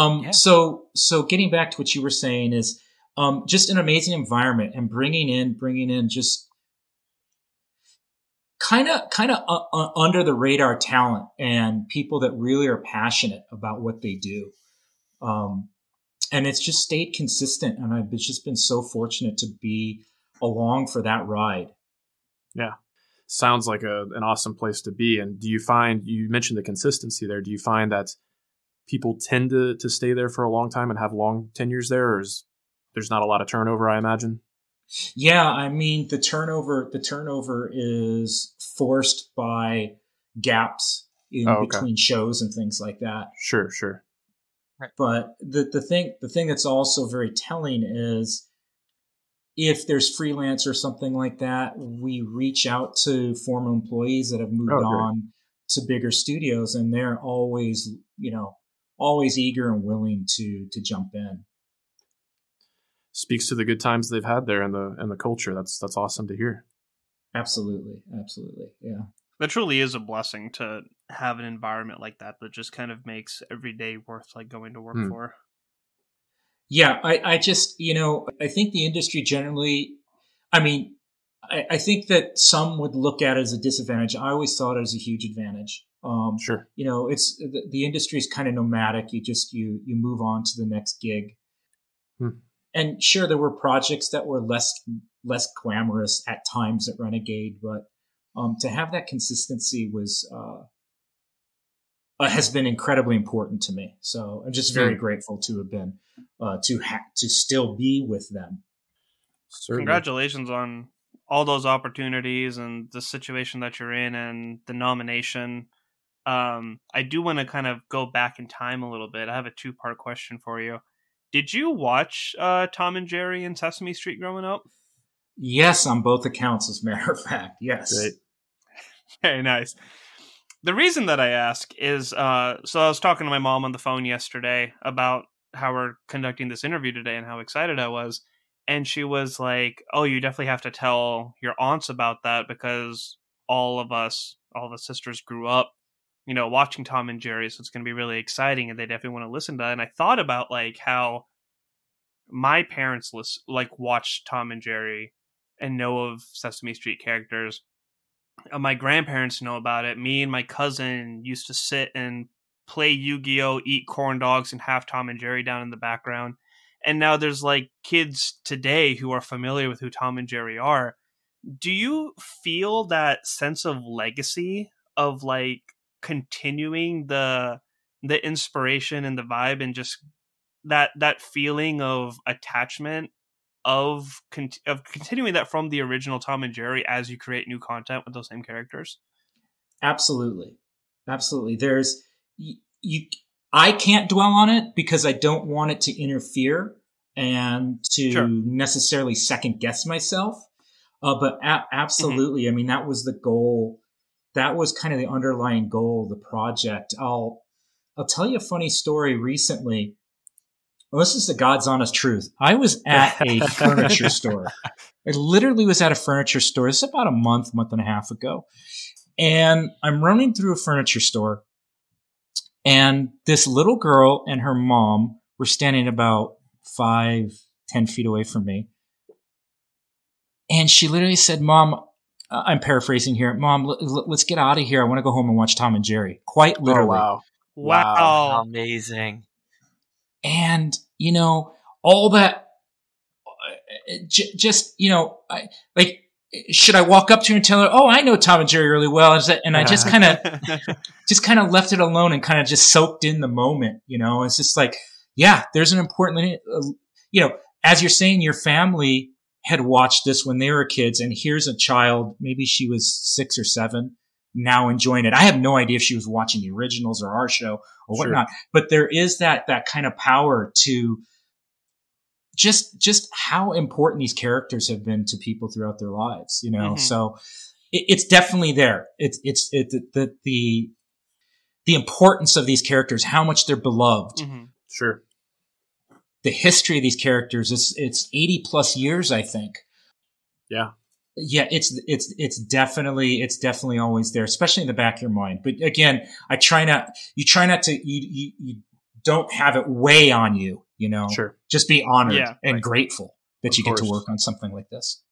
Um, 0.00 0.22
yeah. 0.24 0.30
So 0.30 0.86
so 0.94 1.22
getting 1.22 1.50
back 1.50 1.72
to 1.72 1.76
what 1.76 1.94
you 1.94 2.02
were 2.02 2.10
saying 2.10 2.52
is 2.52 2.80
um, 3.16 3.44
just 3.46 3.70
an 3.70 3.78
amazing 3.78 4.14
environment 4.14 4.74
and 4.74 4.88
bringing 4.88 5.28
in, 5.28 5.54
bringing 5.54 5.90
in 5.90 6.08
just 6.08 6.46
kind 8.58 8.88
of, 8.88 9.10
kind 9.10 9.30
of 9.30 9.42
uh, 9.48 9.64
uh, 9.72 9.90
under 9.96 10.22
the 10.22 10.34
radar 10.34 10.76
talent 10.76 11.26
and 11.38 11.88
people 11.88 12.20
that 12.20 12.32
really 12.32 12.66
are 12.66 12.82
passionate 12.82 13.44
about 13.50 13.80
what 13.80 14.02
they 14.02 14.14
do. 14.14 14.50
Um, 15.22 15.68
and 16.32 16.46
it's 16.46 16.60
just 16.62 16.80
stayed 16.80 17.14
consistent. 17.14 17.78
And 17.78 17.94
I've 17.94 18.10
just 18.10 18.44
been 18.44 18.56
so 18.56 18.82
fortunate 18.82 19.38
to 19.38 19.46
be 19.60 20.02
along 20.42 20.88
for 20.88 21.02
that 21.02 21.26
ride. 21.26 21.68
Yeah. 22.54 22.74
Sounds 23.26 23.66
like 23.66 23.82
a, 23.82 24.02
an 24.14 24.22
awesome 24.22 24.54
place 24.54 24.80
to 24.82 24.92
be. 24.92 25.18
And 25.18 25.40
do 25.40 25.48
you 25.48 25.58
find, 25.58 26.02
you 26.04 26.28
mentioned 26.30 26.58
the 26.58 26.62
consistency 26.62 27.26
there. 27.26 27.40
Do 27.40 27.50
you 27.50 27.58
find 27.58 27.90
that 27.92 28.10
people 28.88 29.18
tend 29.20 29.50
to, 29.50 29.76
to 29.76 29.88
stay 29.88 30.12
there 30.12 30.28
for 30.28 30.44
a 30.44 30.50
long 30.50 30.70
time 30.70 30.90
and 30.90 30.98
have 30.98 31.12
long 31.12 31.50
tenures 31.54 31.88
there? 31.88 32.14
Or 32.14 32.20
is 32.20 32.44
there's 32.94 33.10
not 33.10 33.22
a 33.22 33.26
lot 33.26 33.40
of 33.40 33.48
turnover, 33.48 33.90
I 33.90 33.98
imagine. 33.98 34.40
Yeah, 35.14 35.48
I 35.50 35.68
mean 35.68 36.08
the 36.08 36.18
turnover 36.18 36.88
the 36.92 37.00
turnover 37.00 37.70
is 37.72 38.54
forced 38.76 39.34
by 39.34 39.96
gaps 40.40 41.08
in 41.30 41.48
oh, 41.48 41.54
okay. 41.54 41.78
between 41.78 41.96
shows 41.96 42.40
and 42.40 42.54
things 42.54 42.78
like 42.80 43.00
that. 43.00 43.32
Sure, 43.38 43.70
sure. 43.70 44.04
Right. 44.80 44.90
But 44.96 45.36
the 45.40 45.68
the 45.70 45.80
thing 45.80 46.14
the 46.20 46.28
thing 46.28 46.46
that's 46.46 46.66
also 46.66 47.08
very 47.08 47.32
telling 47.32 47.82
is 47.82 48.45
if 49.56 49.86
there's 49.86 50.14
freelance 50.14 50.66
or 50.66 50.74
something 50.74 51.14
like 51.14 51.38
that, 51.38 51.78
we 51.78 52.20
reach 52.22 52.66
out 52.66 52.94
to 53.04 53.34
former 53.34 53.72
employees 53.72 54.30
that 54.30 54.40
have 54.40 54.52
moved 54.52 54.72
oh, 54.72 54.86
on 54.86 55.32
to 55.70 55.82
bigger 55.88 56.10
studios, 56.10 56.74
and 56.74 56.92
they're 56.92 57.18
always 57.18 57.90
you 58.18 58.30
know 58.30 58.56
always 58.98 59.38
eager 59.38 59.72
and 59.72 59.82
willing 59.82 60.24
to 60.36 60.68
to 60.70 60.80
jump 60.80 61.08
in. 61.14 61.44
Speaks 63.12 63.48
to 63.48 63.54
the 63.54 63.64
good 63.64 63.80
times 63.80 64.10
they've 64.10 64.24
had 64.24 64.46
there 64.46 64.62
and 64.62 64.74
the 64.74 64.94
and 64.98 65.10
the 65.10 65.16
culture. 65.16 65.54
That's 65.54 65.78
that's 65.78 65.96
awesome 65.96 66.28
to 66.28 66.36
hear. 66.36 66.66
Absolutely, 67.34 68.02
absolutely, 68.18 68.66
yeah. 68.80 69.06
That 69.38 69.50
truly 69.50 69.80
is 69.80 69.94
a 69.94 70.00
blessing 70.00 70.50
to 70.52 70.82
have 71.10 71.38
an 71.38 71.44
environment 71.44 72.00
like 72.00 72.18
that 72.18 72.36
that 72.40 72.52
just 72.52 72.72
kind 72.72 72.90
of 72.90 73.04
makes 73.04 73.42
every 73.50 73.74
day 73.74 73.96
worth 73.98 74.28
like 74.34 74.48
going 74.48 74.74
to 74.74 74.80
work 74.80 74.96
hmm. 74.96 75.08
for. 75.08 75.34
Yeah, 76.68 76.98
I, 77.04 77.20
I 77.24 77.38
just 77.38 77.76
you 77.78 77.94
know 77.94 78.26
I 78.40 78.48
think 78.48 78.72
the 78.72 78.86
industry 78.86 79.22
generally, 79.22 79.94
I 80.52 80.60
mean, 80.60 80.96
I, 81.42 81.66
I 81.72 81.78
think 81.78 82.08
that 82.08 82.38
some 82.38 82.78
would 82.78 82.94
look 82.94 83.22
at 83.22 83.36
it 83.36 83.40
as 83.40 83.52
a 83.52 83.58
disadvantage. 83.58 84.16
I 84.16 84.30
always 84.30 84.56
thought 84.56 84.76
it 84.76 84.82
as 84.82 84.94
a 84.94 84.98
huge 84.98 85.24
advantage. 85.24 85.84
Um, 86.04 86.36
sure. 86.40 86.68
You 86.76 86.86
know, 86.86 87.08
it's 87.08 87.36
the, 87.36 87.66
the 87.70 87.84
industry 87.84 88.18
is 88.18 88.28
kind 88.32 88.48
of 88.48 88.54
nomadic. 88.54 89.12
You 89.12 89.20
just 89.22 89.52
you 89.52 89.80
you 89.84 89.96
move 89.96 90.20
on 90.20 90.44
to 90.44 90.52
the 90.56 90.66
next 90.66 91.00
gig. 91.00 91.36
Hmm. 92.18 92.38
And 92.74 93.02
sure, 93.02 93.26
there 93.26 93.38
were 93.38 93.50
projects 93.50 94.10
that 94.10 94.26
were 94.26 94.40
less 94.40 94.72
less 95.24 95.48
glamorous 95.62 96.22
at 96.28 96.44
times 96.52 96.88
at 96.88 96.96
Renegade, 96.98 97.56
but 97.62 97.86
um, 98.40 98.56
to 98.60 98.68
have 98.68 98.92
that 98.92 99.06
consistency 99.06 99.90
was 99.92 100.30
uh, 100.32 100.64
uh, 102.18 102.28
has 102.28 102.48
been 102.48 102.66
incredibly 102.66 103.16
important 103.16 103.62
to 103.62 103.72
me. 103.72 103.96
So 104.00 104.42
I'm 104.46 104.52
just 104.52 104.74
very 104.74 104.94
mm. 104.94 104.98
grateful 104.98 105.38
to 105.38 105.58
have 105.58 105.70
been 105.70 105.94
uh, 106.40 106.58
to 106.64 106.80
ha- 106.80 107.06
to 107.16 107.28
still 107.28 107.74
be 107.74 108.04
with 108.06 108.28
them. 108.30 108.62
Certainly. 109.48 109.82
Congratulations 109.82 110.50
on 110.50 110.88
all 111.28 111.44
those 111.44 111.66
opportunities 111.66 112.56
and 112.56 112.88
the 112.92 113.02
situation 113.02 113.60
that 113.60 113.78
you're 113.80 113.92
in 113.92 114.14
and 114.14 114.60
the 114.66 114.74
nomination. 114.74 115.66
Um, 116.24 116.80
I 116.92 117.02
do 117.02 117.22
want 117.22 117.38
to 117.38 117.44
kind 117.44 117.66
of 117.66 117.80
go 117.88 118.06
back 118.06 118.38
in 118.38 118.48
time 118.48 118.82
a 118.82 118.90
little 118.90 119.10
bit. 119.10 119.28
I 119.28 119.34
have 119.34 119.46
a 119.46 119.50
two 119.50 119.72
part 119.72 119.98
question 119.98 120.38
for 120.42 120.60
you. 120.60 120.78
Did 121.32 121.52
you 121.52 121.70
watch 121.70 122.34
uh, 122.38 122.68
Tom 122.72 122.96
and 122.96 123.06
Jerry 123.06 123.44
and 123.44 123.58
Sesame 123.58 123.92
Street 123.92 124.20
growing 124.20 124.44
up? 124.44 124.62
Yes, 125.36 125.86
on 125.86 126.02
both 126.02 126.24
accounts, 126.24 126.70
as 126.70 126.82
a 126.82 126.86
matter 126.86 127.12
of 127.12 127.20
fact. 127.20 127.56
Yes. 127.60 127.96
Great. 127.96 128.14
Very 129.22 129.42
nice. 129.42 129.74
The 130.66 130.74
reason 130.74 131.06
that 131.06 131.20
I 131.20 131.28
ask 131.28 131.72
is 131.78 132.12
uh, 132.12 132.56
so 132.64 132.80
I 132.80 132.88
was 132.88 132.98
talking 132.98 133.24
to 133.24 133.30
my 133.30 133.38
mom 133.38 133.64
on 133.64 133.70
the 133.70 133.78
phone 133.78 134.04
yesterday 134.04 134.72
about 134.82 135.26
how 135.54 135.72
we're 135.72 135.92
conducting 136.08 136.48
this 136.48 136.64
interview 136.64 136.90
today 136.90 137.14
and 137.14 137.24
how 137.24 137.38
excited 137.38 137.78
I 137.78 137.86
was. 137.86 138.22
And 138.66 138.84
she 138.84 139.04
was 139.04 139.38
like, 139.38 139.84
Oh, 139.92 140.02
you 140.02 140.20
definitely 140.20 140.46
have 140.46 140.62
to 140.62 140.72
tell 140.72 141.34
your 141.40 141.54
aunts 141.56 141.88
about 141.88 142.24
that 142.24 142.48
because 142.48 143.16
all 143.48 143.78
of 143.78 143.92
us, 143.92 144.38
all 144.56 144.68
the 144.68 144.76
sisters 144.76 145.20
grew 145.20 145.46
up, 145.46 145.72
you 146.26 146.34
know, 146.34 146.48
watching 146.48 146.82
Tom 146.82 147.10
and 147.10 147.20
Jerry. 147.20 147.48
So 147.48 147.60
it's 147.60 147.70
going 147.70 147.84
to 147.84 147.88
be 147.88 147.92
really 147.92 148.18
exciting 148.18 148.68
and 148.68 148.76
they 148.76 148.86
definitely 148.86 149.10
want 149.10 149.26
to 149.26 149.30
listen 149.30 149.58
to 149.58 149.62
that. 149.62 149.70
And 149.70 149.80
I 149.80 149.92
thought 149.96 150.18
about 150.18 150.50
like 150.50 150.78
how 150.78 151.26
my 152.28 152.64
parents 152.64 153.14
list, 153.14 153.40
like 153.46 153.78
watched 153.78 154.26
Tom 154.26 154.50
and 154.50 154.60
Jerry 154.60 155.12
and 155.60 155.76
know 155.76 156.06
of 156.06 156.22
Sesame 156.32 156.74
Street 156.74 157.00
characters 157.00 157.62
Uh, 158.52 158.58
my 158.58 158.74
grandparents 158.74 159.42
know 159.42 159.56
about 159.56 159.84
it. 159.84 159.98
Me 159.98 160.22
and 160.22 160.30
my 160.30 160.42
cousin 160.42 161.24
used 161.24 161.46
to 161.46 161.54
sit 161.54 161.90
and 161.94 162.28
play 162.66 162.90
Yu 162.90 163.20
Gi 163.20 163.42
Oh, 163.42 163.60
eat 163.64 163.86
corn 163.86 164.18
dogs, 164.18 164.52
and 164.52 164.60
have 164.62 164.86
Tom 164.86 165.08
and 165.08 165.20
Jerry 165.20 165.42
down 165.42 165.62
in 165.62 165.70
the 165.70 165.76
background. 165.76 166.34
And 166.84 166.98
now 166.98 167.16
there's 167.16 167.42
like 167.42 167.70
kids 167.82 168.38
today 168.44 168.94
who 168.94 169.10
are 169.10 169.20
familiar 169.20 169.68
with 169.68 169.80
who 169.80 169.90
Tom 169.90 170.18
and 170.18 170.28
Jerry 170.28 170.58
are. 170.58 170.96
Do 171.60 171.72
you 171.72 172.12
feel 172.20 172.84
that 172.84 173.26
sense 173.26 173.64
of 173.64 173.84
legacy 173.84 174.70
of 174.96 175.22
like 175.22 175.62
continuing 176.02 177.06
the 177.06 177.60
the 178.02 178.24
inspiration 178.24 179.04
and 179.04 179.18
the 179.18 179.22
vibe 179.22 179.62
and 179.62 179.74
just 179.74 179.98
that 180.64 180.90
that 180.98 181.20
feeling 181.20 181.80
of 181.80 182.16
attachment 182.26 183.10
of 183.66 184.22
con- 184.30 184.48
of 184.66 184.84
continuing 184.84 185.34
that 185.34 185.50
from 185.50 185.68
the 185.68 185.82
original 185.82 186.20
Tom 186.20 186.44
and 186.44 186.54
Jerry 186.54 186.86
as 186.86 187.10
you 187.10 187.18
create 187.18 187.48
new 187.48 187.58
content 187.58 188.04
with 188.06 188.14
those 188.14 188.28
same 188.28 188.42
characters? 188.42 188.98
Absolutely, 189.82 190.56
absolutely. 191.08 191.56
There's 191.56 192.02
you, 192.38 192.54
you 192.80 193.06
I 193.52 193.72
can't 193.72 194.08
dwell 194.08 194.30
on 194.30 194.48
it 194.48 194.74
because 194.76 195.04
I 195.04 195.12
don't 195.12 195.46
want 195.46 195.72
it 195.72 195.80
to 195.82 196.00
interfere 196.00 196.76
and 197.16 197.82
to 197.92 198.12
sure. 198.12 198.28
necessarily 198.28 199.16
second 199.16 199.58
guess 199.58 199.84
myself. 199.84 200.36
Uh, 201.02 201.18
but 201.18 201.38
a- 201.44 201.64
absolutely, 201.72 202.44
mm-hmm. 202.44 202.54
I 202.54 202.56
mean 202.56 202.66
that 202.66 202.86
was 202.86 203.02
the 203.02 203.12
goal. 203.12 203.80
That 204.34 204.54
was 204.54 204.70
kind 204.70 204.94
of 204.94 205.00
the 205.00 205.08
underlying 205.08 205.68
goal 205.68 206.04
of 206.04 206.08
the 206.08 206.24
project. 206.24 206.94
I'll 207.00 207.42
I'll 207.96 208.06
tell 208.06 208.28
you 208.28 208.36
a 208.36 208.40
funny 208.40 208.70
story. 208.70 209.16
Recently, 209.16 209.96
well, 210.90 211.00
this 211.00 211.14
is 211.14 211.26
the 211.26 211.34
God's 211.34 211.66
honest 211.66 211.94
truth. 211.94 212.28
I 212.40 212.54
was 212.54 212.82
at 212.86 213.20
a 213.20 213.40
furniture 213.48 214.08
store. 214.08 214.46
I 214.64 215.10
literally 215.10 215.66
was 215.66 215.82
at 215.82 215.92
a 215.92 215.96
furniture 215.96 216.40
store. 216.40 216.68
This 216.68 216.82
is 216.82 216.88
about 216.88 217.06
a 217.06 217.12
month, 217.12 217.52
month 217.54 217.72
and 217.72 217.80
a 217.80 217.84
half 217.84 218.10
ago. 218.10 218.46
And 219.18 219.70
I'm 219.82 220.02
running 220.02 220.34
through 220.34 220.52
a 220.52 220.56
furniture 220.56 221.00
store. 221.00 221.42
And 222.64 223.10
this 223.26 223.46
little 223.46 223.76
girl 223.76 224.24
and 224.26 224.40
her 224.40 224.54
mom 224.54 225.20
were 225.38 225.46
standing 225.46 225.88
about 225.88 226.36
five, 226.76 227.30
ten 227.68 227.86
feet 227.86 228.06
away 228.06 228.24
from 228.24 228.44
me. 228.44 228.68
And 230.50 230.70
she 230.70 230.88
literally 230.88 231.16
said, 231.16 231.40
Mom, 231.40 231.74
uh, 232.30 232.42
I'm 232.46 232.60
paraphrasing 232.60 233.14
here. 233.14 233.34
Mom, 233.34 233.64
l- 233.66 233.78
l- 233.80 234.04
let's 234.06 234.24
get 234.24 234.38
out 234.38 234.58
of 234.58 234.64
here. 234.64 234.80
I 234.80 234.84
want 234.84 234.98
to 234.98 235.02
go 235.02 235.12
home 235.12 235.28
and 235.28 235.36
watch 235.36 235.56
Tom 235.56 235.74
and 235.74 235.84
Jerry. 235.84 236.20
Quite 236.26 236.56
oh, 236.58 236.62
literally. 236.62 236.98
Oh, 236.98 237.20
wow. 237.56 237.94
Wow. 237.94 238.42
Amazing. 238.42 239.24
And, 240.26 240.76
you 240.98 241.12
know, 241.12 241.54
all 241.82 242.10
that, 242.10 242.48
j- 244.08 244.34
just, 244.34 244.74
you 244.76 244.90
know, 244.90 245.20
I, 245.30 245.48
like, 245.76 246.02
should 246.50 246.74
I 246.74 246.82
walk 246.82 247.10
up 247.12 247.22
to 247.22 247.32
her 247.32 247.36
and 247.36 247.44
tell 247.44 247.62
her, 247.62 247.68
"Oh, 247.70 247.86
I 247.88 248.02
know 248.02 248.16
Tom 248.16 248.40
and 248.40 248.48
Jerry 248.48 248.68
really 248.68 248.88
well," 248.88 249.18
and 249.44 249.56
I 249.56 249.64
just 249.64 249.88
kind 249.92 250.04
of, 250.04 250.18
just 251.08 251.22
kind 251.22 251.38
of 251.38 251.50
left 251.50 251.72
it 251.72 251.80
alone 251.80 252.12
and 252.12 252.22
kind 252.22 252.40
of 252.40 252.46
just 252.46 252.72
soaked 252.72 253.04
in 253.04 253.20
the 253.20 253.28
moment. 253.28 253.82
You 253.86 253.98
know, 253.98 254.24
it's 254.24 254.36
just 254.36 254.56
like, 254.56 254.76
yeah, 255.14 255.44
there's 255.54 255.72
an 255.72 255.78
important, 255.78 256.40
uh, 256.52 256.60
you 257.12 257.20
know, 257.20 257.36
as 257.62 257.80
you're 257.80 257.88
saying, 257.88 258.20
your 258.20 258.34
family 258.34 259.10
had 259.44 259.60
watched 259.60 260.04
this 260.04 260.26
when 260.26 260.38
they 260.38 260.50
were 260.50 260.64
kids, 260.64 261.00
and 261.00 261.12
here's 261.16 261.46
a 261.46 261.56
child, 261.56 262.16
maybe 262.20 262.44
she 262.44 262.68
was 262.68 262.92
six 263.00 263.38
or 263.38 263.44
seven, 263.44 263.96
now 264.36 264.68
enjoying 264.68 265.06
it. 265.06 265.14
I 265.14 265.22
have 265.22 265.38
no 265.40 265.56
idea 265.56 265.76
if 265.76 265.82
she 265.82 265.94
was 265.94 266.06
watching 266.06 266.42
the 266.42 266.50
originals 266.50 267.02
or 267.02 267.08
our 267.08 267.28
show 267.28 267.60
or 267.88 267.98
whatnot, 267.98 268.28
sure. 268.28 268.36
but 268.52 268.68
there 268.68 268.86
is 268.86 269.18
that, 269.18 269.46
that 269.48 269.66
kind 269.66 269.86
of 269.86 269.96
power 269.96 270.52
to 270.62 270.98
just, 272.36 272.78
just 272.78 273.08
how 273.12 273.52
important 273.52 274.00
these 274.00 274.12
characters 274.12 274.68
have 274.68 274.84
been 274.84 275.06
to 275.06 275.16
people 275.16 275.50
throughout 275.50 275.78
their 275.78 275.90
lives, 275.90 276.40
you 276.42 276.50
know? 276.50 276.74
Mm-hmm. 276.74 276.80
So 276.80 277.16
it, 277.72 277.84
it's 277.88 278.04
definitely 278.04 278.52
there. 278.52 278.88
It's, 278.98 279.18
it's, 279.24 279.48
it, 279.52 279.70
the, 279.94 280.14
the, 280.24 280.70
the 281.64 281.74
importance 281.74 282.36
of 282.36 282.46
these 282.46 282.62
characters, 282.62 283.04
how 283.04 283.24
much 283.24 283.46
they're 283.46 283.56
beloved. 283.56 284.18
Mm-hmm. 284.18 284.44
Sure. 284.70 285.02
The 286.24 286.30
history 286.30 286.76
of 286.76 286.82
these 286.82 286.96
characters, 286.96 287.50
it's, 287.50 287.72
it's 287.76 288.08
80 288.12 288.42
plus 288.44 288.76
years, 288.76 289.10
I 289.10 289.22
think. 289.22 289.56
Yeah 290.50 290.72
yeah, 291.16 291.48
it's 291.50 291.78
it's 291.86 292.14
it's 292.18 292.38
definitely 292.38 293.22
it's 293.22 293.38
definitely 293.38 293.78
always 293.78 294.12
there, 294.12 294.24
especially 294.24 294.62
in 294.62 294.66
the 294.66 294.74
back 294.74 294.96
of 294.96 295.02
your 295.02 295.10
mind. 295.10 295.40
But 295.42 295.54
again, 295.62 296.06
I 296.28 296.36
try 296.36 296.64
not 296.64 296.90
you 297.14 297.24
try 297.24 297.46
not 297.46 297.62
to 297.64 297.72
you 297.72 297.80
you, 297.84 298.32
you 298.38 298.56
don't 299.04 299.32
have 299.32 299.56
it 299.56 299.68
weigh 299.68 300.10
on 300.10 300.36
you. 300.36 300.64
You 300.78 300.90
know, 300.90 301.08
sure. 301.08 301.36
Just 301.50 301.68
be 301.68 301.82
honored 301.82 302.16
yeah, 302.16 302.34
and 302.44 302.54
right. 302.54 302.62
grateful 302.62 303.14
that 303.42 303.54
of 303.54 303.58
you 303.58 303.64
course. 303.64 303.80
get 303.80 303.86
to 303.86 303.90
work 303.90 304.08
on 304.08 304.18
something 304.18 304.52
like 304.52 304.68
this. 304.70 305.02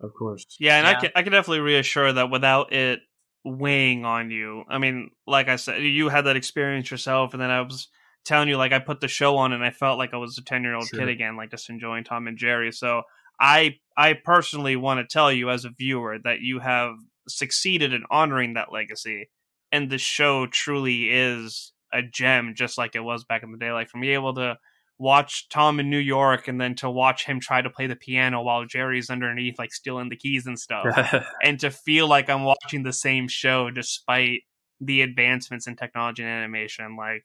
Of 0.00 0.12
course. 0.18 0.44
Yeah, 0.58 0.78
and 0.78 0.86
yeah. 0.86 0.90
I 0.90 1.00
can 1.00 1.10
I 1.14 1.22
can 1.22 1.32
definitely 1.32 1.60
reassure 1.60 2.12
that 2.12 2.28
without 2.28 2.72
it 2.72 3.00
weighing 3.44 4.04
on 4.04 4.30
you. 4.30 4.64
I 4.68 4.78
mean, 4.78 5.10
like 5.28 5.48
I 5.48 5.56
said, 5.56 5.82
you 5.82 6.08
had 6.08 6.22
that 6.22 6.34
experience 6.34 6.90
yourself, 6.90 7.34
and 7.34 7.42
then 7.42 7.50
I 7.50 7.60
was 7.60 7.88
telling 8.24 8.48
you 8.48 8.56
like 8.56 8.72
I 8.72 8.80
put 8.80 9.00
the 9.00 9.08
show 9.08 9.36
on 9.36 9.52
and 9.52 9.64
I 9.64 9.70
felt 9.70 9.98
like 9.98 10.12
I 10.12 10.16
was 10.16 10.38
a 10.38 10.42
ten 10.42 10.64
year 10.64 10.74
old 10.74 10.90
kid 10.90 11.08
again, 11.08 11.36
like 11.36 11.52
just 11.52 11.70
enjoying 11.70 12.02
Tom 12.02 12.26
and 12.26 12.36
Jerry. 12.36 12.72
So 12.72 13.02
I 13.40 13.76
I 13.96 14.14
personally 14.14 14.76
want 14.76 15.00
to 15.00 15.12
tell 15.12 15.32
you 15.32 15.50
as 15.50 15.64
a 15.64 15.70
viewer 15.70 16.18
that 16.24 16.40
you 16.40 16.60
have 16.60 16.94
succeeded 17.28 17.92
in 17.92 18.04
honoring 18.10 18.54
that 18.54 18.72
legacy, 18.72 19.30
and 19.70 19.90
the 19.90 19.98
show 19.98 20.46
truly 20.46 21.10
is 21.10 21.72
a 21.92 22.02
gem, 22.02 22.54
just 22.56 22.78
like 22.78 22.94
it 22.94 23.04
was 23.04 23.24
back 23.24 23.42
in 23.42 23.52
the 23.52 23.58
day. 23.58 23.72
Like 23.72 23.88
from 23.88 24.00
being 24.00 24.14
able 24.14 24.34
to 24.34 24.56
watch 24.98 25.48
Tom 25.48 25.80
in 25.80 25.90
New 25.90 25.98
York 25.98 26.46
and 26.48 26.60
then 26.60 26.74
to 26.76 26.88
watch 26.88 27.26
him 27.26 27.40
try 27.40 27.60
to 27.60 27.70
play 27.70 27.86
the 27.86 27.96
piano 27.96 28.40
while 28.42 28.64
Jerry's 28.64 29.10
underneath, 29.10 29.58
like 29.58 29.72
stealing 29.72 30.08
the 30.08 30.16
keys 30.16 30.46
and 30.46 30.58
stuff, 30.58 30.86
and 31.42 31.58
to 31.60 31.70
feel 31.70 32.08
like 32.08 32.30
I'm 32.30 32.44
watching 32.44 32.82
the 32.82 32.92
same 32.92 33.28
show 33.28 33.70
despite 33.70 34.42
the 34.80 35.02
advancements 35.02 35.66
in 35.66 35.76
technology 35.76 36.22
and 36.22 36.30
animation. 36.30 36.96
Like 36.96 37.24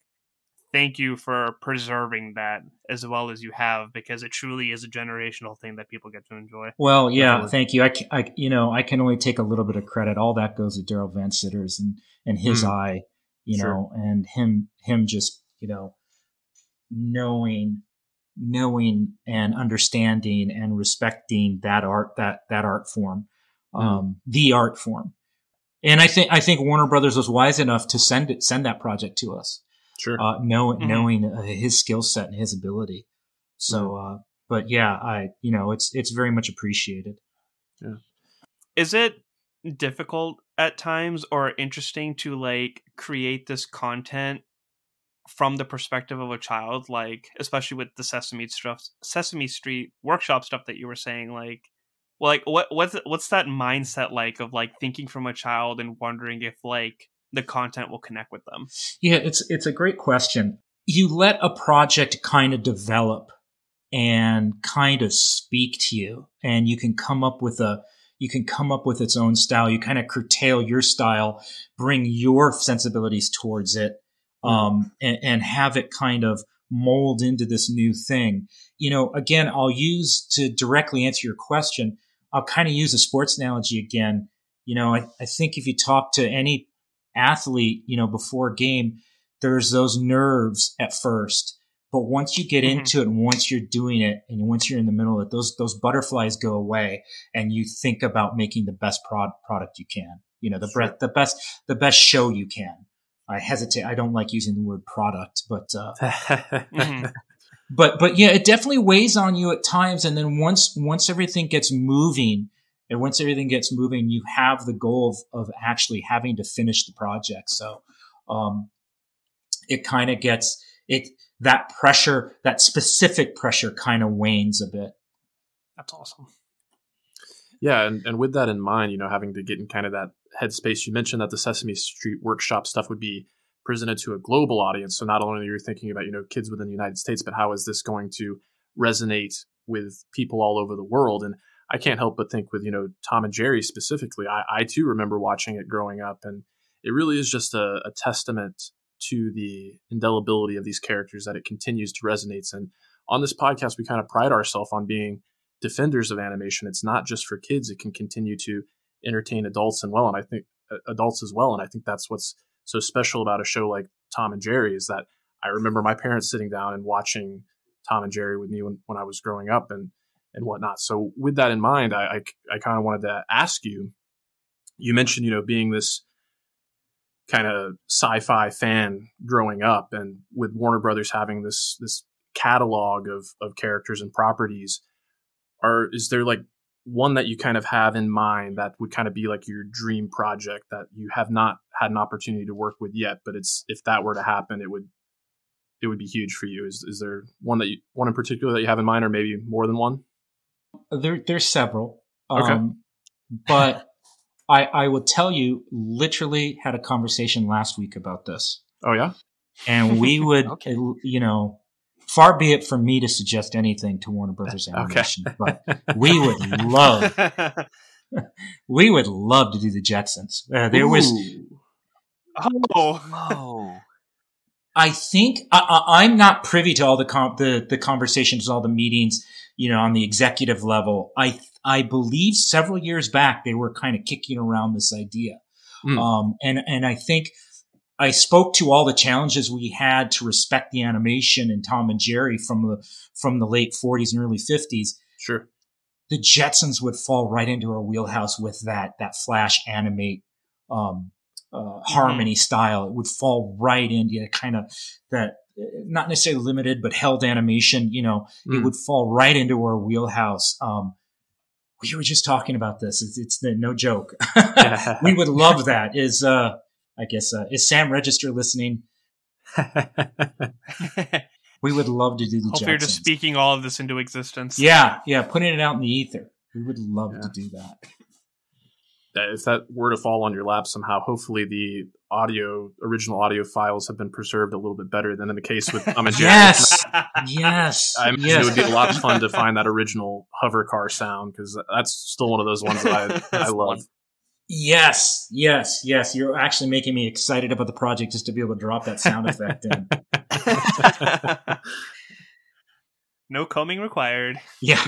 thank 0.73 0.99
you 0.99 1.15
for 1.15 1.57
preserving 1.61 2.33
that 2.35 2.61
as 2.89 3.05
well 3.05 3.29
as 3.29 3.41
you 3.41 3.51
have 3.53 3.93
because 3.93 4.23
it 4.23 4.31
truly 4.31 4.71
is 4.71 4.83
a 4.83 4.89
generational 4.89 5.57
thing 5.57 5.75
that 5.77 5.89
people 5.89 6.11
get 6.11 6.25
to 6.27 6.35
enjoy. 6.35 6.71
Well, 6.77 7.09
yeah, 7.09 7.33
Definitely. 7.33 7.51
thank 7.51 7.73
you. 7.73 7.83
I, 7.83 7.93
I, 8.11 8.33
you 8.35 8.49
know, 8.49 8.71
I 8.71 8.83
can 8.83 9.01
only 9.01 9.17
take 9.17 9.39
a 9.39 9.43
little 9.43 9.65
bit 9.65 9.75
of 9.75 9.85
credit. 9.85 10.17
All 10.17 10.33
that 10.35 10.57
goes 10.57 10.77
to 10.77 10.83
Darrell 10.83 11.11
Van 11.13 11.31
Citters 11.31 11.79
and 11.79 11.97
and 12.25 12.39
his 12.39 12.63
mm. 12.63 12.69
eye, 12.69 13.01
you 13.45 13.57
sure. 13.57 13.69
know, 13.69 13.91
and 13.95 14.25
him 14.35 14.69
him 14.83 15.07
just 15.07 15.41
you 15.59 15.67
know 15.67 15.95
knowing 16.91 17.83
knowing 18.37 19.13
and 19.25 19.55
understanding 19.55 20.51
and 20.51 20.77
respecting 20.77 21.59
that 21.63 21.83
art 21.83 22.09
that 22.17 22.41
that 22.49 22.65
art 22.65 22.87
form 22.87 23.27
mm. 23.73 23.81
um 23.81 24.17
the 24.25 24.51
art 24.53 24.77
form 24.77 25.13
and 25.83 25.99
i 25.99 26.07
think 26.07 26.31
i 26.31 26.39
think 26.39 26.59
warner 26.59 26.87
brothers 26.87 27.17
was 27.17 27.29
wise 27.29 27.59
enough 27.59 27.87
to 27.87 27.97
send 27.97 28.29
it 28.29 28.43
send 28.43 28.65
that 28.65 28.79
project 28.79 29.17
to 29.17 29.35
us 29.35 29.63
sure. 29.99 30.21
uh 30.21 30.39
know, 30.39 30.73
mm-hmm. 30.73 30.87
knowing 30.87 31.25
uh, 31.25 31.41
his 31.41 31.79
skill 31.79 32.01
set 32.01 32.27
and 32.27 32.35
his 32.35 32.53
ability. 32.53 33.05
So 33.57 33.95
uh 33.95 34.17
but 34.49 34.69
yeah 34.69 34.93
i 34.93 35.29
you 35.41 35.51
know 35.51 35.71
it's 35.71 35.93
it's 35.93 36.11
very 36.11 36.31
much 36.31 36.49
appreciated. 36.49 37.19
Yeah. 37.81 37.95
Is 38.75 38.93
it 38.93 39.15
difficult 39.75 40.37
at 40.57 40.77
times 40.77 41.25
or 41.31 41.53
interesting 41.57 42.15
to 42.15 42.39
like 42.39 42.83
create 42.95 43.47
this 43.47 43.65
content 43.65 44.41
from 45.27 45.57
the 45.57 45.65
perspective 45.65 46.19
of 46.19 46.31
a 46.31 46.37
child, 46.37 46.89
like 46.89 47.29
especially 47.39 47.77
with 47.77 47.89
the 47.97 48.03
Sesame 48.03 48.47
stuff, 48.47 48.83
Sesame 49.03 49.47
Street 49.47 49.91
workshop 50.03 50.45
stuff 50.45 50.65
that 50.65 50.77
you 50.77 50.87
were 50.87 50.95
saying, 50.95 51.33
like, 51.33 51.61
well, 52.19 52.31
like 52.31 52.43
what 52.45 52.67
what's 52.71 52.95
what's 53.05 53.27
that 53.29 53.45
mindset 53.45 54.11
like 54.11 54.39
of 54.39 54.53
like 54.53 54.71
thinking 54.79 55.07
from 55.07 55.27
a 55.27 55.33
child 55.33 55.79
and 55.79 55.97
wondering 55.99 56.41
if 56.41 56.55
like 56.63 57.09
the 57.33 57.43
content 57.43 57.91
will 57.91 57.99
connect 57.99 58.31
with 58.31 58.43
them? 58.45 58.67
Yeah, 59.01 59.15
it's 59.15 59.43
it's 59.49 59.65
a 59.65 59.71
great 59.71 59.97
question. 59.97 60.59
You 60.85 61.13
let 61.13 61.37
a 61.41 61.49
project 61.49 62.21
kind 62.23 62.53
of 62.53 62.63
develop 62.63 63.31
and 63.91 64.53
kind 64.63 65.01
of 65.01 65.13
speak 65.13 65.77
to 65.79 65.95
you, 65.95 66.27
and 66.43 66.67
you 66.67 66.77
can 66.77 66.95
come 66.95 67.23
up 67.23 67.41
with 67.41 67.59
a 67.59 67.83
you 68.19 68.29
can 68.29 68.45
come 68.45 68.71
up 68.71 68.85
with 68.85 69.01
its 69.01 69.15
own 69.15 69.35
style. 69.35 69.69
You 69.69 69.79
kind 69.79 69.99
of 69.99 70.07
curtail 70.07 70.61
your 70.61 70.81
style, 70.81 71.43
bring 71.77 72.05
your 72.05 72.51
sensibilities 72.51 73.29
towards 73.29 73.75
it 73.75 73.97
Hmm. 74.43 74.49
um, 74.49 74.91
and, 75.01 75.17
and 75.23 75.43
have 75.43 75.77
it 75.77 75.91
kind 75.91 76.23
of 76.23 76.43
mold 76.69 77.21
into 77.21 77.45
this 77.45 77.69
new 77.69 77.93
thing. 77.93 78.47
You 78.77 78.89
know, 78.89 79.11
again, 79.13 79.47
I'll 79.47 79.71
use 79.71 80.25
to 80.31 80.49
directly 80.49 81.05
answer 81.05 81.25
your 81.27 81.35
question. 81.37 81.97
I'll 82.33 82.43
kind 82.43 82.67
of 82.67 82.73
use 82.73 82.93
a 82.93 82.97
sports 82.97 83.39
analogy 83.39 83.79
again. 83.79 84.29
You 84.65 84.75
know, 84.75 84.93
I, 84.93 85.07
I 85.19 85.25
think 85.25 85.57
if 85.57 85.65
you 85.65 85.75
talk 85.75 86.11
to 86.13 86.27
any 86.27 86.67
athlete, 87.17 87.83
you 87.85 87.97
know, 87.97 88.07
before 88.07 88.49
a 88.49 88.55
game, 88.55 88.99
there's 89.41 89.71
those 89.71 89.97
nerves 89.97 90.75
at 90.79 90.93
first. 90.93 91.59
But 91.91 92.01
once 92.01 92.37
you 92.37 92.47
get 92.47 92.63
mm-hmm. 92.63 92.79
into 92.79 93.01
it 93.01 93.07
and 93.07 93.17
once 93.17 93.49
you're 93.49 93.61
doing 93.61 94.01
it 94.01 94.19
and 94.29 94.47
once 94.47 94.69
you're 94.69 94.79
in 94.79 94.85
the 94.85 94.91
middle 94.91 95.19
of 95.19 95.27
it, 95.27 95.31
those, 95.31 95.55
those 95.57 95.73
butterflies 95.79 96.35
go 96.35 96.53
away 96.53 97.03
and 97.33 97.51
you 97.51 97.65
think 97.65 98.03
about 98.03 98.35
making 98.35 98.65
the 98.65 98.73
best 98.73 99.01
prod, 99.07 99.29
product 99.45 99.79
you 99.79 99.85
can. 99.91 100.19
You 100.41 100.51
know, 100.51 100.59
the, 100.59 100.69
sure. 100.69 100.95
the 100.99 101.07
best, 101.07 101.37
the 101.67 101.75
best 101.75 101.97
show 101.97 102.29
you 102.29 102.47
can. 102.47 102.85
I 103.29 103.39
hesitate. 103.39 103.83
I 103.83 103.95
don't 103.95 104.13
like 104.13 104.31
using 104.31 104.55
the 104.55 104.61
word 104.61 104.85
product, 104.85 105.43
but 105.49 105.69
uh, 105.75 105.93
mm-hmm. 105.99 107.05
but 107.69 107.99
but 107.99 108.17
yeah, 108.17 108.29
it 108.29 108.45
definitely 108.45 108.77
weighs 108.77 109.17
on 109.17 109.35
you 109.35 109.51
at 109.51 109.63
times. 109.63 110.05
And 110.05 110.17
then 110.17 110.39
once 110.39 110.73
once 110.77 111.09
everything 111.09 111.47
gets 111.47 111.71
moving, 111.71 112.49
and 112.89 112.99
once 112.99 113.19
everything 113.19 113.47
gets 113.47 113.75
moving, 113.75 114.09
you 114.09 114.23
have 114.35 114.65
the 114.65 114.73
goal 114.73 115.09
of, 115.33 115.41
of 115.41 115.51
actually 115.61 116.01
having 116.07 116.35
to 116.37 116.43
finish 116.43 116.85
the 116.85 116.93
project. 116.93 117.49
So 117.49 117.81
um, 118.29 118.69
it 119.67 119.83
kind 119.83 120.09
of 120.09 120.21
gets 120.21 120.63
it 120.87 121.09
that 121.39 121.71
pressure, 121.79 122.37
that 122.43 122.61
specific 122.61 123.35
pressure, 123.35 123.71
kind 123.71 124.03
of 124.03 124.11
wanes 124.11 124.61
a 124.61 124.67
bit. 124.67 124.91
That's 125.75 125.93
awesome. 125.93 126.27
Yeah, 127.61 127.83
and, 127.83 128.05
and 128.05 128.17
with 128.17 128.33
that 128.33 128.49
in 128.49 128.59
mind, 128.61 128.91
you 128.91 128.97
know, 128.97 129.09
having 129.09 129.33
to 129.33 129.43
get 129.43 129.59
in 129.59 129.67
kind 129.67 129.85
of 129.85 129.91
that 129.91 130.11
headspace, 130.41 130.85
you 130.85 130.93
mentioned 130.93 131.21
that 131.21 131.29
the 131.29 131.37
Sesame 131.37 131.75
Street 131.75 132.19
workshop 132.21 132.67
stuff 132.67 132.89
would 132.89 132.99
be 132.99 133.27
presented 133.65 133.97
to 133.99 134.13
a 134.13 134.19
global 134.19 134.61
audience. 134.61 134.97
So 134.97 135.05
not 135.05 135.21
only 135.21 135.41
are 135.41 135.53
you 135.53 135.59
thinking 135.59 135.91
about, 135.91 136.05
you 136.05 136.11
know, 136.11 136.23
kids 136.29 136.49
within 136.49 136.67
the 136.67 136.73
United 136.73 136.97
States, 136.97 137.21
but 137.21 137.33
how 137.33 137.51
is 137.51 137.65
this 137.65 137.81
going 137.81 138.11
to 138.17 138.39
resonate 138.79 139.33
with 139.65 140.05
people 140.13 140.41
all 140.41 140.57
over 140.57 140.75
the 140.75 140.83
world? 140.83 141.23
And 141.23 141.35
I 141.69 141.77
can't 141.77 141.99
help 141.99 142.15
but 142.17 142.31
think 142.31 142.53
with, 142.53 142.63
you 142.63 142.71
know, 142.71 142.89
Tom 143.07 143.23
and 143.25 143.33
Jerry 143.33 143.61
specifically, 143.61 144.25
I, 144.27 144.43
I 144.59 144.63
too 144.63 144.85
remember 144.85 145.19
watching 145.19 145.55
it 145.55 145.67
growing 145.67 146.01
up. 146.01 146.19
And 146.23 146.43
it 146.83 146.91
really 146.91 147.19
is 147.19 147.29
just 147.29 147.53
a, 147.53 147.81
a 147.85 147.91
testament 147.95 148.71
to 149.09 149.31
the 149.33 149.73
indelibility 149.91 150.55
of 150.55 150.63
these 150.63 150.79
characters 150.79 151.25
that 151.25 151.35
it 151.35 151.45
continues 151.45 151.91
to 151.93 152.05
resonate. 152.05 152.47
And 152.53 152.69
on 153.09 153.21
this 153.21 153.33
podcast, 153.33 153.77
we 153.77 153.85
kind 153.85 153.99
of 153.99 154.07
pride 154.07 154.31
ourselves 154.31 154.69
on 154.71 154.85
being 154.85 155.21
defenders 155.61 156.11
of 156.11 156.19
animation. 156.19 156.67
It's 156.67 156.83
not 156.83 157.05
just 157.05 157.25
for 157.25 157.37
kids; 157.37 157.69
it 157.69 157.79
can 157.79 157.91
continue 157.91 158.37
to 158.45 158.63
entertain 159.05 159.45
adults 159.45 159.83
and 159.83 159.91
well, 159.91 160.07
and 160.07 160.17
I 160.17 160.21
think 160.21 160.45
uh, 160.71 160.77
adults 160.87 161.23
as 161.23 161.31
well. 161.33 161.53
And 161.53 161.61
I 161.61 161.67
think 161.67 161.85
that's 161.85 162.09
what's 162.09 162.35
so 162.65 162.79
special 162.79 163.21
about 163.21 163.41
a 163.41 163.45
show 163.45 163.69
like 163.69 163.87
Tom 164.15 164.33
and 164.33 164.41
Jerry 164.41 164.75
is 164.75 164.87
that 164.87 165.05
I 165.43 165.49
remember 165.49 165.81
my 165.81 165.93
parents 165.93 166.29
sitting 166.29 166.49
down 166.49 166.73
and 166.73 166.83
watching 166.83 167.43
Tom 167.87 168.03
and 168.03 168.11
Jerry 168.11 168.37
with 168.37 168.49
me 168.49 168.61
when, 168.61 168.79
when 168.87 168.97
I 168.97 169.03
was 169.03 169.21
growing 169.21 169.49
up 169.49 169.71
and 169.71 169.91
and 170.37 170.45
whatnot. 170.45 170.79
So 170.79 171.11
with 171.17 171.35
that 171.35 171.51
in 171.51 171.59
mind, 171.59 171.93
I 171.93 172.05
I, 172.51 172.55
I 172.55 172.59
kind 172.59 172.77
of 172.77 172.85
wanted 172.85 173.01
to 173.01 173.23
ask 173.29 173.65
you. 173.65 173.91
You 174.77 174.93
mentioned 174.93 175.25
you 175.25 175.31
know 175.31 175.41
being 175.41 175.71
this 175.71 176.05
kind 177.29 177.47
of 177.47 177.73
sci-fi 177.89 178.51
fan 178.51 179.09
growing 179.25 179.63
up, 179.63 179.89
and 179.91 180.19
with 180.33 180.51
Warner 180.53 180.79
Brothers 180.79 181.11
having 181.11 181.41
this 181.41 181.75
this 181.81 182.05
catalog 182.35 183.07
of 183.07 183.27
of 183.41 183.55
characters 183.55 183.99
and 183.99 184.13
properties 184.13 184.81
are 185.63 185.89
is 185.91 186.09
there 186.09 186.23
like 186.23 186.41
one 186.83 187.15
that 187.15 187.25
you 187.27 187.35
kind 187.35 187.57
of 187.57 187.65
have 187.65 187.95
in 187.95 188.09
mind 188.09 188.57
that 188.57 188.73
would 188.79 188.91
kind 188.91 189.07
of 189.07 189.13
be 189.13 189.27
like 189.27 189.47
your 189.47 189.63
dream 189.69 190.07
project 190.07 190.65
that 190.69 190.85
you 190.95 191.09
have 191.11 191.31
not 191.31 191.57
had 191.81 191.89
an 191.89 191.97
opportunity 191.97 192.45
to 192.45 192.53
work 192.53 192.75
with 192.79 192.91
yet 192.93 193.17
but 193.25 193.35
it's 193.35 193.65
if 193.67 193.83
that 193.85 194.03
were 194.03 194.13
to 194.13 194.21
happen 194.21 194.61
it 194.61 194.69
would 194.69 194.87
it 195.81 195.87
would 195.87 195.97
be 195.97 196.05
huge 196.05 196.33
for 196.33 196.45
you 196.45 196.65
is 196.65 196.85
is 196.87 196.99
there 196.99 197.23
one 197.41 197.57
that 197.57 197.67
you 197.67 197.77
one 197.93 198.07
in 198.07 198.13
particular 198.13 198.53
that 198.53 198.61
you 198.61 198.67
have 198.67 198.79
in 198.79 198.85
mind 198.85 199.03
or 199.03 199.09
maybe 199.09 199.35
more 199.47 199.65
than 199.65 199.77
one 199.77 200.03
there 200.91 201.21
there's 201.25 201.47
several 201.47 202.03
okay. 202.29 202.53
Um, 202.53 202.83
but 203.47 203.87
i 204.49 204.63
i 204.63 204.87
will 204.87 205.03
tell 205.03 205.31
you 205.31 205.63
literally 205.71 206.57
had 206.63 206.75
a 206.75 206.79
conversation 206.79 207.47
last 207.47 207.77
week 207.77 207.95
about 207.95 208.25
this 208.25 208.61
oh 208.83 208.93
yeah 208.93 209.13
and 209.67 209.99
we 209.99 210.19
would 210.29 210.47
okay. 210.47 210.75
you 211.03 211.19
know 211.19 211.59
far 212.07 212.37
be 212.37 212.53
it 212.53 212.63
from 212.63 212.83
me 212.83 212.99
to 213.01 213.07
suggest 213.07 213.55
anything 213.55 213.99
to 213.99 214.11
Warner 214.11 214.33
Brothers 214.33 214.67
Animation, 214.73 215.25
okay. 215.27 215.35
but 215.37 215.95
we 215.95 216.17
would 216.19 216.61
love, 216.63 217.13
we 218.67 218.89
would 218.89 219.07
love 219.07 219.53
to 219.53 219.59
do 219.59 219.69
the 219.69 219.81
Jetsons. 219.81 220.43
Uh, 220.53 220.69
there 220.69 220.85
Ooh. 220.85 220.89
was, 220.89 221.11
oh, 222.75 223.01
oh. 223.31 223.77
I 224.77 224.91
think 224.91 225.39
I, 225.51 226.03
am 226.03 226.17
not 226.17 226.43
privy 226.43 226.75
to 226.75 226.85
all 226.85 226.97
the, 226.97 227.05
com- 227.05 227.35
the 227.37 227.65
the 227.67 227.79
conversations, 227.79 228.47
all 228.47 228.61
the 228.61 228.69
meetings, 228.69 229.25
you 229.55 229.69
know, 229.69 229.79
on 229.79 229.93
the 229.93 230.03
executive 230.03 230.63
level. 230.63 231.11
I 231.17 231.39
I 231.65 231.81
believe 231.81 232.35
several 232.35 232.77
years 232.77 233.09
back 233.09 233.43
they 233.43 233.55
were 233.55 233.73
kind 233.73 233.95
of 233.95 234.05
kicking 234.05 234.37
around 234.37 234.75
this 234.75 234.93
idea, 234.93 235.39
mm. 235.83 235.99
um, 235.99 236.35
and 236.43 236.59
and 236.67 236.85
I 236.85 236.93
think 236.93 237.31
I 237.97 238.11
spoke 238.11 238.53
to 238.55 238.71
all 238.71 238.85
the 238.85 238.93
challenges 238.93 239.49
we 239.49 239.69
had 239.69 240.11
to 240.11 240.25
respect 240.25 240.71
the 240.71 240.83
animation 240.83 241.49
in 241.49 241.63
Tom 241.63 241.89
and 241.89 241.99
Jerry 241.99 242.37
from 242.37 242.61
the 242.61 242.85
from 243.19 243.39
the 243.39 243.47
late 243.47 243.73
40s 243.83 244.13
and 244.13 244.23
early 244.23 244.37
50s. 244.37 244.89
Sure. 245.19 245.49
The 246.11 246.19
Jetsons 246.19 246.81
would 246.81 246.95
fall 246.95 247.29
right 247.29 247.49
into 247.49 247.71
our 247.71 247.81
wheelhouse 247.81 248.39
with 248.39 248.61
that 248.65 248.91
that 248.99 249.15
flash 249.15 249.59
animate 249.67 250.21
um, 250.69 251.11
uh, 251.53 251.57
mm-hmm. 251.57 251.93
harmony 251.93 252.35
style. 252.35 252.85
It 252.87 252.93
would 252.93 253.07
fall 253.07 253.55
right 253.59 253.91
into 253.91 254.27
kind 254.31 254.55
of 254.55 254.71
that 255.11 255.35
not 255.85 256.09
necessarily 256.09 256.43
limited 256.43 256.81
but 256.81 256.93
held 256.93 257.23
animation. 257.23 257.91
You 257.91 258.03
know, 258.03 258.27
mm. 258.47 258.57
it 258.57 258.63
would 258.63 258.75
fall 258.75 259.11
right 259.11 259.35
into 259.35 259.63
our 259.63 259.77
wheelhouse. 259.77 260.57
Um, 260.61 260.95
we 261.81 261.95
were 261.95 262.03
just 262.03 262.25
talking 262.25 262.55
about 262.55 262.79
this. 262.79 263.01
It's, 263.01 263.17
it's 263.17 263.43
no 263.43 263.73
joke. 263.73 264.13
we 265.03 265.13
would 265.13 265.27
love 265.27 265.65
that. 265.65 265.95
Is 265.95 266.23
uh, 266.23 266.55
I 266.97 267.05
guess 267.05 267.33
uh, 267.33 267.45
is 267.51 267.67
Sam 267.67 267.91
Register 267.91 268.31
listening? 268.31 268.83
we 271.61 271.71
would 271.71 271.87
love 271.87 272.17
to 272.17 272.25
do 272.25 272.41
the. 272.41 272.49
Hope 272.53 272.67
you're 272.67 272.77
just 272.77 272.95
speaking 272.95 273.35
all 273.35 273.55
of 273.55 273.63
this 273.63 273.79
into 273.79 273.97
existence. 273.99 274.59
Yeah, 274.59 274.99
yeah, 275.05 275.21
putting 275.21 275.53
it 275.53 275.59
out 275.59 275.75
in 275.75 275.81
the 275.81 275.87
ether. 275.87 276.31
We 276.55 276.63
would 276.63 276.79
love 276.79 277.13
yeah. 277.13 277.21
to 277.21 277.29
do 277.33 277.49
that. 277.49 277.77
If 279.33 279.43
that 279.45 279.61
were 279.69 279.91
to 279.91 279.97
fall 279.97 280.23
on 280.23 280.33
your 280.33 280.43
lap 280.43 280.67
somehow, 280.67 280.99
hopefully 280.99 281.45
the 281.45 281.89
audio, 282.09 282.71
original 282.81 283.21
audio 283.21 283.43
files 283.43 283.87
have 283.87 283.97
been 283.97 284.09
preserved 284.09 284.53
a 284.53 284.57
little 284.57 284.75
bit 284.75 284.89
better 284.89 285.15
than 285.15 285.29
in 285.29 285.35
the 285.35 285.41
case 285.41 285.71
with 285.73 285.85
Tom 285.85 286.07
and 286.07 286.15
Jerry. 286.15 286.29
yes, 286.29 286.85
yes. 287.27 287.95
I 287.99 288.09
imagine 288.09 288.25
yes. 288.25 288.41
it 288.41 288.45
would 288.45 288.55
be 288.55 288.71
a 288.71 288.73
lot 288.73 288.89
of 288.89 288.97
fun 288.97 289.19
to 289.21 289.29
find 289.29 289.57
that 289.57 289.67
original 289.67 290.27
hover 290.31 290.63
car 290.63 290.89
sound 290.89 291.33
because 291.33 291.59
that's 291.73 291.91
still 291.91 292.29
one 292.29 292.39
of 292.39 292.45
those 292.45 292.63
ones 292.63 292.83
that 292.83 293.23
I, 293.33 293.37
I 293.45 293.49
love. 293.49 293.81
Yes, 294.49 295.27
yes, 295.29 295.81
yes. 295.83 296.15
You're 296.15 296.37
actually 296.37 296.69
making 296.69 296.95
me 296.95 297.07
excited 297.07 297.51
about 297.51 297.67
the 297.67 297.73
project 297.73 298.13
just 298.13 298.27
to 298.27 298.31
be 298.31 298.41
able 298.41 298.55
to 298.55 298.59
drop 298.59 298.85
that 298.85 298.99
sound 298.99 299.29
effect 299.29 299.65
in. 299.65 299.89
no 303.29 303.45
combing 303.45 303.81
required. 303.81 304.39
Yeah. 304.61 304.81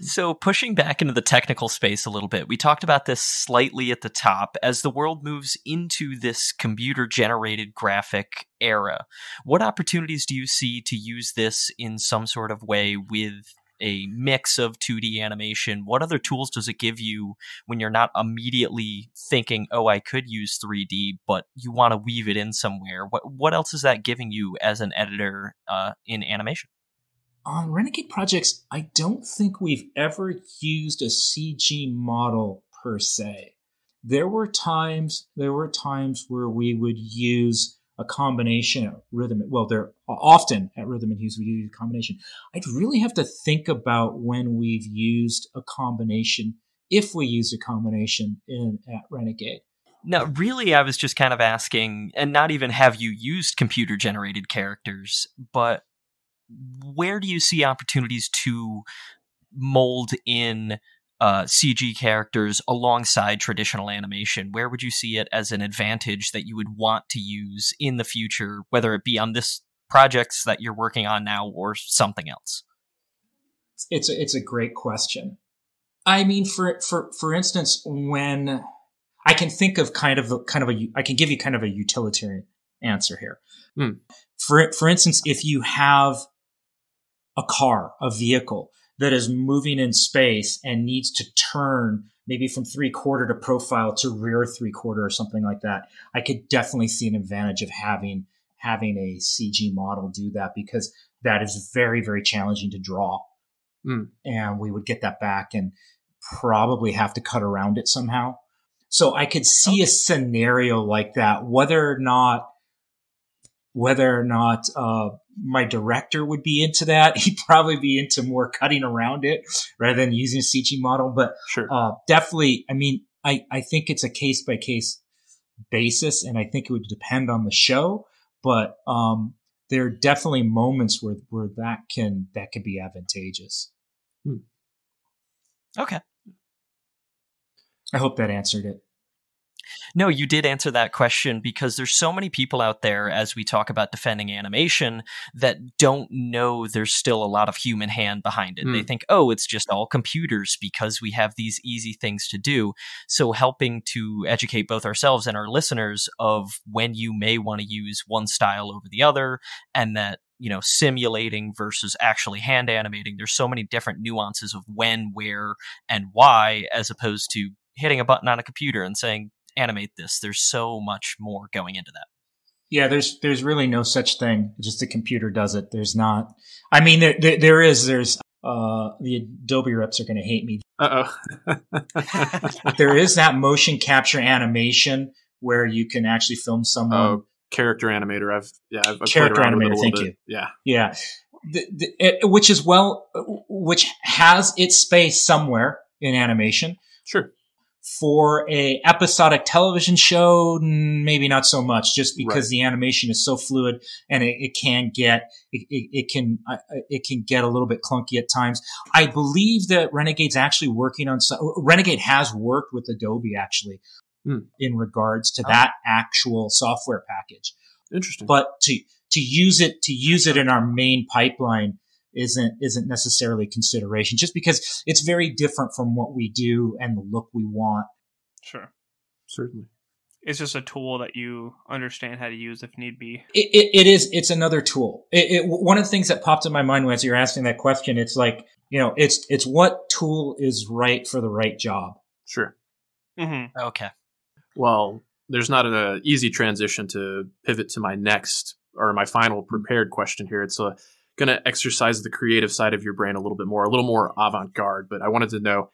So, 0.00 0.32
pushing 0.32 0.74
back 0.76 1.02
into 1.02 1.12
the 1.12 1.20
technical 1.20 1.68
space 1.68 2.06
a 2.06 2.10
little 2.10 2.28
bit, 2.28 2.46
we 2.46 2.56
talked 2.56 2.84
about 2.84 3.06
this 3.06 3.20
slightly 3.20 3.90
at 3.90 4.02
the 4.02 4.08
top. 4.08 4.56
As 4.62 4.82
the 4.82 4.90
world 4.90 5.24
moves 5.24 5.56
into 5.66 6.16
this 6.18 6.52
computer 6.52 7.06
generated 7.06 7.74
graphic 7.74 8.46
era, 8.60 9.06
what 9.44 9.60
opportunities 9.62 10.24
do 10.24 10.36
you 10.36 10.46
see 10.46 10.80
to 10.82 10.96
use 10.96 11.32
this 11.32 11.70
in 11.78 11.98
some 11.98 12.26
sort 12.26 12.52
of 12.52 12.62
way 12.62 12.96
with 12.96 13.54
a 13.80 14.06
mix 14.06 14.58
of 14.58 14.78
2D 14.78 15.20
animation? 15.20 15.82
What 15.84 16.02
other 16.02 16.18
tools 16.18 16.50
does 16.50 16.68
it 16.68 16.78
give 16.78 17.00
you 17.00 17.34
when 17.66 17.80
you're 17.80 17.90
not 17.90 18.10
immediately 18.16 19.10
thinking, 19.16 19.66
"Oh, 19.72 19.88
I 19.88 19.98
could 19.98 20.28
use 20.28 20.58
3D," 20.58 21.18
but 21.26 21.46
you 21.56 21.72
want 21.72 21.92
to 21.92 21.96
weave 21.98 22.28
it 22.28 22.36
in 22.36 22.52
somewhere? 22.52 23.04
What 23.04 23.22
what 23.32 23.54
else 23.54 23.74
is 23.74 23.82
that 23.82 24.04
giving 24.04 24.30
you 24.30 24.56
as 24.60 24.80
an 24.80 24.92
editor 24.94 25.56
uh, 25.66 25.92
in 26.06 26.22
animation? 26.22 26.70
On 27.44 27.70
Renegade 27.70 28.08
projects, 28.10 28.64
I 28.70 28.90
don't 28.94 29.24
think 29.24 29.60
we've 29.60 29.88
ever 29.96 30.34
used 30.60 31.02
a 31.02 31.06
CG 31.06 31.94
model 31.94 32.64
per 32.82 32.98
se. 32.98 33.54
There 34.04 34.28
were 34.28 34.46
times 34.46 35.28
there 35.36 35.52
were 35.52 35.68
times 35.68 36.26
where 36.28 36.48
we 36.48 36.74
would 36.74 36.98
use 36.98 37.78
a 37.98 38.04
combination 38.04 38.86
of 38.86 39.02
rhythm. 39.12 39.42
Well, 39.48 39.66
there 39.66 39.92
often 40.08 40.70
at 40.76 40.86
Rhythm 40.86 41.10
and 41.10 41.18
Hues 41.18 41.36
we 41.38 41.46
use 41.46 41.70
a 41.74 41.76
combination. 41.76 42.18
I'd 42.54 42.66
really 42.66 43.00
have 43.00 43.14
to 43.14 43.24
think 43.24 43.66
about 43.68 44.20
when 44.20 44.56
we've 44.56 44.86
used 44.86 45.48
a 45.54 45.62
combination, 45.62 46.54
if 46.90 47.14
we 47.14 47.26
used 47.26 47.52
a 47.52 47.58
combination 47.58 48.40
in 48.46 48.78
at 48.88 49.02
Renegade. 49.10 49.60
No, 50.04 50.26
really, 50.26 50.74
I 50.74 50.82
was 50.82 50.96
just 50.96 51.16
kind 51.16 51.34
of 51.34 51.40
asking, 51.40 52.12
and 52.14 52.32
not 52.32 52.52
even 52.52 52.70
have 52.70 52.96
you 52.96 53.10
used 53.10 53.56
computer 53.56 53.96
generated 53.96 54.48
characters, 54.48 55.26
but 55.52 55.82
where 56.94 57.20
do 57.20 57.28
you 57.28 57.40
see 57.40 57.64
opportunities 57.64 58.28
to 58.44 58.82
mold 59.54 60.10
in 60.26 60.78
uh, 61.20 61.44
CG 61.44 61.96
characters 61.96 62.62
alongside 62.68 63.40
traditional 63.40 63.90
animation? 63.90 64.50
Where 64.52 64.68
would 64.68 64.82
you 64.82 64.90
see 64.90 65.18
it 65.18 65.28
as 65.32 65.52
an 65.52 65.60
advantage 65.60 66.30
that 66.32 66.46
you 66.46 66.56
would 66.56 66.76
want 66.76 67.08
to 67.10 67.18
use 67.18 67.72
in 67.80 67.96
the 67.96 68.04
future, 68.04 68.62
whether 68.70 68.94
it 68.94 69.04
be 69.04 69.18
on 69.18 69.32
this 69.32 69.62
projects 69.90 70.44
that 70.44 70.60
you're 70.60 70.74
working 70.74 71.06
on 71.06 71.24
now 71.24 71.48
or 71.48 71.74
something 71.74 72.28
else? 72.28 72.62
It's 73.90 74.08
a, 74.08 74.20
it's 74.20 74.34
a 74.34 74.40
great 74.40 74.74
question. 74.74 75.38
I 76.06 76.24
mean, 76.24 76.44
for 76.46 76.80
for 76.80 77.10
for 77.18 77.34
instance, 77.34 77.82
when 77.84 78.64
I 79.26 79.34
can 79.34 79.50
think 79.50 79.78
of 79.78 79.92
kind 79.92 80.18
of 80.18 80.28
the 80.28 80.42
kind 80.44 80.62
of 80.62 80.70
a 80.70 80.88
I 80.96 81.02
can 81.02 81.16
give 81.16 81.30
you 81.30 81.36
kind 81.36 81.54
of 81.54 81.62
a 81.62 81.68
utilitarian 81.68 82.46
answer 82.82 83.16
here. 83.18 83.40
Hmm. 83.76 83.98
For 84.38 84.72
for 84.72 84.88
instance, 84.88 85.20
if 85.26 85.44
you 85.44 85.62
have 85.62 86.16
a 87.38 87.42
car, 87.44 87.94
a 88.02 88.10
vehicle 88.10 88.70
that 88.98 89.12
is 89.12 89.28
moving 89.28 89.78
in 89.78 89.92
space 89.92 90.58
and 90.64 90.84
needs 90.84 91.10
to 91.12 91.24
turn 91.34 92.04
maybe 92.26 92.48
from 92.48 92.64
three 92.64 92.90
quarter 92.90 93.26
to 93.26 93.34
profile 93.34 93.94
to 93.94 94.10
rear 94.10 94.44
three 94.44 94.72
quarter 94.72 95.04
or 95.04 95.10
something 95.10 95.44
like 95.44 95.60
that. 95.62 95.88
I 96.14 96.20
could 96.20 96.48
definitely 96.48 96.88
see 96.88 97.06
an 97.08 97.14
advantage 97.14 97.62
of 97.62 97.70
having 97.70 98.26
having 98.56 98.98
a 98.98 99.20
CG 99.20 99.72
model 99.72 100.08
do 100.08 100.32
that 100.32 100.50
because 100.54 100.92
that 101.22 101.42
is 101.42 101.70
very 101.72 102.02
very 102.04 102.22
challenging 102.22 102.70
to 102.72 102.78
draw, 102.78 103.20
Mm. 103.86 104.08
and 104.24 104.58
we 104.58 104.72
would 104.72 104.84
get 104.84 105.00
that 105.02 105.20
back 105.20 105.54
and 105.54 105.72
probably 106.40 106.92
have 106.92 107.14
to 107.14 107.20
cut 107.20 107.42
around 107.44 107.78
it 107.78 107.86
somehow. 107.86 108.36
So 108.88 109.14
I 109.14 109.26
could 109.26 109.46
see 109.46 109.80
a 109.82 109.86
scenario 109.86 110.82
like 110.82 111.14
that, 111.14 111.44
whether 111.46 111.90
or 111.90 111.98
not 111.98 112.50
whether 113.72 114.18
or 114.18 114.24
not 114.24 114.64
uh, 114.76 115.10
my 115.42 115.64
director 115.64 116.24
would 116.24 116.42
be 116.42 116.62
into 116.62 116.86
that. 116.86 117.16
He'd 117.18 117.36
probably 117.46 117.76
be 117.76 117.98
into 117.98 118.22
more 118.22 118.50
cutting 118.50 118.82
around 118.82 119.24
it 119.24 119.42
rather 119.78 119.96
than 119.96 120.12
using 120.12 120.40
a 120.40 120.42
CG 120.42 120.80
model. 120.80 121.12
But 121.14 121.34
Sure. 121.48 121.68
uh, 121.70 121.92
definitely, 122.06 122.64
I 122.68 122.74
mean, 122.74 123.04
I, 123.24 123.44
I 123.50 123.60
think 123.60 123.90
it's 123.90 124.04
a 124.04 124.10
case 124.10 124.42
by 124.42 124.56
case 124.56 125.02
basis, 125.70 126.24
and 126.24 126.38
I 126.38 126.44
think 126.44 126.66
it 126.66 126.72
would 126.72 126.86
depend 126.88 127.30
on 127.30 127.44
the 127.44 127.50
show. 127.52 128.06
But 128.42 128.76
um, 128.86 129.34
there 129.70 129.84
are 129.84 129.90
definitely 129.90 130.44
moments 130.44 131.02
where 131.02 131.16
where 131.28 131.48
that 131.56 131.80
can 131.92 132.28
that 132.34 132.52
can 132.52 132.62
be 132.62 132.80
advantageous. 132.80 133.72
Okay. 135.78 136.00
I 137.92 137.98
hope 137.98 138.16
that 138.16 138.30
answered 138.30 138.64
it. 138.64 138.82
No, 139.94 140.08
you 140.08 140.26
did 140.26 140.46
answer 140.46 140.70
that 140.70 140.92
question 140.92 141.40
because 141.42 141.76
there's 141.76 141.96
so 141.96 142.12
many 142.12 142.28
people 142.28 142.60
out 142.60 142.82
there 142.82 143.10
as 143.10 143.34
we 143.34 143.44
talk 143.44 143.70
about 143.70 143.90
defending 143.92 144.30
animation 144.32 145.02
that 145.34 145.58
don't 145.78 146.08
know 146.10 146.66
there's 146.66 146.94
still 146.94 147.22
a 147.22 147.26
lot 147.26 147.48
of 147.48 147.56
human 147.56 147.88
hand 147.88 148.22
behind 148.22 148.58
it. 148.58 148.64
They 148.66 148.80
Hmm. 148.80 148.84
think, 148.86 149.04
"Oh, 149.08 149.30
it's 149.30 149.46
just 149.46 149.70
all 149.70 149.86
computers 149.86 150.56
because 150.60 151.00
we 151.00 151.10
have 151.12 151.34
these 151.36 151.60
easy 151.64 151.92
things 151.92 152.28
to 152.28 152.38
do." 152.38 152.72
So 153.06 153.32
helping 153.32 153.82
to 153.92 154.24
educate 154.28 154.68
both 154.68 154.84
ourselves 154.84 155.26
and 155.26 155.36
our 155.36 155.48
listeners 155.48 156.08
of 156.18 156.60
when 156.70 156.94
you 156.94 157.12
may 157.12 157.38
want 157.38 157.60
to 157.60 157.66
use 157.66 158.02
one 158.06 158.26
style 158.26 158.70
over 158.70 158.86
the 158.90 159.02
other 159.02 159.40
and 159.74 159.96
that 159.96 160.20
you 160.40 160.48
know 160.48 160.60
simulating 160.62 161.52
versus 161.56 161.96
actually 162.00 162.38
hand 162.38 162.70
animating 162.70 163.14
there's 163.16 163.32
so 163.34 163.48
many 163.48 163.64
different 163.64 163.98
nuances 164.00 164.54
of 164.54 164.62
when 164.72 165.10
where 165.12 165.56
and 165.88 166.06
why 166.12 166.64
as 166.72 166.90
opposed 166.90 167.28
to 167.32 167.50
hitting 167.76 167.98
a 167.98 168.04
button 168.04 168.28
on 168.28 168.38
a 168.38 168.42
computer 168.44 168.82
and 168.84 168.96
saying 168.96 169.30
animate 169.58 169.90
this. 169.96 170.20
There's 170.20 170.40
so 170.40 170.80
much 170.80 171.16
more 171.18 171.48
going 171.52 171.74
into 171.76 171.90
that. 171.94 172.06
Yeah, 172.70 172.88
there's 172.88 173.18
there's 173.20 173.42
really 173.42 173.66
no 173.66 173.82
such 173.82 174.18
thing. 174.18 174.54
Just 174.60 174.80
the 174.80 174.86
computer 174.86 175.30
does 175.30 175.54
it. 175.54 175.70
There's 175.72 175.96
not. 175.96 176.28
I 176.70 176.82
mean, 176.84 177.00
there 177.00 177.16
there, 177.18 177.38
there 177.38 177.62
is. 177.62 177.86
There's 177.86 178.18
uh 178.44 178.90
the 179.00 179.16
Adobe 179.44 179.74
reps 179.74 180.00
are 180.00 180.04
going 180.04 180.16
to 180.18 180.22
hate 180.22 180.44
me. 180.44 180.60
Uh 180.78 181.06
oh. 181.48 181.56
There 182.78 182.96
is 182.96 183.14
that 183.16 183.34
motion 183.34 183.78
capture 183.78 184.20
animation 184.20 185.12
where 185.40 185.66
you 185.66 185.88
can 185.88 186.04
actually 186.06 186.36
film 186.36 186.64
someone. 186.64 186.98
oh, 186.98 187.24
character 187.50 187.88
animator. 187.88 188.36
I've 188.36 188.50
yeah, 188.70 188.82
I've, 188.84 189.02
I've 189.02 189.08
Character 189.08 189.34
played 189.40 189.46
around 189.46 189.56
with 189.58 189.66
it 189.66 189.72
a 189.72 189.74
animator, 189.74 189.80
thank 189.80 189.94
bit. 189.96 190.04
you. 190.04 190.14
Yeah. 190.26 190.46
Yeah, 190.64 190.94
the, 191.50 191.66
the, 191.74 191.86
it, 191.98 192.30
which 192.30 192.50
is 192.50 192.62
well, 192.64 193.08
which 193.48 193.86
has 194.02 194.52
its 194.56 194.76
space 194.76 195.24
somewhere 195.24 195.80
in 196.00 196.14
animation. 196.14 196.76
Sure. 197.04 197.32
For 198.00 198.44
a 198.50 198.80
episodic 198.84 199.42
television 199.46 199.96
show, 199.96 200.58
mm, 200.62 201.04
maybe 201.04 201.26
not 201.26 201.46
so 201.46 201.62
much, 201.62 201.94
just 201.94 202.16
because 202.16 202.44
Right. 202.46 202.50
the 202.50 202.62
animation 202.62 203.10
is 203.10 203.24
so 203.24 203.36
fluid 203.36 203.82
and 204.10 204.22
it, 204.22 204.36
it 204.40 204.56
can 204.60 204.90
get 204.94 205.30
it, 205.52 205.66
it, 205.70 205.88
it 205.92 206.10
can 206.12 206.38
uh, 206.50 206.56
it 206.90 207.04
can 207.08 207.22
get 207.26 207.44
a 207.44 207.48
little 207.48 207.66
bit 207.68 207.80
clunky 207.82 208.18
at 208.18 208.26
times. 208.32 208.60
I 208.94 209.06
believe 209.06 209.68
that 209.68 209.90
Renegade's 209.92 210.36
actually 210.36 210.68
working 210.68 211.08
on 211.08 211.20
some. 211.20 211.38
Renegade 211.56 212.00
has 212.00 212.34
worked 212.34 212.72
with 212.72 212.86
Adobe 212.88 213.34
actually 213.36 213.80
Hmm. 214.24 214.38
in 214.58 214.76
regards 214.76 215.30
to 215.32 215.42
that 215.44 215.70
actual 215.86 216.50
software 216.50 217.04
package 217.08 217.54
Interesting. 217.94 218.26
but 218.26 218.60
to 218.62 218.80
to 219.12 219.20
use 219.20 219.60
it 219.60 219.80
to 219.82 219.92
use 219.92 220.26
it 220.26 220.36
in 220.36 220.48
our 220.50 220.66
main 220.66 221.06
pipeline 221.06 221.78
isn't 222.14 222.54
isn't 222.60 222.88
necessarily 222.88 223.46
consideration 223.46 224.18
just 224.18 224.34
because 224.34 224.82
it's 224.86 225.02
very 225.02 225.30
different 225.30 225.72
from 225.74 225.94
what 225.94 226.14
we 226.14 226.28
do 226.28 226.76
and 226.80 226.96
the 226.96 227.02
look 227.10 227.28
we 227.32 227.44
want 227.44 227.86
Sure. 228.42 228.72
Certainly. 229.26 229.66
It's 230.22 230.38
just 230.38 230.54
a 230.54 230.62
tool 230.62 230.98
that 230.98 231.16
you 231.16 231.54
understand 231.68 232.18
how 232.18 232.28
to 232.28 232.34
use 232.34 232.62
if 232.62 232.70
need 232.78 232.98
be. 232.98 233.24
it, 233.34 233.48
it, 233.52 233.80
it 233.80 233.86
is 233.86 234.08
it's 234.12 234.30
another 234.30 234.60
tool 234.60 235.06
it, 235.12 235.30
it, 235.30 235.42
one 235.46 235.78
of 235.78 235.84
the 235.84 235.90
things 235.90 236.08
that 236.08 236.22
popped 236.22 236.46
in 236.46 236.52
my 236.52 236.62
mind 236.62 236.90
as 236.90 237.04
you're 237.04 237.14
asking 237.14 237.44
that 237.44 237.58
question 237.58 237.98
it's 237.98 238.16
like 238.16 238.46
you 238.68 238.78
know 238.78 238.94
it's 238.96 239.24
it's 239.28 239.46
what 239.46 239.88
tool 239.88 240.36
is 240.38 240.66
right 240.68 241.06
for 241.06 241.20
the 241.20 241.28
right 241.28 241.58
job 241.58 241.94
Sure. 242.28 242.54
Mm-hmm. 243.18 243.58
Okay. 243.58 243.88
Well, 244.54 245.02
there's 245.28 245.50
not 245.50 245.66
an 245.66 246.02
easy 246.04 246.30
transition 246.30 246.86
to 246.88 247.24
pivot 247.44 247.70
to 247.70 247.80
my 247.80 247.94
next 247.94 248.56
or 248.74 248.92
my 248.92 249.06
final 249.06 249.42
prepared 249.42 249.90
question 249.90 250.26
here. 250.26 250.42
It's 250.42 250.60
uh, 250.60 250.74
going 251.18 251.28
to 251.28 251.46
exercise 251.46 252.02
the 252.02 252.10
creative 252.10 252.52
side 252.52 252.74
of 252.74 252.82
your 252.82 252.94
brain 252.94 253.16
a 253.16 253.20
little 253.20 253.36
bit 253.36 253.46
more, 253.46 253.64
a 253.64 253.70
little 253.70 253.86
more 253.86 254.12
avant 254.16 254.54
garde. 254.54 254.88
But 254.88 255.02
I 255.02 255.08
wanted 255.08 255.30
to 255.30 255.40
know 255.40 255.70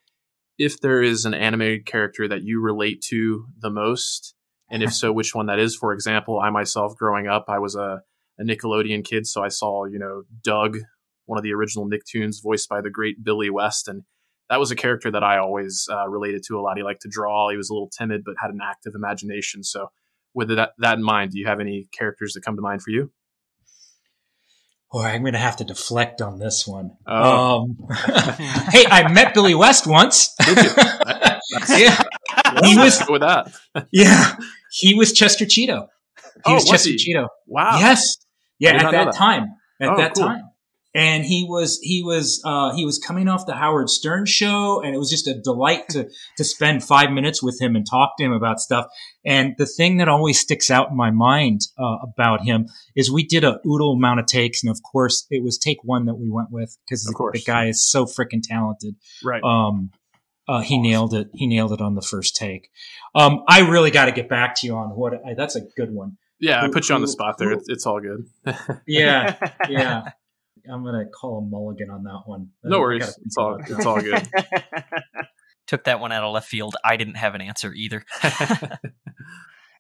if 0.59 0.81
there 0.81 1.03
is 1.03 1.25
an 1.25 1.35
animated 1.35 1.87
character 1.87 2.27
that 2.29 2.43
you 2.43 2.61
relate 2.61 3.03
to 3.09 3.47
the 3.59 3.71
most, 3.71 4.35
and 4.71 4.83
if 4.83 4.93
so, 4.95 5.13
which 5.13 5.35
one 5.35 5.47
that 5.47 5.59
is. 5.59 5.77
For 5.77 5.93
example, 5.93 6.41
I 6.41 6.51
myself, 6.51 6.97
growing 6.97 7.29
up, 7.29 7.45
I 7.49 7.59
was 7.59 7.75
a, 7.75 8.01
a 8.39 8.43
Nickelodeon 8.43 9.05
kid, 9.05 9.27
so 9.27 9.43
I 9.43 9.49
saw 9.49 9.85
you 9.85 9.99
know 9.99 10.23
Doug, 10.43 10.79
one 11.27 11.39
of 11.39 11.45
the 11.45 11.53
original 11.53 11.89
Nicktoons, 11.89 12.43
voiced 12.43 12.69
by 12.69 12.81
the 12.81 12.91
great 12.91 13.23
Billy 13.23 13.51
West, 13.51 13.87
and 13.89 14.03
that 14.51 14.61
was 14.61 14.71
a 14.71 14.77
character 14.77 15.11
that 15.11 15.25
I 15.25 15.39
always 15.39 15.87
uh, 15.91 16.09
related 16.09 16.43
to 16.49 16.59
a 16.59 16.61
lot. 16.61 16.77
He 16.77 16.83
liked 16.83 17.03
to 17.03 17.09
draw. 17.09 17.51
He 17.51 17.57
was 17.57 17.71
a 17.71 17.75
little 17.75 17.91
timid, 17.91 18.23
but 18.25 18.35
had 18.39 18.51
an 18.51 18.61
active 18.63 18.93
imagination. 18.95 19.63
So, 19.63 19.89
with 20.35 20.49
that, 20.49 20.73
that 20.79 20.99
in 20.99 21.05
mind, 21.05 21.33
do 21.33 21.39
you 21.39 21.47
have 21.47 21.61
any 21.61 21.89
characters 21.97 22.35
that 22.35 22.45
come 22.45 22.57
to 22.57 22.63
mind 22.63 22.83
for 22.83 22.91
you? 22.91 23.11
Boy, 24.95 25.03
I'm 25.07 25.23
going 25.23 25.33
to 25.33 25.41
have 25.41 25.57
to 25.57 25.65
deflect 25.65 26.23
on 26.23 26.39
this 26.39 26.69
one. 26.69 26.93
Oh. 27.05 27.63
Um, 27.63 27.77
hey, 28.71 28.85
I 28.89 29.11
met 29.13 29.35
Billy 29.35 29.53
West 29.55 29.89
once. 29.89 30.33
Yeah, 31.69 32.01
he 32.65 32.77
was 32.77 33.03
with 33.09 33.21
that. 33.21 33.53
Yeah, 33.93 34.35
he 34.73 34.95
was 34.95 35.13
Chester 35.13 35.45
Cheeto. 35.45 35.89
He 36.17 36.41
Oh, 36.47 36.55
was 36.55 36.63
was 36.65 36.71
Chester 36.71 36.91
he? 36.91 36.97
Cheeto. 37.15 37.29
Wow. 37.47 37.79
Yes. 37.79 38.17
Yeah, 38.59 38.71
at 38.77 38.91
that, 38.91 39.05
that. 39.07 39.15
time. 39.15 39.55
At 39.81 39.89
Oh, 39.91 39.97
that 39.97 40.15
cool. 40.15 40.25
time. 40.27 40.51
And 40.97 41.25
he 41.25 41.45
was 41.49 41.81
he 41.83 42.05
was 42.05 42.41
uh, 42.45 42.73
he 42.77 42.85
was 42.85 42.99
coming 43.01 43.27
off 43.27 43.47
the 43.47 43.55
Howard 43.57 43.91
Stern 43.91 44.27
show, 44.27 44.81
and 44.81 44.95
it 44.95 44.99
was 44.99 45.11
just 45.11 45.27
a 45.27 45.35
delight 45.35 45.89
to 45.89 46.09
to 46.37 46.45
spend 46.45 46.85
five 46.85 47.11
minutes 47.11 47.43
with 47.43 47.61
him 47.61 47.75
and 47.75 47.85
talk 47.85 48.17
to 48.19 48.25
him 48.25 48.33
about 48.33 48.61
stuff. 48.61 48.87
And 49.25 49.55
the 49.59 49.67
thing 49.67 49.97
that 49.97 50.09
always 50.09 50.39
sticks 50.39 50.71
out 50.71 50.91
in 50.91 50.97
my 50.97 51.11
mind 51.11 51.63
uh, 51.77 51.97
about 52.05 52.43
him 52.43 52.67
is 52.95 53.11
we 53.11 53.27
did 53.27 53.43
a 53.43 53.59
oodle 53.67 53.95
amount 53.95 54.21
of 54.21 54.27
takes, 54.27 54.63
and 54.63 54.71
of 54.71 54.81
course 54.85 55.27
it 55.31 55.43
was 55.43 55.59
take 55.59 55.79
one 55.83 56.07
that 56.07 56.15
we 56.15 56.31
went 56.31 56.53
with 56.53 56.79
because 56.87 57.03
the, 57.03 57.11
the 57.11 57.43
guy 57.45 57.67
is 57.67 57.85
so 57.85 58.05
freaking 58.07 58.41
talented. 58.43 58.95
Right. 59.25 59.43
Um, 59.43 59.91
uh, 60.47 60.61
he 60.61 60.79
nailed 60.79 61.13
it. 61.15 61.29
He 61.35 61.49
nailed 61.49 61.73
it 61.73 61.81
on 61.81 61.97
the 61.97 62.03
first 62.03 62.37
take. 62.37 62.69
Um, 63.17 63.43
I 63.49 63.61
really 63.69 63.91
got 63.91 64.05
to 64.05 64.13
get 64.13 64.29
back 64.29 64.55
to 64.57 64.67
you 64.69 64.77
on 64.77 64.91
what. 64.91 65.15
I, 65.27 65.35
that's 65.35 65.57
a 65.57 65.63
good 65.77 65.93
one. 65.93 66.19
yeah, 66.39 66.63
I 66.63 66.69
put 66.69 66.89
you 66.89 66.95
on 66.95 67.01
the 67.01 67.09
spot 67.09 67.39
there. 67.39 67.49
who- 67.49 67.57
It's, 67.57 67.69
it's 67.69 67.87
all 67.87 67.99
good. 68.01 68.27
Yeah, 68.87 69.37
yeah. 69.69 70.11
I'm 70.71 70.85
gonna 70.85 71.07
call 71.07 71.39
a 71.39 71.43
mulligan 71.43 71.91
on 71.91 72.05
that 72.05 72.23
one. 72.27 72.49
no 72.63 72.81
worries. 72.81 73.19
It's 73.25 73.37
all 73.37 73.59
it's 73.67 73.87
all 73.87 74.01
good. 74.01 74.27
Took 75.67 75.85
that 75.85 75.99
one 76.01 76.13
out 76.13 76.25
of 76.25 76.33
left 76.33 76.49
field. 76.49 76.77
I 76.85 76.97
didn't 76.97 77.15
have 77.17 77.35
an 77.35 77.41
answer 77.41 77.73
either. 77.73 78.05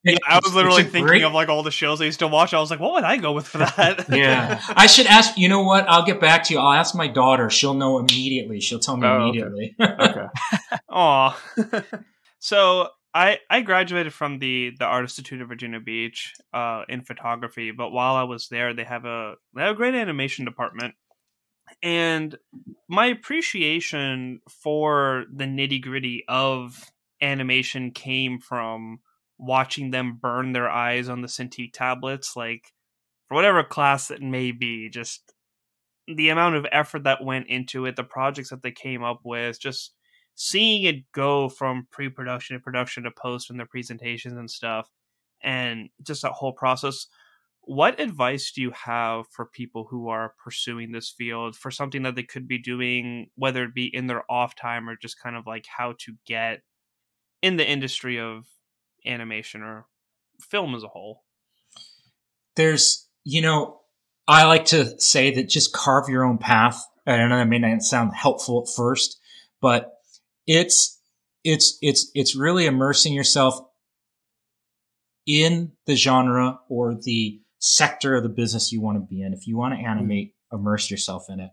Yeah, 0.06 0.18
I 0.28 0.38
was 0.44 0.54
literally 0.54 0.82
thinking 0.82 1.06
great- 1.06 1.22
of 1.22 1.32
like 1.32 1.48
all 1.48 1.62
the 1.62 1.70
shows 1.70 2.02
I 2.02 2.04
used 2.04 2.18
to 2.18 2.28
watch. 2.28 2.52
I 2.52 2.60
was 2.60 2.70
like, 2.70 2.78
what 2.78 2.92
would 2.92 3.04
I 3.04 3.16
go 3.16 3.32
with 3.32 3.46
for 3.48 3.56
that? 3.56 4.06
Yeah, 4.14 4.60
I 4.68 4.86
should 4.86 5.06
ask. 5.06 5.38
You 5.38 5.48
know 5.48 5.62
what? 5.62 5.88
I'll 5.88 6.04
get 6.04 6.20
back 6.20 6.44
to 6.44 6.52
you. 6.52 6.60
I'll 6.60 6.74
ask 6.74 6.94
my 6.94 7.08
daughter. 7.08 7.48
She'll 7.48 7.72
know 7.72 7.98
immediately. 7.98 8.60
She'll 8.60 8.80
tell 8.80 8.98
me 8.98 9.06
Oh, 9.08 9.12
okay. 9.30 9.38
immediately. 9.38 9.74
okay. 9.80 10.26
Aw. 10.90 11.40
so 12.38 12.88
I 13.14 13.38
I 13.48 13.60
graduated 13.62 14.12
from 14.12 14.40
the 14.40 14.72
the 14.78 14.84
Art 14.84 15.04
Institute 15.04 15.40
of 15.40 15.48
Virginia 15.48 15.80
Beach 15.80 16.34
uh, 16.52 16.82
in 16.88 17.02
photography, 17.02 17.70
but 17.70 17.90
while 17.90 18.16
I 18.16 18.24
was 18.24 18.48
there, 18.48 18.74
they 18.74 18.84
have 18.84 19.04
a 19.04 19.36
they 19.54 19.62
have 19.62 19.74
a 19.74 19.78
great 19.78 19.94
animation 19.94 20.44
department, 20.44 20.94
and 21.82 22.36
my 22.88 23.06
appreciation 23.06 24.40
for 24.48 25.26
the 25.32 25.44
nitty 25.44 25.80
gritty 25.80 26.24
of 26.28 26.90
animation 27.22 27.92
came 27.92 28.40
from 28.40 28.98
watching 29.38 29.90
them 29.90 30.18
burn 30.20 30.52
their 30.52 30.68
eyes 30.68 31.08
on 31.08 31.22
the 31.22 31.28
Cintiq 31.28 31.72
tablets, 31.72 32.36
like 32.36 32.72
for 33.28 33.34
whatever 33.34 33.62
class 33.62 34.10
it 34.10 34.22
may 34.22 34.50
be, 34.50 34.88
just 34.88 35.32
the 36.06 36.28
amount 36.30 36.56
of 36.56 36.66
effort 36.72 37.04
that 37.04 37.24
went 37.24 37.46
into 37.46 37.86
it, 37.86 37.96
the 37.96 38.04
projects 38.04 38.50
that 38.50 38.62
they 38.62 38.72
came 38.72 39.02
up 39.02 39.20
with, 39.24 39.60
just 39.60 39.92
seeing 40.34 40.82
it 40.82 41.10
go 41.12 41.48
from 41.48 41.86
pre-production 41.90 42.56
to 42.56 42.60
production 42.60 43.04
to 43.04 43.10
post 43.10 43.50
and 43.50 43.58
their 43.58 43.66
presentations 43.66 44.36
and 44.36 44.50
stuff 44.50 44.90
and 45.42 45.88
just 46.02 46.22
that 46.22 46.32
whole 46.32 46.52
process 46.52 47.06
what 47.66 47.98
advice 47.98 48.52
do 48.52 48.60
you 48.60 48.72
have 48.72 49.26
for 49.28 49.46
people 49.46 49.86
who 49.88 50.08
are 50.08 50.34
pursuing 50.42 50.92
this 50.92 51.08
field 51.08 51.56
for 51.56 51.70
something 51.70 52.02
that 52.02 52.14
they 52.14 52.22
could 52.22 52.46
be 52.46 52.58
doing 52.58 53.30
whether 53.36 53.64
it 53.64 53.74
be 53.74 53.86
in 53.86 54.06
their 54.06 54.30
off 54.30 54.54
time 54.54 54.88
or 54.88 54.96
just 54.96 55.20
kind 55.20 55.36
of 55.36 55.46
like 55.46 55.66
how 55.66 55.94
to 55.98 56.14
get 56.26 56.62
in 57.42 57.56
the 57.56 57.68
industry 57.68 58.18
of 58.18 58.46
animation 59.06 59.62
or 59.62 59.86
film 60.40 60.74
as 60.74 60.82
a 60.82 60.88
whole 60.88 61.22
There's, 62.56 63.08
you 63.24 63.42
know, 63.42 63.80
I 64.26 64.44
like 64.44 64.66
to 64.66 64.98
say 65.00 65.34
that 65.34 65.48
just 65.48 65.72
carve 65.72 66.08
your 66.08 66.24
own 66.24 66.38
path. 66.38 66.84
I 67.06 67.16
know 67.16 67.36
that 67.36 67.48
may 67.48 67.58
not 67.58 67.82
sound 67.82 68.14
helpful 68.14 68.62
at 68.62 68.74
first, 68.74 69.20
but 69.60 69.93
it's 70.46 71.00
it's 71.42 71.78
it's 71.80 72.10
it's 72.14 72.36
really 72.36 72.66
immersing 72.66 73.12
yourself 73.12 73.58
in 75.26 75.72
the 75.86 75.96
genre 75.96 76.60
or 76.68 76.94
the 76.94 77.40
sector 77.58 78.14
of 78.14 78.22
the 78.22 78.28
business 78.28 78.72
you 78.72 78.80
want 78.80 78.96
to 78.96 79.06
be 79.06 79.22
in. 79.22 79.32
If 79.32 79.46
you 79.46 79.56
want 79.56 79.74
to 79.74 79.80
animate, 79.80 80.34
immerse 80.52 80.90
yourself 80.90 81.26
in 81.28 81.40
it. 81.40 81.50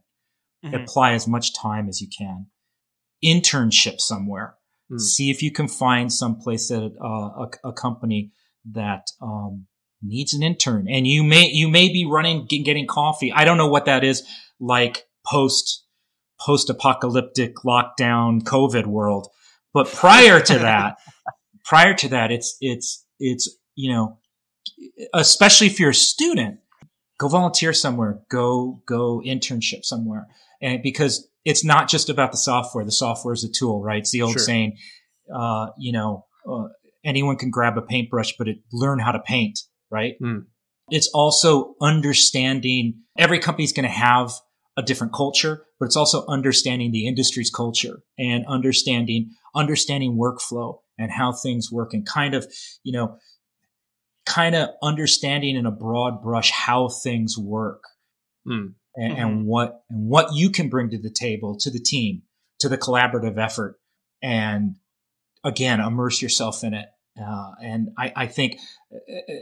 Mhm. 0.66 0.84
Apply 0.84 1.14
as 1.14 1.28
much 1.28 1.54
time 1.54 1.88
as 1.88 2.02
you 2.02 2.08
can. 2.16 2.48
Internship 3.24 4.00
somewhere. 4.00 4.56
Hmm. 4.90 4.98
See 4.98 5.30
if 5.30 5.42
you 5.42 5.52
can 5.52 5.68
find 5.68 6.12
some 6.12 6.38
place 6.38 6.68
that 6.70 6.94
uh, 7.02 7.46
a, 7.64 7.70
a 7.70 7.74
company 7.74 8.32
that 8.72 9.08
um, 9.22 9.68
needs 10.02 10.34
an 10.34 10.44
intern, 10.44 10.88
and 10.90 11.08
you 11.08 11.24
may 11.24 11.48
you 11.48 11.68
may 11.70 11.92
be 11.92 12.06
running 12.06 12.46
getting 12.46 12.88
coffee. 12.88 13.32
I 13.32 13.46
don't 13.46 13.58
know 13.58 13.70
what 13.70 13.86
that 13.86 14.04
is 14.04 14.24
like 14.60 15.06
post 15.26 15.81
post 16.44 16.70
apocalyptic 16.70 17.56
lockdown 17.58 18.42
COVID 18.42 18.86
world, 18.86 19.28
but 19.74 19.88
prior 19.88 20.40
to 20.40 20.60
that, 20.60 20.98
prior 21.66 21.94
to 21.94 22.10
that, 22.10 22.32
it's 22.32 22.58
it's 22.62 23.06
it's 23.20 23.58
you 23.76 23.92
know, 23.92 24.20
especially 25.14 25.68
if 25.68 25.80
you're 25.80 25.92
a 25.92 25.96
student, 25.96 26.60
go 27.20 27.28
volunteer 27.28 27.74
somewhere, 27.74 28.20
go 28.30 28.82
go 28.86 29.22
internship 29.26 29.84
somewhere, 29.84 30.28
and 30.62 30.82
because 30.82 31.28
it's 31.46 31.64
not 31.66 31.90
just 31.90 32.10
about 32.10 32.32
the 32.32 32.38
software. 32.38 32.86
The 32.86 32.92
software 32.92 33.34
is 33.34 33.44
a 33.44 33.50
tool, 33.50 33.82
right? 33.82 34.00
It's 34.00 34.12
the 34.12 34.22
old 34.22 34.34
Sure. 34.34 34.44
saying, 34.44 34.78
uh, 35.34 35.68
you 35.78 35.92
know, 35.92 36.26
uh, 36.48 36.68
anyone 37.04 37.38
can 37.38 37.50
grab 37.50 37.78
a 37.78 37.82
paintbrush, 37.82 38.36
but 38.38 38.48
it, 38.48 38.60
learn 38.72 39.00
how 39.00 39.12
to 39.12 39.20
paint, 39.20 39.60
right? 39.90 40.16
Hmm. 40.20 40.40
It's 40.90 41.10
also 41.14 41.76
understanding 41.82 43.02
every 43.18 43.40
company's 43.40 43.74
going 43.74 43.86
to 43.86 43.90
have 43.90 44.34
a 44.78 44.82
different 44.82 45.14
culture, 45.14 45.66
but 45.80 45.86
it's 45.86 45.98
also 45.98 46.26
understanding 46.28 46.92
the 46.92 47.08
industry's 47.08 47.50
culture 47.50 48.02
and 48.18 48.46
understanding 48.48 49.32
understanding 49.54 50.18
workflow 50.18 50.80
and 50.98 51.12
how 51.12 51.34
things 51.34 51.72
work 51.72 51.94
and 51.94 52.06
kind 52.06 52.34
of, 52.34 52.48
you 52.84 52.94
know, 52.94 53.18
kind 54.26 54.56
of 54.56 54.70
understanding 54.82 55.56
in 55.56 55.66
a 55.66 55.72
broad 55.72 56.22
brush 56.22 56.52
how 56.52 56.88
things 56.88 57.38
work. 57.38 57.84
Hmm. 58.46 58.68
and, 58.96 59.18
and 59.18 59.46
what 59.46 59.84
and 59.90 60.10
what 60.10 60.34
you 60.34 60.50
can 60.50 60.70
bring 60.70 60.90
to 60.90 60.98
the 60.98 61.12
table 61.12 61.58
to 61.60 61.70
the 61.70 61.80
team 61.80 62.24
to 62.60 62.68
the 62.70 62.78
collaborative 62.78 63.38
effort 63.38 63.80
and 64.22 64.76
again 65.44 65.80
immerse 65.80 66.22
yourself 66.22 66.64
in 66.64 66.74
it 66.74 66.88
uh, 67.20 67.52
and 67.62 67.90
I, 67.98 68.14
I 68.16 68.28
think 68.28 68.58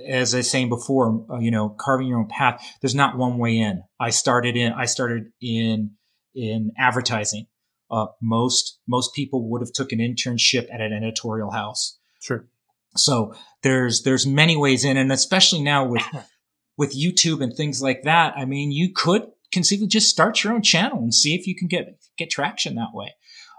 as 0.07 0.33
i 0.33 0.37
was 0.37 0.49
saying 0.49 0.69
before 0.69 1.25
uh, 1.29 1.39
you 1.39 1.51
know 1.51 1.69
carving 1.69 2.07
your 2.07 2.19
own 2.19 2.27
path 2.27 2.63
there's 2.81 2.95
not 2.95 3.17
one 3.17 3.37
way 3.37 3.57
in 3.57 3.83
i 3.99 4.09
started 4.09 4.55
in 4.55 4.73
i 4.73 4.85
started 4.85 5.31
in 5.41 5.91
in 6.35 6.71
advertising 6.77 7.45
uh, 7.91 8.07
most 8.21 8.79
most 8.87 9.13
people 9.13 9.49
would 9.49 9.61
have 9.61 9.71
took 9.73 9.91
an 9.91 9.99
internship 9.99 10.67
at 10.73 10.81
an 10.81 10.93
editorial 10.93 11.51
house 11.51 11.97
Sure. 12.21 12.47
so 12.95 13.33
there's 13.63 14.03
there's 14.03 14.25
many 14.27 14.55
ways 14.57 14.83
in, 14.85 14.97
and 14.97 15.11
especially 15.11 15.61
now 15.61 15.85
with 15.85 16.03
with 16.77 16.95
YouTube 16.97 17.43
and 17.43 17.53
things 17.53 17.81
like 17.81 18.03
that. 18.03 18.33
I 18.37 18.45
mean, 18.45 18.71
you 18.71 18.93
could 18.93 19.23
conceivably 19.51 19.87
just 19.89 20.07
start 20.09 20.43
your 20.43 20.53
own 20.53 20.61
channel 20.61 20.99
and 20.99 21.13
see 21.13 21.35
if 21.35 21.45
you 21.45 21.55
can 21.55 21.67
get 21.67 21.99
get 22.17 22.29
traction 22.29 22.75
that 22.75 22.93
way, 22.93 23.15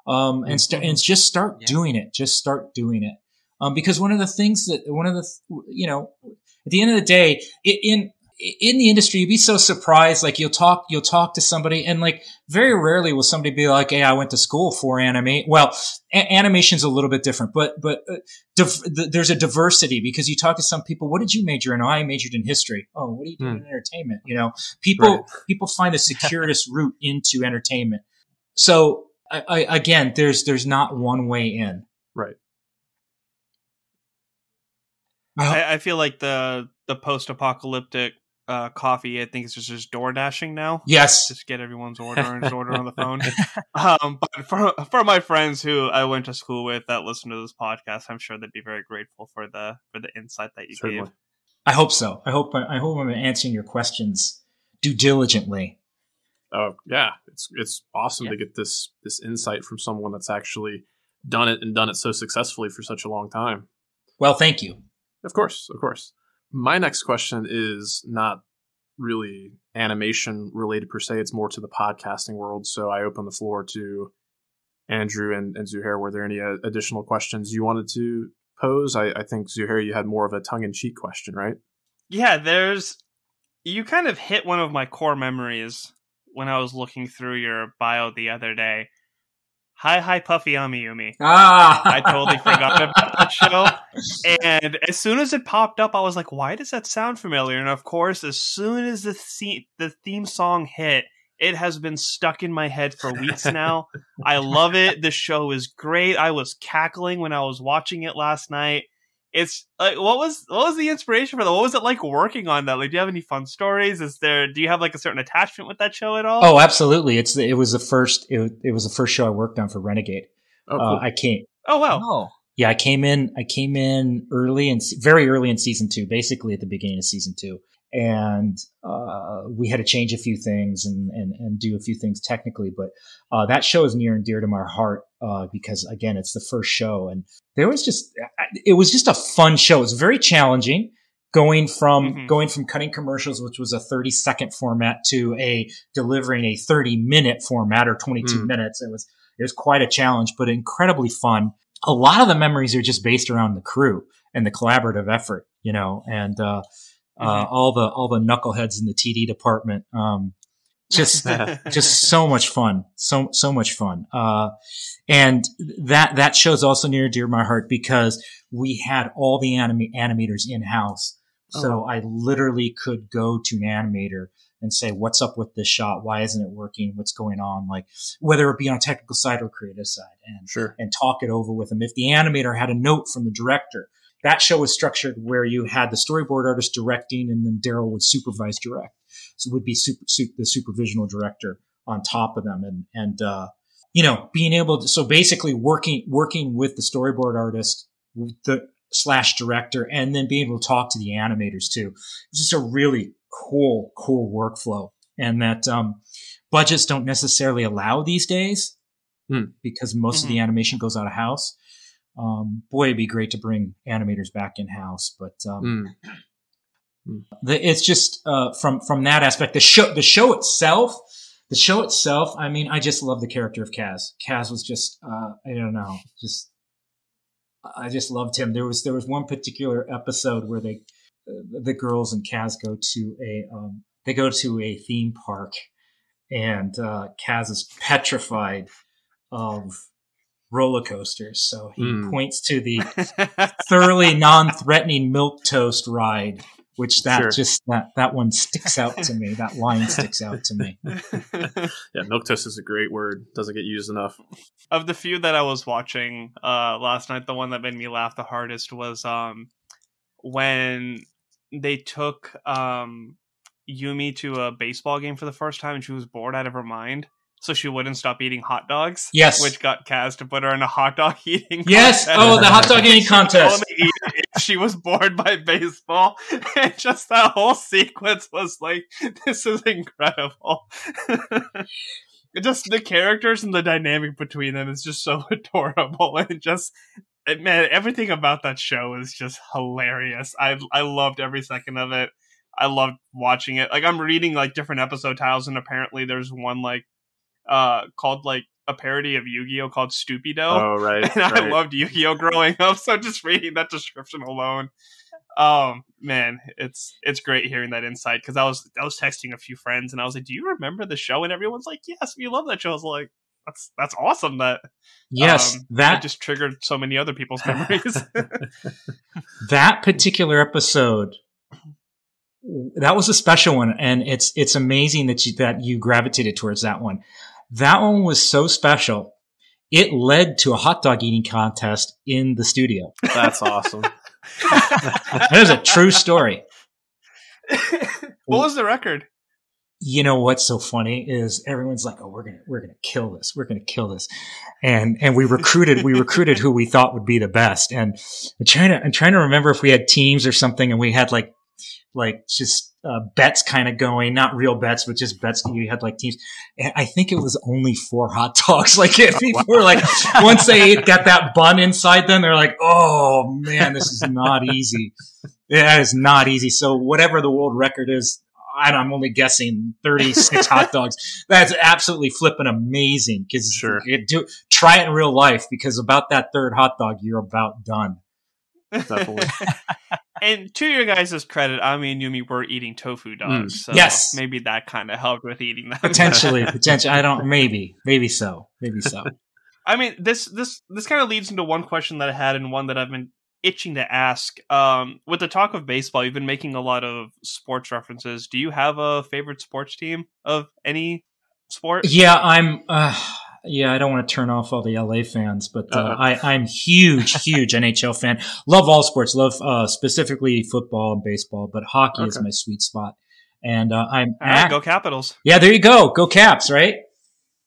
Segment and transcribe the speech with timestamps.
[0.07, 1.67] um, and st- and just start Yeah.
[1.67, 2.15] doing it.
[2.15, 3.15] Just start doing it,
[3.61, 5.27] um, because one of the things that one of the
[5.69, 8.11] you know at the end of the day i in
[8.43, 12.01] in the industry you'd be so surprised like you'll talk you'll talk to somebody and
[12.01, 15.77] like very rarely will somebody be like hey i went to school for animate well
[16.15, 18.17] a- animation's a little bit different but but uh,
[18.57, 21.75] div- th- there's a diversity because you talk to some people what did you major
[21.75, 21.83] in?
[21.83, 22.89] Oh, i majored in history.
[22.97, 24.23] Oh what are you doing in entertainment?
[24.25, 25.25] You know people Right.
[25.47, 28.03] people find a circuitous route into entertainment.
[28.55, 31.85] So I, I, again there's there's not one way in.
[32.15, 32.37] Right.
[35.41, 38.15] I, I feel like the the post apocalyptic
[38.49, 39.23] uh, coffee.
[39.23, 40.83] I think it's just just door dashing now.
[40.87, 43.21] yes Just get everyone's order and just order on the phone.
[44.03, 47.41] Um, but for for my friends who I went to school with that listen to
[47.41, 50.75] this podcast, I'm sure they'd be very grateful for the for the insight that you
[50.77, 51.05] Certainly.
[51.05, 51.13] gave.
[51.67, 54.43] i hope so i hope i hope i'm answering your questions
[54.83, 55.79] do diligently
[56.53, 58.33] Oh yeah, it's it's awesome Yeah.
[58.33, 60.85] to get this this insight from someone that's actually
[61.29, 63.69] done it and done it so successfully for such a long time.
[64.19, 64.83] well thank you
[65.25, 66.13] Of course, of course.
[66.53, 68.41] My next question is not
[68.99, 71.21] really animation related per se.
[71.21, 72.67] It's more to the podcasting world.
[72.67, 74.13] So I open the floor to
[74.89, 75.99] Andrew and, and Zuhair.
[75.99, 78.29] Were there any uh, additional questions you wanted to
[78.61, 78.97] pose?
[78.97, 81.55] I, I think Zuhair, you had more of a tongue in cheek question, right?
[82.11, 82.99] yeah, there's
[83.65, 85.93] you kind of hit one of my core memories
[86.35, 88.89] when I was looking through your bio the other day.
[89.75, 91.15] Hi, hi, Puffy Ami Yumi.
[91.21, 93.67] Ah, I totally forgot about that show.
[94.43, 97.59] And as soon as it popped up, I was like, why does that sound familiar?
[97.59, 101.05] And of course, as soon as the, the-, the theme song hit,
[101.39, 103.89] it has been stuck in my head for weeks now.
[104.25, 105.03] I love it.
[105.03, 106.17] The show is great.
[106.17, 108.85] I was cackling when I was watching it last night
[109.33, 111.53] it's like what was what was the inspiration for that?
[111.53, 112.75] What was it like working on that?
[112.75, 114.01] Like, do you have any fun stories?
[114.01, 116.45] Is there do you have like a certain attachment with that show at all?
[116.45, 117.19] Oh, absolutely.
[117.19, 119.79] It's it was the first it, it was the first show I worked on for
[119.81, 120.25] Renegade.
[120.69, 120.97] Oh, uh, cool.
[120.97, 121.45] uh, I came.
[121.67, 122.01] Oh wow.
[122.03, 122.29] Oh.
[122.61, 123.33] Yeah, I came in.
[123.39, 127.07] I came in early and very early in season two, basically at the beginning of
[127.07, 127.59] season two,
[127.91, 131.95] and uh, we had to change a few things and, and and do a few
[131.99, 132.71] things technically.
[132.77, 132.91] But
[133.33, 136.47] uh, that show is near and dear to my heart uh, because again, it's the
[136.51, 137.25] first show, and
[137.57, 138.13] there was just
[138.67, 139.79] it was just a fun show.
[139.79, 140.93] It was very challenging
[141.33, 142.27] going from mm-hmm.
[142.27, 146.99] going from cutting commercials, which was a thirty second format, to a delivering a thirty
[146.99, 148.49] minute format or twenty two mm.
[148.49, 148.83] minutes.
[148.83, 149.09] It was
[149.39, 151.53] it was quite a challenge, but incredibly fun.
[151.85, 154.05] A lot of the memories are just based around the crew
[154.35, 156.63] and the collaborative effort, you know, and uh,
[157.19, 157.53] uh, mm-hmm.
[157.53, 159.85] all the all the knuckleheads in the TD department.
[159.93, 160.35] Um,
[160.91, 161.27] just
[161.71, 164.07] just so much fun, so so much fun.
[164.13, 164.51] Uh,
[165.09, 165.45] and
[165.85, 170.43] that that show's also near dear my heart because we had all the anim- animators
[170.49, 171.17] in house.
[171.51, 171.89] So oh.
[171.89, 174.27] I literally could go to an animator
[174.63, 176.05] and say, what's up with this shot?
[176.05, 176.93] Why isn't it working?
[176.95, 177.69] What's going on?
[177.69, 177.87] Like
[178.21, 180.75] whether it be on technical side or creative side and, sure.
[180.79, 181.83] and talk it over with them.
[181.83, 183.89] If the animator had a note from the director,
[184.23, 188.03] that show was structured where you had the storyboard artist directing and then Darrell would
[188.03, 188.95] supervise direct.
[189.37, 192.63] So it would be super, super, the supervisional director on top of them.
[192.65, 193.49] And, and, uh,
[193.93, 197.89] you know, being able to, so basically working, working with the storyboard artist,
[198.45, 201.93] the slash director, and then being able to talk to the animators too.
[202.31, 204.91] It's just a really cool, cool workflow.
[205.19, 206.03] And that, um,
[206.51, 208.77] budgets don't necessarily allow these days
[209.31, 209.53] mm.
[209.63, 210.25] because most mm-hmm.
[210.25, 210.43] of the mm-hmm.
[210.43, 211.57] animation goes out of house.
[212.19, 217.25] Um, boy, it'd be great to bring animators back in house, but, um, mm.
[217.43, 220.95] The, it's just, uh, from, from that aspect, the show, the show itself,
[221.49, 224.13] the show itself, I mean, I just love the character of Kaz.
[224.29, 226.51] Kaz was just, uh, I don't know, just,
[227.77, 228.53] I just loved him.
[228.53, 230.83] There was, there was one particular episode where they,
[231.63, 235.53] the girls and Kaz go to a, um, they go to a theme park
[236.31, 238.69] and, uh, Kaz is petrified
[239.33, 239.73] of
[240.51, 241.43] roller coasters.
[241.49, 242.11] So he mm.
[242.11, 242.81] points to the
[243.69, 246.43] thoroughly non-threatening milk toast ride
[246.81, 247.31] which that sure.
[247.31, 249.35] just that that one sticks out to me.
[249.35, 250.79] That line sticks out to me.
[251.95, 253.27] yeah, milk toast is a great word.
[253.35, 254.17] Doesn't get used enough.
[254.71, 257.87] Of the few that I was watching uh, last night, the one that made me
[257.89, 259.49] laugh the hardest was um,
[260.23, 261.01] when
[261.53, 263.17] they took um,
[263.69, 266.53] Yumi to a baseball game for the first time, and she was bored out of
[266.53, 267.07] her mind
[267.41, 269.09] so she wouldn't stop eating hot dogs.
[269.13, 271.65] Yes, which got Kaz to put her in a hot dog eating.
[271.67, 272.21] Yes, contest.
[272.23, 273.65] oh, the hot dog eating contest.
[274.39, 276.17] she was bored by baseball,
[276.57, 278.85] and just that whole sequence was like,
[279.25, 280.67] this is incredible.
[282.43, 286.73] just the characters and the dynamic between them is just so adorable, and just
[287.29, 290.35] man, everything about that show is just hilarious.
[290.39, 292.11] I I loved every second of it.
[292.59, 293.71] I loved watching it.
[293.71, 296.85] Like I'm reading like different episode titles, and apparently there's one like
[297.49, 301.05] uh called like a parody of Yu-Gi-Oh called Stupid Oh right.
[301.17, 301.43] And right.
[301.43, 304.69] I loved Yu-Gi-Oh growing up, so just reading that description alone.
[305.37, 309.39] Um man, it's it's great hearing that insight because I was I was texting a
[309.39, 312.15] few friends and I was like, "Do you remember the show?" And everyone's like, "Yes,
[312.17, 313.11] we love that show." I was like,
[313.47, 314.61] "That's that's awesome." That
[315.11, 317.97] yes, um, that just triggered so many other people's memories.
[319.49, 321.15] that particular episode
[322.77, 326.63] that was a special one and it's it's amazing that you that you gravitated towards
[326.63, 326.99] that one
[327.51, 329.15] that one was so special.
[329.71, 332.93] It led to a hot dog eating contest in the studio.
[333.03, 333.83] That's awesome.
[334.51, 336.43] that is a true story.
[338.27, 339.07] what was the record?
[339.81, 343.33] You know what's so funny is everyone's like, "Oh, we're gonna we're gonna kill this.
[343.35, 344.09] We're gonna kill this,"
[344.63, 347.73] and and we recruited we recruited who we thought would be the best.
[347.73, 347.99] And
[348.39, 350.93] I'm trying to I'm trying to remember if we had teams or something, and we
[350.93, 351.33] had like
[351.95, 355.43] like just uh, bets kind of going, not real bets, but just bets.
[355.53, 356.17] You had like teams.
[356.59, 358.71] And I think it was only four hot dogs.
[358.79, 359.83] Like if people were like,
[360.21, 364.95] once they got that bun inside them, they're like, oh man, this is not easy.
[365.51, 366.49] That is not easy.
[366.49, 368.23] So whatever the world record is,
[368.57, 370.97] I'm only guessing 36 hot dogs.
[371.29, 373.27] That's absolutely flipping amazing.
[373.33, 373.81] Cause sure.
[374.07, 377.99] do, try it in real life because about that third hot dog, you're about done.
[378.73, 379.27] Definitely.
[380.23, 383.55] and to your guys' credit, Ami and Yumi were eating tofu dogs.
[383.55, 383.65] Mm.
[383.65, 384.15] So Yes.
[384.15, 385.81] maybe that kind of helped with eating that.
[385.81, 386.93] Potentially, potentially.
[386.93, 387.27] I don't.
[387.27, 388.49] Maybe, maybe so.
[388.61, 389.05] Maybe so.
[389.67, 392.51] I mean, this this this kind of leads into one question that I had and
[392.51, 393.11] one that I've been
[393.43, 394.39] itching to ask.
[394.51, 398.27] Um, with the talk of baseball, you've been making a lot of sports references.
[398.27, 401.05] Do you have a favorite sports team of any
[401.49, 401.87] sport?
[401.89, 402.61] Yeah, I'm.
[402.69, 402.95] Uh,
[403.45, 405.97] yeah, I don't want to turn off all the LA fans, but uh, Uh-huh.
[405.99, 408.21] I, I'm huge, huge NHL fan.
[408.47, 409.15] Love all sports.
[409.15, 412.97] Love uh, specifically football and baseball, but hockey is my sweet spot.
[413.43, 414.15] And uh, I'm.
[414.21, 415.17] All right, ac- go Capitals!
[415.25, 415.89] yeah, there you go.
[415.97, 416.75] Go Caps, right?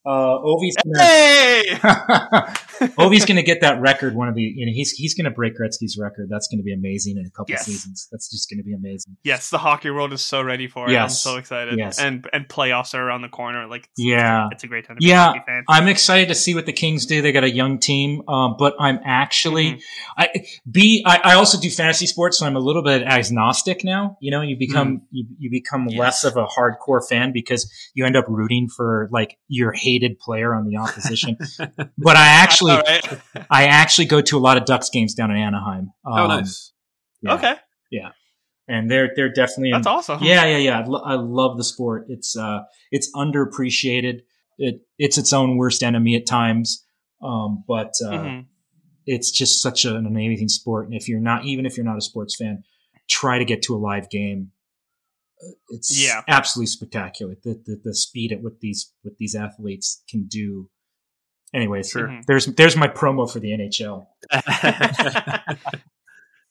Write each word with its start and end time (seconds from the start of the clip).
Uh, 0.06 0.36
Ovi's 0.42 0.76
gonna, 0.84 0.98
Hey! 1.02 1.78
Ovi's 2.98 3.24
gonna 3.24 3.42
get 3.42 3.60
that 3.62 3.80
record. 3.80 4.14
One 4.14 4.28
of 4.28 4.34
the, 4.34 4.42
you 4.42 4.66
know, 4.66 4.72
he's 4.74 4.92
he's 4.92 5.14
gonna 5.14 5.30
break 5.30 5.54
Gretzky's 5.58 5.98
record. 6.00 6.28
That's 6.30 6.48
gonna 6.48 6.62
be 6.62 6.72
amazing 6.72 7.16
in 7.18 7.26
a 7.26 7.30
couple 7.30 7.52
Yes. 7.52 7.66
seasons. 7.66 8.08
That's 8.10 8.30
just 8.30 8.50
gonna 8.50 8.62
be 8.62 8.74
amazing. 8.74 9.16
yes, 9.24 9.50
the 9.50 9.58
hockey 9.58 9.90
world 9.90 10.12
is 10.12 10.24
so 10.24 10.42
ready 10.42 10.68
for 10.68 10.90
it. 10.90 10.96
I'm 10.96 11.08
so 11.08 11.36
excited. 11.36 11.78
Yes. 11.78 11.98
And 11.98 12.26
and 12.32 12.48
playoffs 12.48 12.94
are 12.94 13.02
around 13.02 13.22
the 13.22 13.28
corner. 13.28 13.66
Like, 13.66 13.82
it's, 13.84 13.90
Yeah. 14.04 14.48
it's 14.52 14.64
a 14.64 14.66
great 14.66 14.86
time 14.86 14.96
to 14.96 15.00
be 15.00 15.06
Yeah. 15.06 15.32
I'm 15.68 15.88
excited 15.88 16.28
to 16.28 16.34
see 16.34 16.54
what 16.54 16.66
the 16.66 16.72
Kings 16.72 17.06
do. 17.06 17.22
They 17.22 17.32
got 17.32 17.44
a 17.44 17.50
young 17.50 17.78
team, 17.78 18.22
um, 18.28 18.56
but 18.58 18.74
I'm 18.78 18.98
actually, 19.04 19.72
Mhm. 19.74 19.80
I 20.18 20.28
B. 20.70 21.02
I, 21.06 21.20
I 21.24 21.34
also 21.34 21.58
do 21.60 21.70
fantasy 21.70 22.06
sports, 22.06 22.38
so 22.38 22.46
I'm 22.46 22.56
a 22.56 22.60
little 22.60 22.82
bit 22.82 23.02
agnostic 23.02 23.84
now. 23.84 24.16
You 24.20 24.30
know, 24.30 24.42
you 24.42 24.56
become 24.58 25.02
you, 25.10 25.26
you 25.38 25.50
become 25.50 25.86
Yes. 25.88 25.98
less 25.98 26.24
of 26.24 26.36
a 26.36 26.46
hardcore 26.46 27.00
fan 27.06 27.32
because 27.32 27.70
you 27.94 28.04
end 28.04 28.16
up 28.16 28.24
rooting 28.28 28.68
for 28.68 29.08
like 29.12 29.36
your 29.48 29.72
hated 29.72 30.18
player 30.18 30.54
on 30.54 30.66
the 30.66 30.76
opposition. 30.76 31.36
but 31.98 32.16
I 32.16 32.26
actually, 32.26 32.73
Right. 32.76 33.20
I 33.50 33.66
actually 33.66 34.06
go 34.06 34.20
to 34.20 34.38
a 34.38 34.40
lot 34.40 34.56
of 34.56 34.64
Ducks 34.64 34.90
games 34.90 35.14
down 35.14 35.30
in 35.30 35.36
Anaheim. 35.36 35.92
oh, 36.04 36.12
Um, 36.12 36.28
nice. 36.28 36.72
yeah. 37.22 37.34
Okay, 37.34 37.54
Yeah. 37.90 38.10
and 38.68 38.90
they're 38.90 39.10
they're 39.16 39.32
definitely 39.32 39.72
that's 39.72 39.86
awesome. 39.86 40.22
yeah, 40.22 40.44
yeah, 40.46 40.56
yeah. 40.58 40.80
I, 40.80 40.84
lo- 40.84 41.02
I 41.04 41.14
love 41.14 41.56
the 41.58 41.64
sport. 41.64 42.06
It's 42.08 42.36
uh, 42.36 42.60
it's 42.90 43.10
underappreciated. 43.14 44.20
It 44.58 44.80
it's 44.98 45.18
its 45.18 45.32
own 45.32 45.56
worst 45.56 45.82
enemy 45.82 46.16
at 46.16 46.26
times. 46.26 46.84
Um, 47.22 47.64
but 47.66 47.92
uh, 48.04 48.10
Mhm. 48.10 48.46
it's 49.06 49.30
just 49.30 49.62
such 49.62 49.84
an 49.84 50.06
amazing 50.06 50.48
sport. 50.48 50.86
And 50.86 50.94
if 50.94 51.08
you're 51.08 51.20
not, 51.20 51.44
even 51.44 51.64
if 51.66 51.76
you're 51.76 51.86
not 51.86 51.96
a 51.98 52.02
sports 52.02 52.36
fan, 52.36 52.62
try 53.08 53.38
to 53.38 53.44
get 53.44 53.62
to 53.62 53.74
a 53.74 53.78
live 53.78 54.08
game. 54.10 54.52
Uh, 55.42 55.52
It's 55.70 55.90
Yeah. 55.98 56.22
absolutely 56.28 56.66
spectacular. 56.68 57.34
The, 57.42 57.54
the 57.66 57.80
the 57.82 57.94
speed 57.94 58.32
at 58.32 58.42
what 58.42 58.60
these 58.60 58.92
what 59.02 59.16
these 59.18 59.34
athletes 59.34 60.02
can 60.08 60.26
do. 60.26 60.70
Anyways, 61.54 61.90
Sure. 61.90 62.20
There's 62.26 62.46
there's 62.46 62.76
my 62.76 62.88
promo 62.88 63.30
for 63.30 63.38
the 63.38 63.50
NHL. 63.52 64.06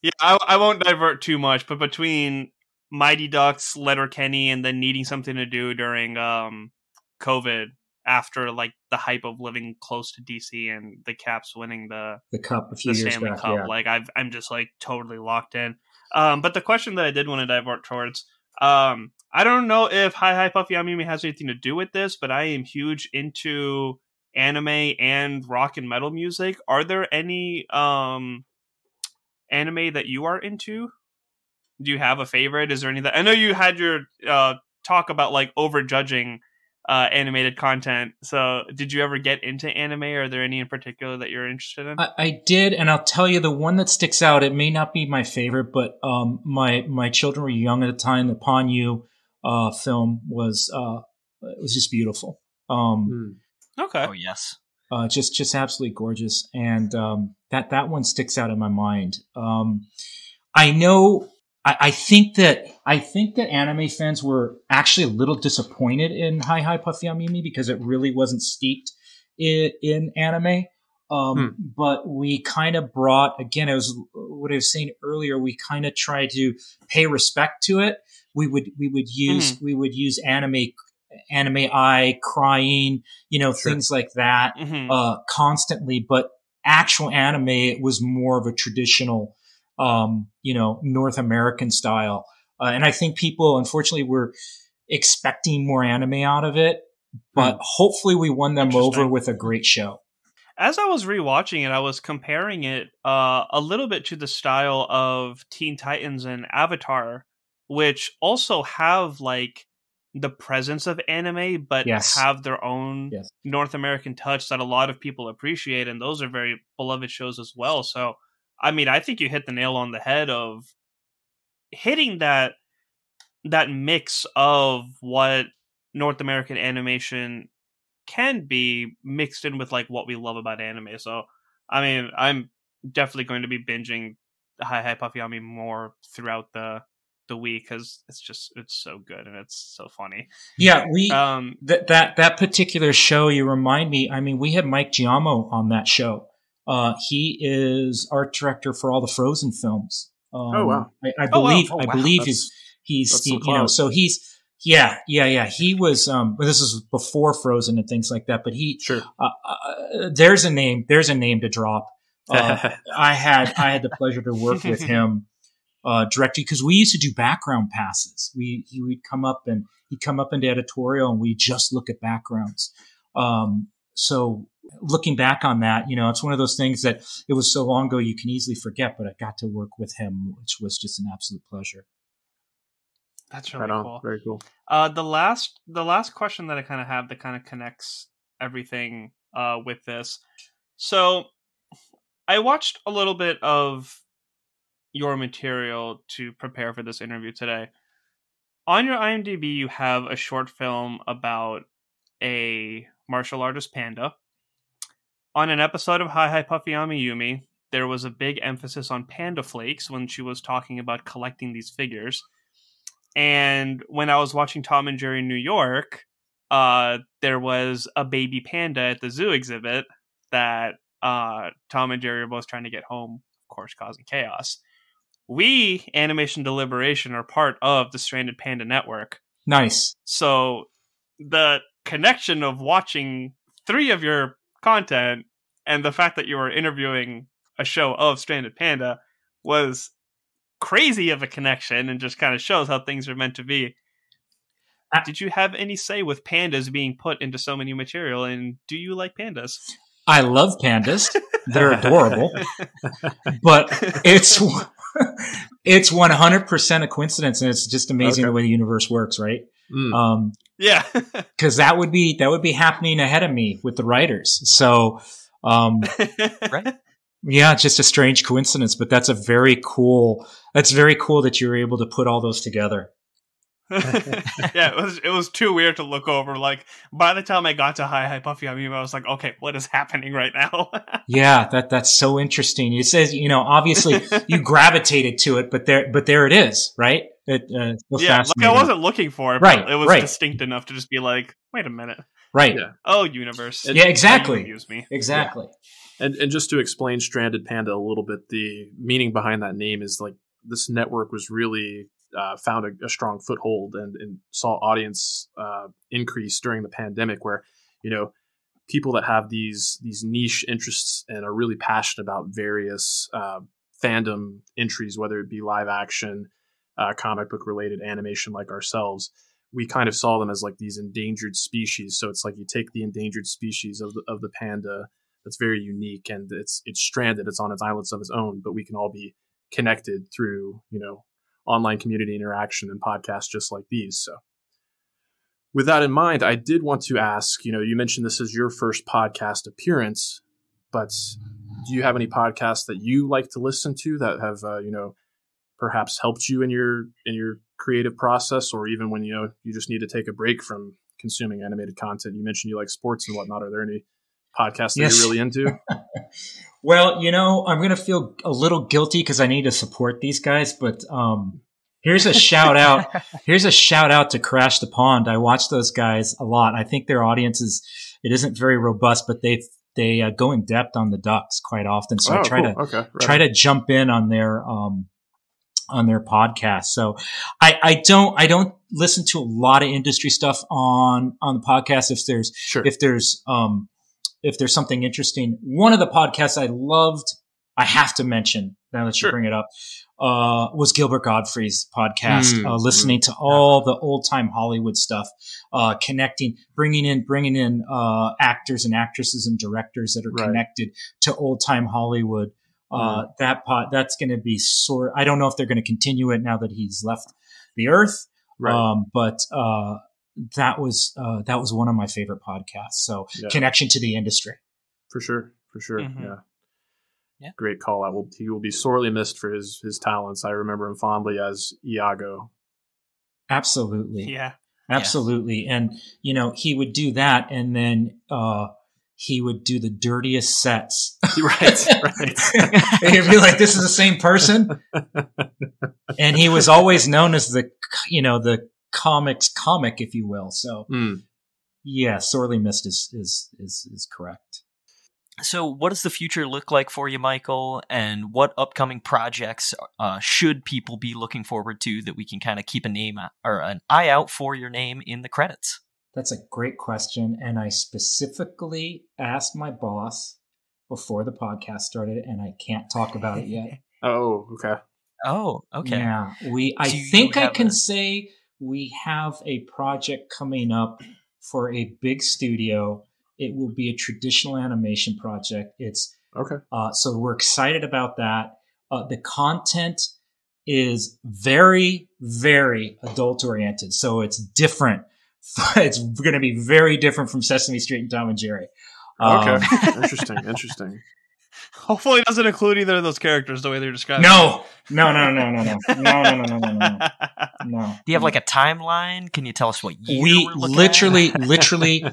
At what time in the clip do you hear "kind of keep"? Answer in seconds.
452.19-452.65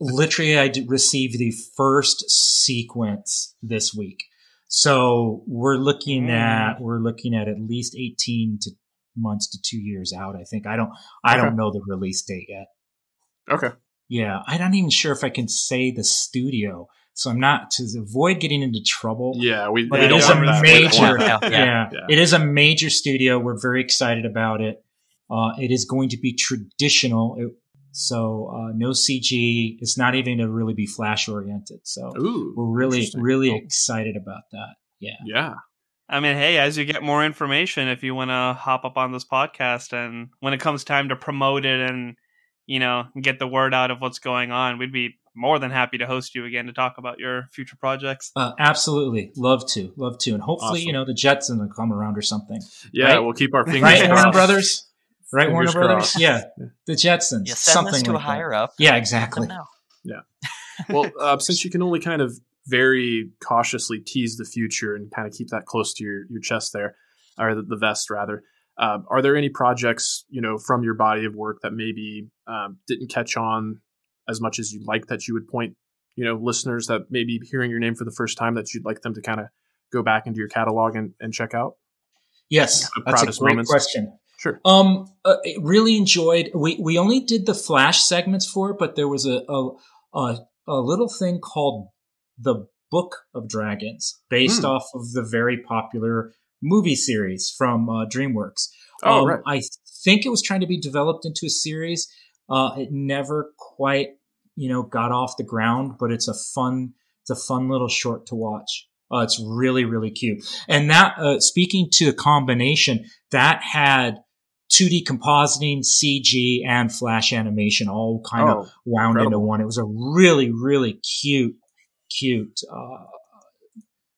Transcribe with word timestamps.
literally, 0.00 0.58
I 0.58 0.72
received 0.86 1.38
the 1.38 1.52
first 1.76 2.28
sequence 2.30 3.54
this 3.62 3.94
week. 3.94 4.24
So 4.68 5.42
we're 5.46 5.76
looking 5.76 6.24
Mm. 6.26 6.30
at 6.30 6.80
we're 6.80 6.98
looking 6.98 7.34
at 7.34 7.46
at 7.48 7.60
least 7.60 7.94
eighteen 7.96 8.58
to 8.62 8.70
months 9.16 9.48
to 9.50 9.58
two 9.62 9.78
years 9.78 10.12
out. 10.12 10.34
I 10.34 10.42
think 10.42 10.66
I 10.66 10.74
don't 10.76 10.90
I 11.22 11.34
Okay. 11.36 11.44
don't 11.44 11.56
know 11.56 11.70
the 11.70 11.82
release 11.86 12.22
date 12.22 12.46
yet. 12.48 12.66
Okay. 13.50 13.70
Yeah, 14.08 14.40
I'm 14.46 14.60
not 14.60 14.74
even 14.74 14.90
sure 14.90 15.12
if 15.12 15.22
I 15.24 15.30
can 15.30 15.48
say 15.48 15.90
the 15.90 16.02
studio. 16.04 16.88
So 17.16 17.30
I'm 17.30 17.38
not 17.40 17.70
to 17.72 17.86
avoid 17.98 18.40
getting 18.40 18.60
into 18.62 18.80
trouble. 18.84 19.34
Yeah, 19.36 19.68
we. 19.68 19.86
But 19.86 20.00
we 20.00 20.06
it 20.06 20.08
don't 20.08 20.18
is 20.18 20.28
a 20.28 20.34
that. 20.34 20.62
major, 20.62 21.18
Yeah, 21.18 21.38
yeah, 21.42 21.48
yeah. 21.50 21.90
Yeah. 21.92 22.00
it 22.10 22.18
is 22.18 22.32
a 22.32 22.38
major 22.40 22.90
studio. 22.90 23.38
We're 23.38 23.60
very 23.60 23.80
excited 23.80 24.26
about 24.26 24.60
it. 24.60 24.84
Uh, 25.30 25.52
it 25.58 25.70
is 25.70 25.84
going 25.84 26.08
to 26.10 26.16
be 26.18 26.34
traditional, 26.34 27.36
It- 27.38 27.52
so 27.96 28.50
uh, 28.52 28.72
no 28.74 28.90
CG. 28.90 29.76
It's 29.80 29.96
not 29.96 30.16
even 30.16 30.38
to 30.38 30.50
really 30.50 30.74
be 30.74 30.84
flash 30.86 31.28
oriented. 31.28 31.78
So 31.84 32.12
Ooh, 32.18 32.52
we're 32.56 32.64
really, 32.66 33.08
really 33.14 33.50
Oh, 33.52 33.56
excited 33.56 34.16
about 34.16 34.42
that. 34.50 34.74
Yeah. 34.98 35.12
Yeah. 35.24 35.54
I 36.08 36.18
mean, 36.18 36.34
hey, 36.36 36.58
as 36.58 36.76
you 36.76 36.84
get 36.84 37.02
more 37.04 37.24
information, 37.24 37.86
if 37.88 38.02
you 38.02 38.14
want 38.14 38.30
to 38.30 38.58
hop 38.60 38.84
up 38.84 38.96
on 38.98 39.12
this 39.12 39.24
podcast, 39.24 39.92
and 39.92 40.28
when 40.40 40.52
it 40.52 40.58
comes 40.60 40.82
time 40.82 41.08
to 41.10 41.16
promote 41.16 41.64
it 41.64 41.88
and 41.88 42.16
you 42.66 42.80
know 42.80 43.04
get 43.20 43.38
the 43.38 43.46
word 43.46 43.72
out 43.72 43.92
of 43.92 44.00
what's 44.00 44.18
going 44.18 44.50
on, 44.50 44.78
we'd 44.78 44.92
be 44.92 45.14
more 45.34 45.58
than 45.58 45.70
happy 45.70 45.98
to 45.98 46.06
host 46.06 46.34
you 46.34 46.44
again 46.44 46.66
to 46.66 46.72
talk 46.72 46.94
about 46.98 47.18
your 47.18 47.48
future 47.52 47.76
projects. 47.76 48.30
Uh, 48.36 48.52
absolutely, 48.58 49.32
love 49.36 49.66
to, 49.72 49.92
love 49.96 50.18
to, 50.18 50.32
and 50.32 50.42
hopefully, 50.42 50.80
Awesome. 50.80 50.86
you 50.86 50.92
know, 50.92 51.04
the 51.04 51.12
Jetsons 51.14 51.58
will 51.58 51.68
come 51.68 51.92
around 51.92 52.16
or 52.16 52.22
something. 52.22 52.60
Yeah, 52.92 53.06
Right? 53.14 53.18
we'll 53.18 53.32
keep 53.32 53.54
our 53.54 53.64
fingers 53.64 53.82
Right, 53.82 54.04
crossed. 54.06 54.24
Warner 54.24 54.32
Brothers. 54.32 54.88
Right, 55.32 55.48
Fingers 55.48 55.74
Warner 55.74 55.88
Brothers. 55.88 56.18
Yeah, 56.18 56.42
the 56.86 56.92
Jetsons. 56.92 57.46
Yeah, 57.46 57.54
send 57.54 57.74
something 57.74 57.92
this 57.94 58.02
to 58.04 58.12
like 58.12 58.20
a 58.20 58.24
higher 58.24 58.50
that. 58.50 58.56
up. 58.62 58.74
Yeah, 58.78 58.96
exactly. 58.96 59.48
Yeah. 60.04 60.20
well, 60.88 61.10
uh, 61.20 61.38
since 61.38 61.64
you 61.64 61.70
can 61.70 61.82
only 61.82 61.98
kind 62.00 62.22
of 62.22 62.38
very 62.66 63.30
cautiously 63.42 63.98
tease 63.98 64.36
the 64.36 64.44
future 64.44 64.94
and 64.94 65.10
kind 65.10 65.26
of 65.26 65.34
keep 65.34 65.48
that 65.48 65.66
close 65.66 65.92
to 65.94 66.04
your, 66.04 66.24
your 66.30 66.40
chest 66.40 66.72
there, 66.72 66.96
or 67.38 67.54
the, 67.54 67.62
the 67.62 67.76
vest 67.76 68.10
rather, 68.10 68.42
uh, 68.78 68.98
are 69.08 69.22
there 69.22 69.36
any 69.36 69.48
projects 69.48 70.24
you 70.28 70.40
know 70.40 70.58
from 70.58 70.82
your 70.82 70.94
body 70.94 71.24
of 71.24 71.34
work 71.34 71.58
that 71.62 71.72
maybe 71.72 72.28
um, 72.46 72.78
didn't 72.88 73.08
catch 73.10 73.36
on 73.36 73.80
as 74.28 74.40
much 74.40 74.58
as 74.58 74.72
you'd 74.72 74.86
like 74.86 75.06
that 75.06 75.26
you 75.28 75.34
would 75.34 75.46
point 75.48 75.76
you 76.16 76.24
know 76.24 76.34
listeners 76.34 76.86
that 76.86 77.10
may 77.10 77.24
be 77.24 77.40
hearing 77.50 77.70
your 77.70 77.80
name 77.80 77.94
for 77.94 78.04
the 78.04 78.12
first 78.16 78.36
time 78.38 78.54
that 78.54 78.72
you'd 78.74 78.84
like 78.84 79.00
them 79.02 79.14
to 79.14 79.20
kind 79.20 79.40
of 79.40 79.46
go 79.92 80.02
back 80.02 80.26
into 80.26 80.38
your 80.38 80.48
catalog 80.48 80.96
and, 80.96 81.12
and 81.20 81.32
check 81.32 81.54
out? 81.54 81.74
Yes, 82.50 82.90
that's 83.06 83.22
a 83.22 83.26
great 83.26 83.52
moments. 83.52 83.70
question. 83.70 84.18
Sure. 84.38 84.60
Um, 84.64 85.06
uh, 85.24 85.36
really 85.60 85.96
enjoyed. 85.96 86.50
We 86.54 86.76
we 86.80 86.98
only 86.98 87.20
did 87.20 87.46
the 87.46 87.54
flash 87.54 88.02
segments 88.04 88.46
for 88.46 88.70
it, 88.70 88.76
but 88.78 88.96
there 88.96 89.08
was 89.08 89.24
a 89.26 89.42
a 89.48 89.70
a, 90.14 90.38
a 90.68 90.74
little 90.80 91.08
thing 91.08 91.40
called 91.40 91.88
the 92.38 92.66
Book 92.90 93.16
of 93.34 93.48
Dragons, 93.48 94.20
based 94.28 94.60
Hmm. 94.60 94.66
off 94.66 94.86
of 94.94 95.12
the 95.12 95.22
very 95.22 95.62
popular 95.62 96.32
movie 96.62 96.96
series 96.96 97.52
from 97.56 97.88
uh, 97.88 98.06
DreamWorks. 98.06 98.68
Oh, 99.02 99.20
Um, 99.22 99.26
right. 99.28 99.40
I 99.46 99.62
think 100.04 100.24
it 100.26 100.28
was 100.30 100.42
trying 100.42 100.60
to 100.60 100.66
be 100.66 100.78
developed 100.80 101.24
into 101.24 101.46
a 101.46 101.50
series. 101.50 102.08
Uh, 102.48 102.74
it 102.78 102.88
never 102.92 103.52
quite, 103.58 104.08
you 104.56 104.68
know, 104.68 104.82
got 104.82 105.12
off 105.12 105.36
the 105.36 105.44
ground, 105.44 105.94
but 105.98 106.10
it's 106.12 106.28
a 106.28 106.34
fun, 106.54 106.92
it's 107.22 107.30
a 107.30 107.36
fun 107.46 107.68
little 107.68 107.88
short 107.88 108.26
to 108.26 108.34
watch. 108.34 108.88
Uh, 109.12 109.18
it's 109.20 109.40
really, 109.44 109.84
really 109.84 110.10
cute. 110.10 110.44
And 110.68 110.90
that, 110.90 111.18
uh, 111.18 111.40
speaking 111.40 111.88
to 111.92 112.06
the 112.06 112.12
combination, 112.12 113.04
that 113.30 113.62
had 113.62 114.16
2D 114.72 115.04
compositing, 115.04 115.80
CG, 115.84 116.64
and 116.66 116.90
flash 116.92 117.32
animation 117.32 117.88
all 117.88 118.22
kind 118.28 118.48
of 118.48 118.66
Oh, 118.66 118.70
wound 118.84 119.20
into 119.20 119.38
one. 119.38 119.60
It 119.60 119.66
was 119.66 119.78
a 119.78 119.84
really, 119.84 120.50
really 120.50 120.94
cute, 121.20 121.56
cute, 122.10 122.60
uh, 122.72 123.04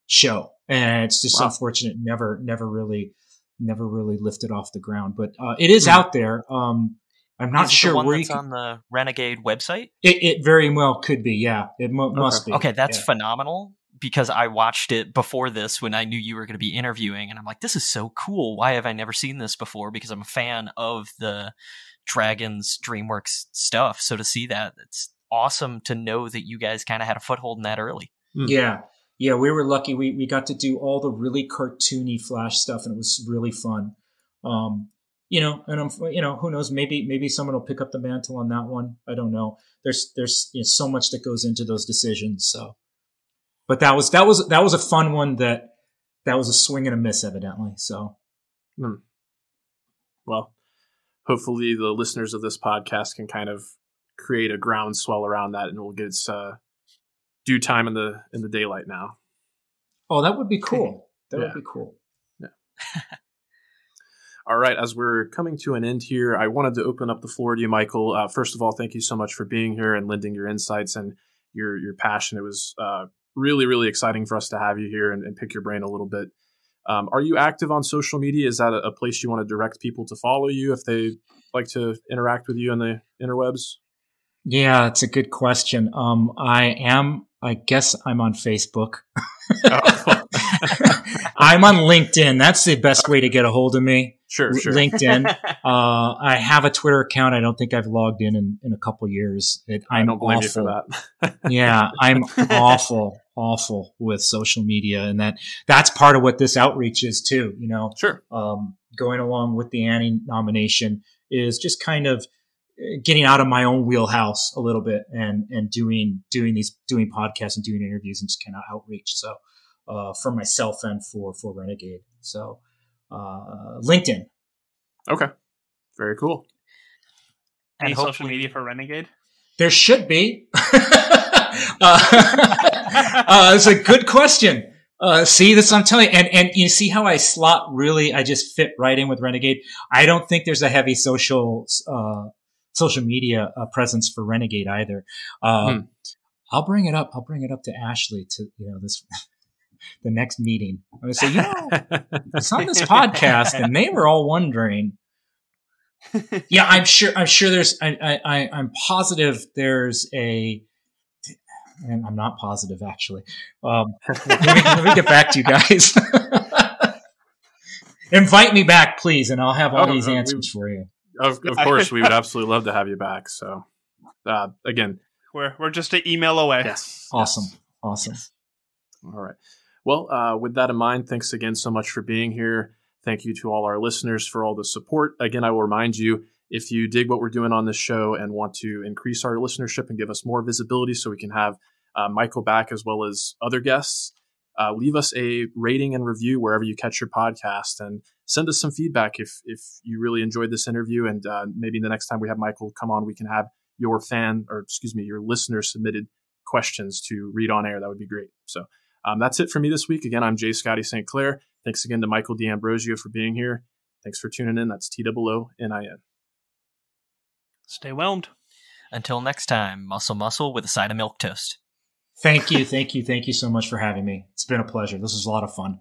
show. 0.06 0.50
And 0.68 1.04
it's 1.04 1.20
just 1.22 1.38
Wow. 1.40 1.46
unfortunate. 1.46 1.96
Never, 2.00 2.40
never 2.42 2.68
really, 2.68 3.12
never 3.58 3.86
really 3.86 4.18
lifted 4.20 4.50
off 4.50 4.70
the 4.72 4.80
ground, 4.80 5.14
but, 5.16 5.30
uh, 5.38 5.56
it 5.58 5.70
is 5.70 5.84
Hmm. 5.84 5.90
out 5.90 6.12
there. 6.12 6.44
Um, 6.52 6.96
I'm 7.38 7.52
not 7.52 7.66
Is 7.66 7.70
it 7.72 7.74
sure 7.74 7.90
the 7.92 7.96
one 7.96 8.06
where 8.06 8.16
you 8.16 8.22
that's 8.24 8.28
can, 8.30 8.38
on 8.38 8.50
the 8.50 8.80
Renegade 8.90 9.38
website. 9.44 9.90
it, 10.02 10.22
it 10.22 10.44
very 10.44 10.70
well 10.70 11.00
could 11.00 11.22
be. 11.22 11.34
Yeah, 11.34 11.68
it 11.78 11.90
mu- 11.92 12.14
must 12.14 12.46
be. 12.46 12.52
Okay, 12.54 12.72
that's 12.72 12.98
Yeah. 12.98 13.04
phenomenal 13.04 13.74
because 13.98 14.30
I 14.30 14.46
watched 14.46 14.92
it 14.92 15.12
before 15.14 15.50
this 15.50 15.80
when 15.82 15.94
I 15.94 16.04
knew 16.04 16.18
you 16.18 16.36
were 16.36 16.46
going 16.46 16.54
to 16.54 16.58
be 16.58 16.74
interviewing, 16.74 17.28
and 17.30 17.38
I'm 17.38 17.44
like, 17.44 17.60
this 17.60 17.76
is 17.76 17.84
so 17.86 18.10
cool. 18.10 18.56
Why 18.56 18.72
have 18.72 18.86
I 18.86 18.92
never 18.92 19.12
seen 19.12 19.38
this 19.38 19.54
before? 19.56 19.90
Because 19.90 20.10
I'm 20.10 20.20
a 20.22 20.24
fan 20.24 20.70
of 20.76 21.08
the 21.18 21.52
Dragons 22.06 22.78
DreamWorks 22.82 23.46
stuff. 23.52 24.00
So 24.00 24.16
to 24.16 24.24
see 24.24 24.46
that, 24.46 24.74
it's 24.82 25.12
awesome 25.30 25.80
to 25.82 25.94
know 25.94 26.28
that 26.28 26.46
you 26.46 26.58
guys 26.58 26.84
kind 26.84 27.02
of 27.02 27.08
had 27.08 27.16
a 27.16 27.20
foothold 27.20 27.58
in 27.58 27.62
that 27.62 27.78
early. 27.78 28.12
Yeah. 28.34 28.82
Yeah, 29.18 29.34
we 29.34 29.50
were 29.50 29.64
lucky. 29.64 29.94
We 29.94 30.12
we 30.14 30.26
got 30.26 30.46
to 30.48 30.54
do 30.54 30.76
all 30.76 31.00
the 31.00 31.10
really 31.10 31.48
cartoony 31.48 32.20
flash 32.20 32.58
stuff 32.58 32.82
and 32.84 32.94
it 32.94 32.98
was 32.98 33.24
really 33.28 33.50
fun. 33.50 33.96
Um, 34.44 34.90
you 35.28 35.40
know, 35.40 35.64
and 35.66 35.80
I'm 35.80 35.90
you 36.12 36.20
know, 36.22 36.36
who 36.36 36.50
knows, 36.50 36.70
maybe 36.70 37.06
maybe 37.06 37.28
someone 37.28 37.54
will 37.54 37.60
pick 37.62 37.80
up 37.80 37.90
the 37.92 37.98
mantle 37.98 38.36
on 38.38 38.48
that 38.48 38.64
one. 38.66 38.96
I 39.08 39.14
don't 39.14 39.32
know. 39.32 39.58
There's 39.84 40.12
there's 40.16 40.50
you 40.52 40.60
know, 40.60 40.64
so 40.64 40.88
much 40.88 41.10
that 41.10 41.24
goes 41.24 41.44
into 41.44 41.64
those 41.64 41.84
decisions, 41.84 42.46
so 42.46 42.76
but 43.68 43.80
that 43.80 43.96
was 43.96 44.10
that 44.10 44.26
was 44.26 44.46
that 44.48 44.62
was 44.62 44.74
a 44.74 44.78
fun 44.78 45.12
one 45.12 45.36
that 45.36 45.70
that 46.24 46.36
was 46.36 46.48
a 46.48 46.52
swing 46.52 46.86
and 46.86 46.94
a 46.94 46.96
miss 46.96 47.24
evidently. 47.24 47.72
So 47.76 48.16
well, 50.26 50.54
hopefully 51.26 51.74
the 51.76 51.90
listeners 51.92 52.34
of 52.34 52.42
this 52.42 52.58
podcast 52.58 53.14
can 53.16 53.26
kind 53.26 53.48
of 53.48 53.62
create 54.18 54.50
a 54.50 54.58
groundswell 54.58 55.24
around 55.24 55.52
that, 55.52 55.68
and 55.68 55.78
we'll 55.78 55.92
get 55.92 56.06
its 56.06 56.28
uh, 56.28 56.52
due 57.44 57.58
time 57.60 57.86
in 57.86 57.94
the 57.94 58.22
in 58.32 58.42
the 58.42 58.48
daylight 58.48 58.86
now. 58.86 59.18
Oh, 60.10 60.22
that 60.22 60.36
would 60.36 60.48
be 60.48 60.60
cool. 60.60 61.04
That 61.32 61.38
Yeah. 61.40 61.44
would 61.46 61.54
be 61.54 61.66
cool. 61.66 61.96
All 64.48 64.56
right, 64.56 64.76
as 64.80 64.94
we're 64.94 65.26
coming 65.26 65.58
to 65.64 65.74
an 65.74 65.84
end 65.84 66.04
here, 66.04 66.36
I 66.36 66.46
wanted 66.46 66.74
to 66.74 66.84
open 66.84 67.10
up 67.10 67.20
the 67.20 67.26
floor 67.26 67.56
to 67.56 67.60
you, 67.60 67.68
Michael. 67.68 68.12
Uh, 68.12 68.28
first 68.28 68.54
of 68.54 68.62
all, 68.62 68.70
thank 68.70 68.94
you 68.94 69.00
so 69.00 69.16
much 69.16 69.34
for 69.34 69.44
being 69.44 69.72
here 69.72 69.92
and 69.92 70.06
lending 70.06 70.34
your 70.34 70.46
insights 70.46 70.94
and 70.94 71.14
your 71.52 71.76
your 71.76 71.94
passion. 71.94 72.38
It 72.38 72.42
was 72.42 72.72
uh, 72.78 73.06
really 73.34 73.66
really 73.66 73.88
exciting 73.88 74.24
for 74.24 74.36
us 74.36 74.48
to 74.50 74.58
have 74.58 74.78
you 74.78 74.88
here 74.88 75.10
and, 75.10 75.24
and 75.24 75.34
pick 75.34 75.52
your 75.52 75.64
brain 75.64 75.82
a 75.82 75.90
little 75.90 76.06
bit. 76.06 76.28
Um, 76.88 77.08
are 77.10 77.20
you 77.20 77.36
active 77.36 77.72
on 77.72 77.82
social 77.82 78.20
media? 78.20 78.46
Is 78.46 78.58
that 78.58 78.72
a, 78.72 78.76
a 78.76 78.92
place 78.92 79.20
you 79.20 79.30
want 79.30 79.40
to 79.40 79.52
direct 79.52 79.80
people 79.80 80.06
to 80.06 80.14
follow 80.14 80.46
you 80.46 80.72
if 80.72 80.84
they 80.84 81.16
like 81.52 81.66
to 81.70 81.96
interact 82.08 82.46
with 82.46 82.56
you 82.56 82.70
on 82.70 82.78
the 82.78 83.00
interwebs? 83.20 83.78
Yeah, 84.44 84.86
it's 84.86 85.02
a 85.02 85.08
good 85.08 85.30
question. 85.30 85.90
Um, 85.92 86.30
I 86.38 86.66
am. 86.66 87.26
I 87.42 87.54
guess 87.54 87.96
I'm 88.06 88.20
on 88.20 88.32
Facebook. 88.34 88.98
Oh. 89.64 90.22
I'm 91.38 91.64
on 91.64 91.76
LinkedIn. 91.76 92.38
That's 92.38 92.64
the 92.64 92.76
best 92.76 93.08
way 93.08 93.20
to 93.20 93.28
get 93.28 93.44
a 93.44 93.50
hold 93.50 93.76
of 93.76 93.82
me. 93.82 94.18
Sure, 94.28 94.58
sure. 94.58 94.72
LinkedIn. 94.72 95.34
Uh, 95.64 96.14
I 96.22 96.36
have 96.36 96.64
a 96.64 96.70
Twitter 96.70 97.00
account. 97.00 97.34
I 97.34 97.40
don't 97.40 97.56
think 97.56 97.74
I've 97.74 97.88
logged 97.88 98.22
in 98.22 98.36
in, 98.36 98.56
in 98.62 98.72
a 98.72 98.76
couple 98.76 99.08
years. 99.08 99.64
It, 99.66 99.84
I 99.90 99.98
I'm 99.98 100.06
don't 100.06 100.20
blame 100.20 100.38
awful. 100.38 100.44
you 100.44 100.48
for 100.48 100.84
that. 101.20 101.38
yeah, 101.50 101.90
I'm 102.00 102.22
awful, 102.50 103.18
awful 103.34 103.96
with 103.98 104.22
social 104.22 104.62
media, 104.62 105.02
and 105.06 105.18
that 105.18 105.38
that's 105.66 105.90
part 105.90 106.14
of 106.14 106.22
what 106.22 106.38
this 106.38 106.56
outreach 106.56 107.02
is 107.02 107.20
too. 107.20 107.52
You 107.58 107.66
know, 107.66 107.92
sure. 107.98 108.22
um, 108.30 108.76
going 108.96 109.18
along 109.18 109.56
with 109.56 109.70
the 109.70 109.86
Annie 109.86 110.20
nomination 110.24 111.02
is 111.32 111.58
just 111.58 111.82
kind 111.82 112.06
of 112.06 112.24
uh, 112.80 113.00
getting 113.02 113.24
out 113.24 113.40
of 113.40 113.48
my 113.48 113.64
own 113.64 113.86
wheelhouse 113.86 114.54
a 114.54 114.60
little 114.60 114.82
bit 114.82 115.02
and 115.10 115.46
and 115.50 115.68
doing 115.68 116.22
doing 116.30 116.54
these 116.54 116.76
doing 116.86 117.10
podcasts 117.10 117.56
and 117.56 117.64
doing 117.64 117.82
interviews 117.82 118.20
and 118.20 118.28
just 118.28 118.44
kind 118.44 118.54
of 118.54 118.62
outreach. 118.72 119.16
So 119.16 119.34
uh, 119.88 120.12
for 120.22 120.32
myself 120.32 120.80
and 120.82 121.04
for 121.04 121.34
for 121.34 121.52
Renegade. 121.52 122.00
So 122.20 122.60
uh, 123.10 123.80
LinkedIn. 123.82 124.26
Okay. 125.08 125.26
Very 125.96 126.16
cool. 126.16 126.46
Any 127.80 127.92
And 127.92 128.00
social 128.00 128.26
media 128.26 128.48
for 128.48 128.62
Renegade? 128.62 129.08
There 129.58 129.70
should 129.70 130.08
be. 130.08 130.48
uh, 130.54 130.98
uh, 131.80 133.52
it's 133.54 133.66
a 133.66 133.74
good 133.74 134.06
question. 134.06 134.72
Uh, 134.98 135.24
see, 135.24 135.54
this 135.54 135.72
I'm 135.72 135.84
telling 135.84 136.06
you, 136.10 136.18
and 136.18 136.28
and 136.28 136.50
you 136.54 136.68
see 136.68 136.88
how 136.88 137.04
I 137.04 137.18
slot 137.18 137.68
really, 137.72 138.14
I 138.14 138.22
just 138.22 138.56
fit 138.56 138.72
right 138.78 138.98
in 138.98 139.08
with 139.08 139.20
Renegade. 139.20 139.58
I 139.92 140.06
don't 140.06 140.26
think 140.26 140.44
there's 140.46 140.62
a 140.62 140.70
heavy 140.70 140.94
social 140.94 141.66
uh, 141.86 142.30
social 142.72 143.04
media 143.04 143.52
uh, 143.56 143.66
presence 143.72 144.10
for 144.14 144.24
Renegade 144.24 144.66
either. 144.68 145.04
Uh, 145.42 145.72
Hmm. 145.72 145.80
I'll 146.52 146.64
bring 146.64 146.86
it 146.86 146.94
up. 146.94 147.10
I'll 147.12 147.24
bring 147.24 147.42
it 147.42 147.50
up 147.50 147.62
to 147.64 147.72
Ashley 147.72 148.26
to 148.30 148.44
you 148.58 148.70
know 148.70 148.78
this 148.80 149.04
the 150.02 150.10
next 150.10 150.38
meeting. 150.40 150.82
I'm 150.94 151.00
gonna 151.00 151.14
say, 151.14 151.28
you 151.30 151.42
know, 151.42 151.68
it's 152.34 152.52
on 152.52 152.66
this 152.66 152.82
podcast, 152.82 153.54
and 153.54 153.74
they 153.74 153.88
were 153.90 154.06
all 154.06 154.26
wondering. 154.28 154.96
Yeah, 156.48 156.66
I'm 156.68 156.84
sure. 156.84 157.10
I'm 157.16 157.26
sure 157.26 157.50
there's. 157.50 157.78
I, 157.82 157.96
I, 158.00 158.20
I 158.24 158.48
I'm 158.52 158.70
positive 158.86 159.44
there's 159.56 160.08
a. 160.14 160.62
and 161.84 162.06
I'm 162.06 162.14
not 162.14 162.38
positive 162.38 162.80
actually. 162.86 163.22
Um, 163.64 163.94
let, 164.08 164.40
me, 164.40 164.62
let 164.62 164.84
me 164.84 164.94
get 164.94 165.06
back 165.06 165.30
to 165.32 165.38
you 165.40 165.44
guys. 165.44 165.96
Invite 168.12 168.54
me 168.54 168.62
back, 168.62 169.00
please, 169.00 169.30
and 169.30 169.40
I'll 169.40 169.52
have 169.52 169.74
all 169.74 169.90
Oh, 169.90 169.92
these 169.92 170.06
uh, 170.06 170.12
we- 170.12 170.16
answers 170.18 170.48
for 170.48 170.68
you. 170.68 170.86
Of, 171.18 171.40
of 171.46 171.56
course, 171.56 171.90
we 171.90 172.02
would 172.02 172.12
absolutely 172.12 172.52
love 172.52 172.64
to 172.64 172.72
have 172.74 172.88
you 172.88 172.96
back. 172.96 173.30
So, 173.30 173.64
uh, 174.26 174.48
again, 174.66 175.00
We're 175.32 175.54
we're 175.58 175.70
just 175.70 175.94
an 175.94 176.02
email 176.06 176.38
away. 176.38 176.60
yes, 176.64 177.08
Awesome, 177.10 177.44
yes. 177.50 177.56
awesome. 177.82 178.14
All 179.04 179.22
right. 179.22 179.34
Well, 179.86 180.10
uh, 180.10 180.36
with 180.36 180.56
that 180.56 180.68
in 180.68 180.74
mind, 180.74 181.08
thanks 181.08 181.32
again 181.32 181.54
so 181.54 181.70
much 181.70 181.90
for 181.90 182.02
being 182.02 182.32
here. 182.32 182.74
Thank 183.04 183.24
you 183.24 183.32
to 183.34 183.52
all 183.52 183.64
our 183.66 183.78
listeners 183.78 184.26
for 184.26 184.44
all 184.44 184.56
the 184.56 184.64
support. 184.64 185.14
Again, 185.20 185.44
I 185.44 185.52
will 185.52 185.62
remind 185.62 185.96
you 185.96 186.24
if 186.50 186.72
you 186.72 186.88
dig 186.88 187.08
what 187.08 187.20
we're 187.20 187.30
doing 187.30 187.52
on 187.52 187.66
this 187.66 187.76
show 187.76 188.14
and 188.14 188.32
want 188.32 188.54
to 188.54 188.82
increase 188.84 189.24
our 189.24 189.36
listenership 189.36 189.88
and 189.88 189.96
give 189.96 190.10
us 190.10 190.26
more 190.26 190.42
visibility 190.42 190.92
so 190.92 191.08
we 191.08 191.16
can 191.16 191.30
have 191.30 191.56
uh, 191.94 192.08
Michael 192.08 192.42
back 192.42 192.72
as 192.72 192.84
well 192.84 193.04
as 193.04 193.36
other 193.40 193.60
guests, 193.60 194.12
uh, 194.58 194.72
leave 194.72 194.96
us 194.96 195.14
a 195.14 195.46
rating 195.54 195.94
and 195.94 196.04
review 196.04 196.40
wherever 196.40 196.64
you 196.64 196.74
catch 196.74 197.00
your 197.00 197.08
podcast 197.08 197.78
and 197.78 198.02
send 198.24 198.48
us 198.48 198.60
some 198.60 198.72
feedback 198.72 199.20
if, 199.20 199.40
if 199.44 199.60
you 199.84 200.00
really 200.00 200.20
enjoyed 200.20 200.50
this 200.50 200.66
interview. 200.66 201.06
And 201.06 201.24
uh, 201.24 201.46
maybe 201.56 201.78
the 201.78 201.88
next 201.88 202.08
time 202.08 202.18
we 202.18 202.28
have 202.28 202.38
Michael 202.38 202.72
come 202.72 202.90
on, 202.90 203.06
we 203.06 203.14
can 203.14 203.26
have 203.26 203.46
your 203.78 204.00
fan 204.00 204.46
or 204.50 204.58
excuse 204.58 204.96
me, 204.96 205.04
your 205.04 205.20
listener 205.20 205.62
submitted 205.62 206.08
questions 206.44 207.00
to 207.02 207.30
read 207.32 207.52
on 207.52 207.66
air. 207.66 207.78
That 207.78 207.88
would 207.88 208.00
be 208.00 208.06
great. 208.08 208.30
So, 208.46 208.64
um, 209.06 209.18
that's 209.18 209.40
it 209.40 209.50
for 209.50 209.60
me 209.60 209.70
this 209.70 209.88
week. 209.88 210.04
Again, 210.04 210.22
I'm 210.22 210.36
Jay 210.36 210.52
Scotty 210.52 210.82
St. 210.82 211.06
Clair. 211.06 211.40
Thanks 211.64 211.84
again 211.84 212.00
to 212.00 212.06
Michael 212.06 212.34
D'Ambrosio 212.34 212.96
for 212.96 213.08
being 213.08 213.34
here. 213.34 213.64
Thanks 214.04 214.18
for 214.18 214.28
tuning 214.28 214.58
in. 214.58 214.68
That's 214.68 214.88
T 214.88 215.04
O 215.06 215.28
O 215.28 215.50
N 215.60 215.72
I 215.72 215.80
N. 215.80 215.98
Stay 217.66 217.92
whelmed. 217.92 218.28
Until 218.92 219.20
next 219.20 219.46
time, 219.46 219.86
muscle 219.86 220.14
muscle 220.14 220.52
with 220.52 220.64
a 220.64 220.68
side 220.68 220.90
of 220.90 220.96
milk 220.96 221.18
toast. 221.18 221.58
Thank 222.22 222.50
you, 222.50 222.64
thank 222.64 222.94
you, 222.94 223.04
thank 223.04 223.26
you 223.26 223.32
so 223.32 223.50
much 223.50 223.68
for 223.68 223.78
having 223.78 224.04
me. 224.04 224.26
It's 224.32 224.44
been 224.44 224.60
a 224.60 224.64
pleasure. 224.64 224.96
This 224.96 225.12
was 225.12 225.26
a 225.26 225.30
lot 225.30 225.44
of 225.44 225.54
fun. 225.54 225.80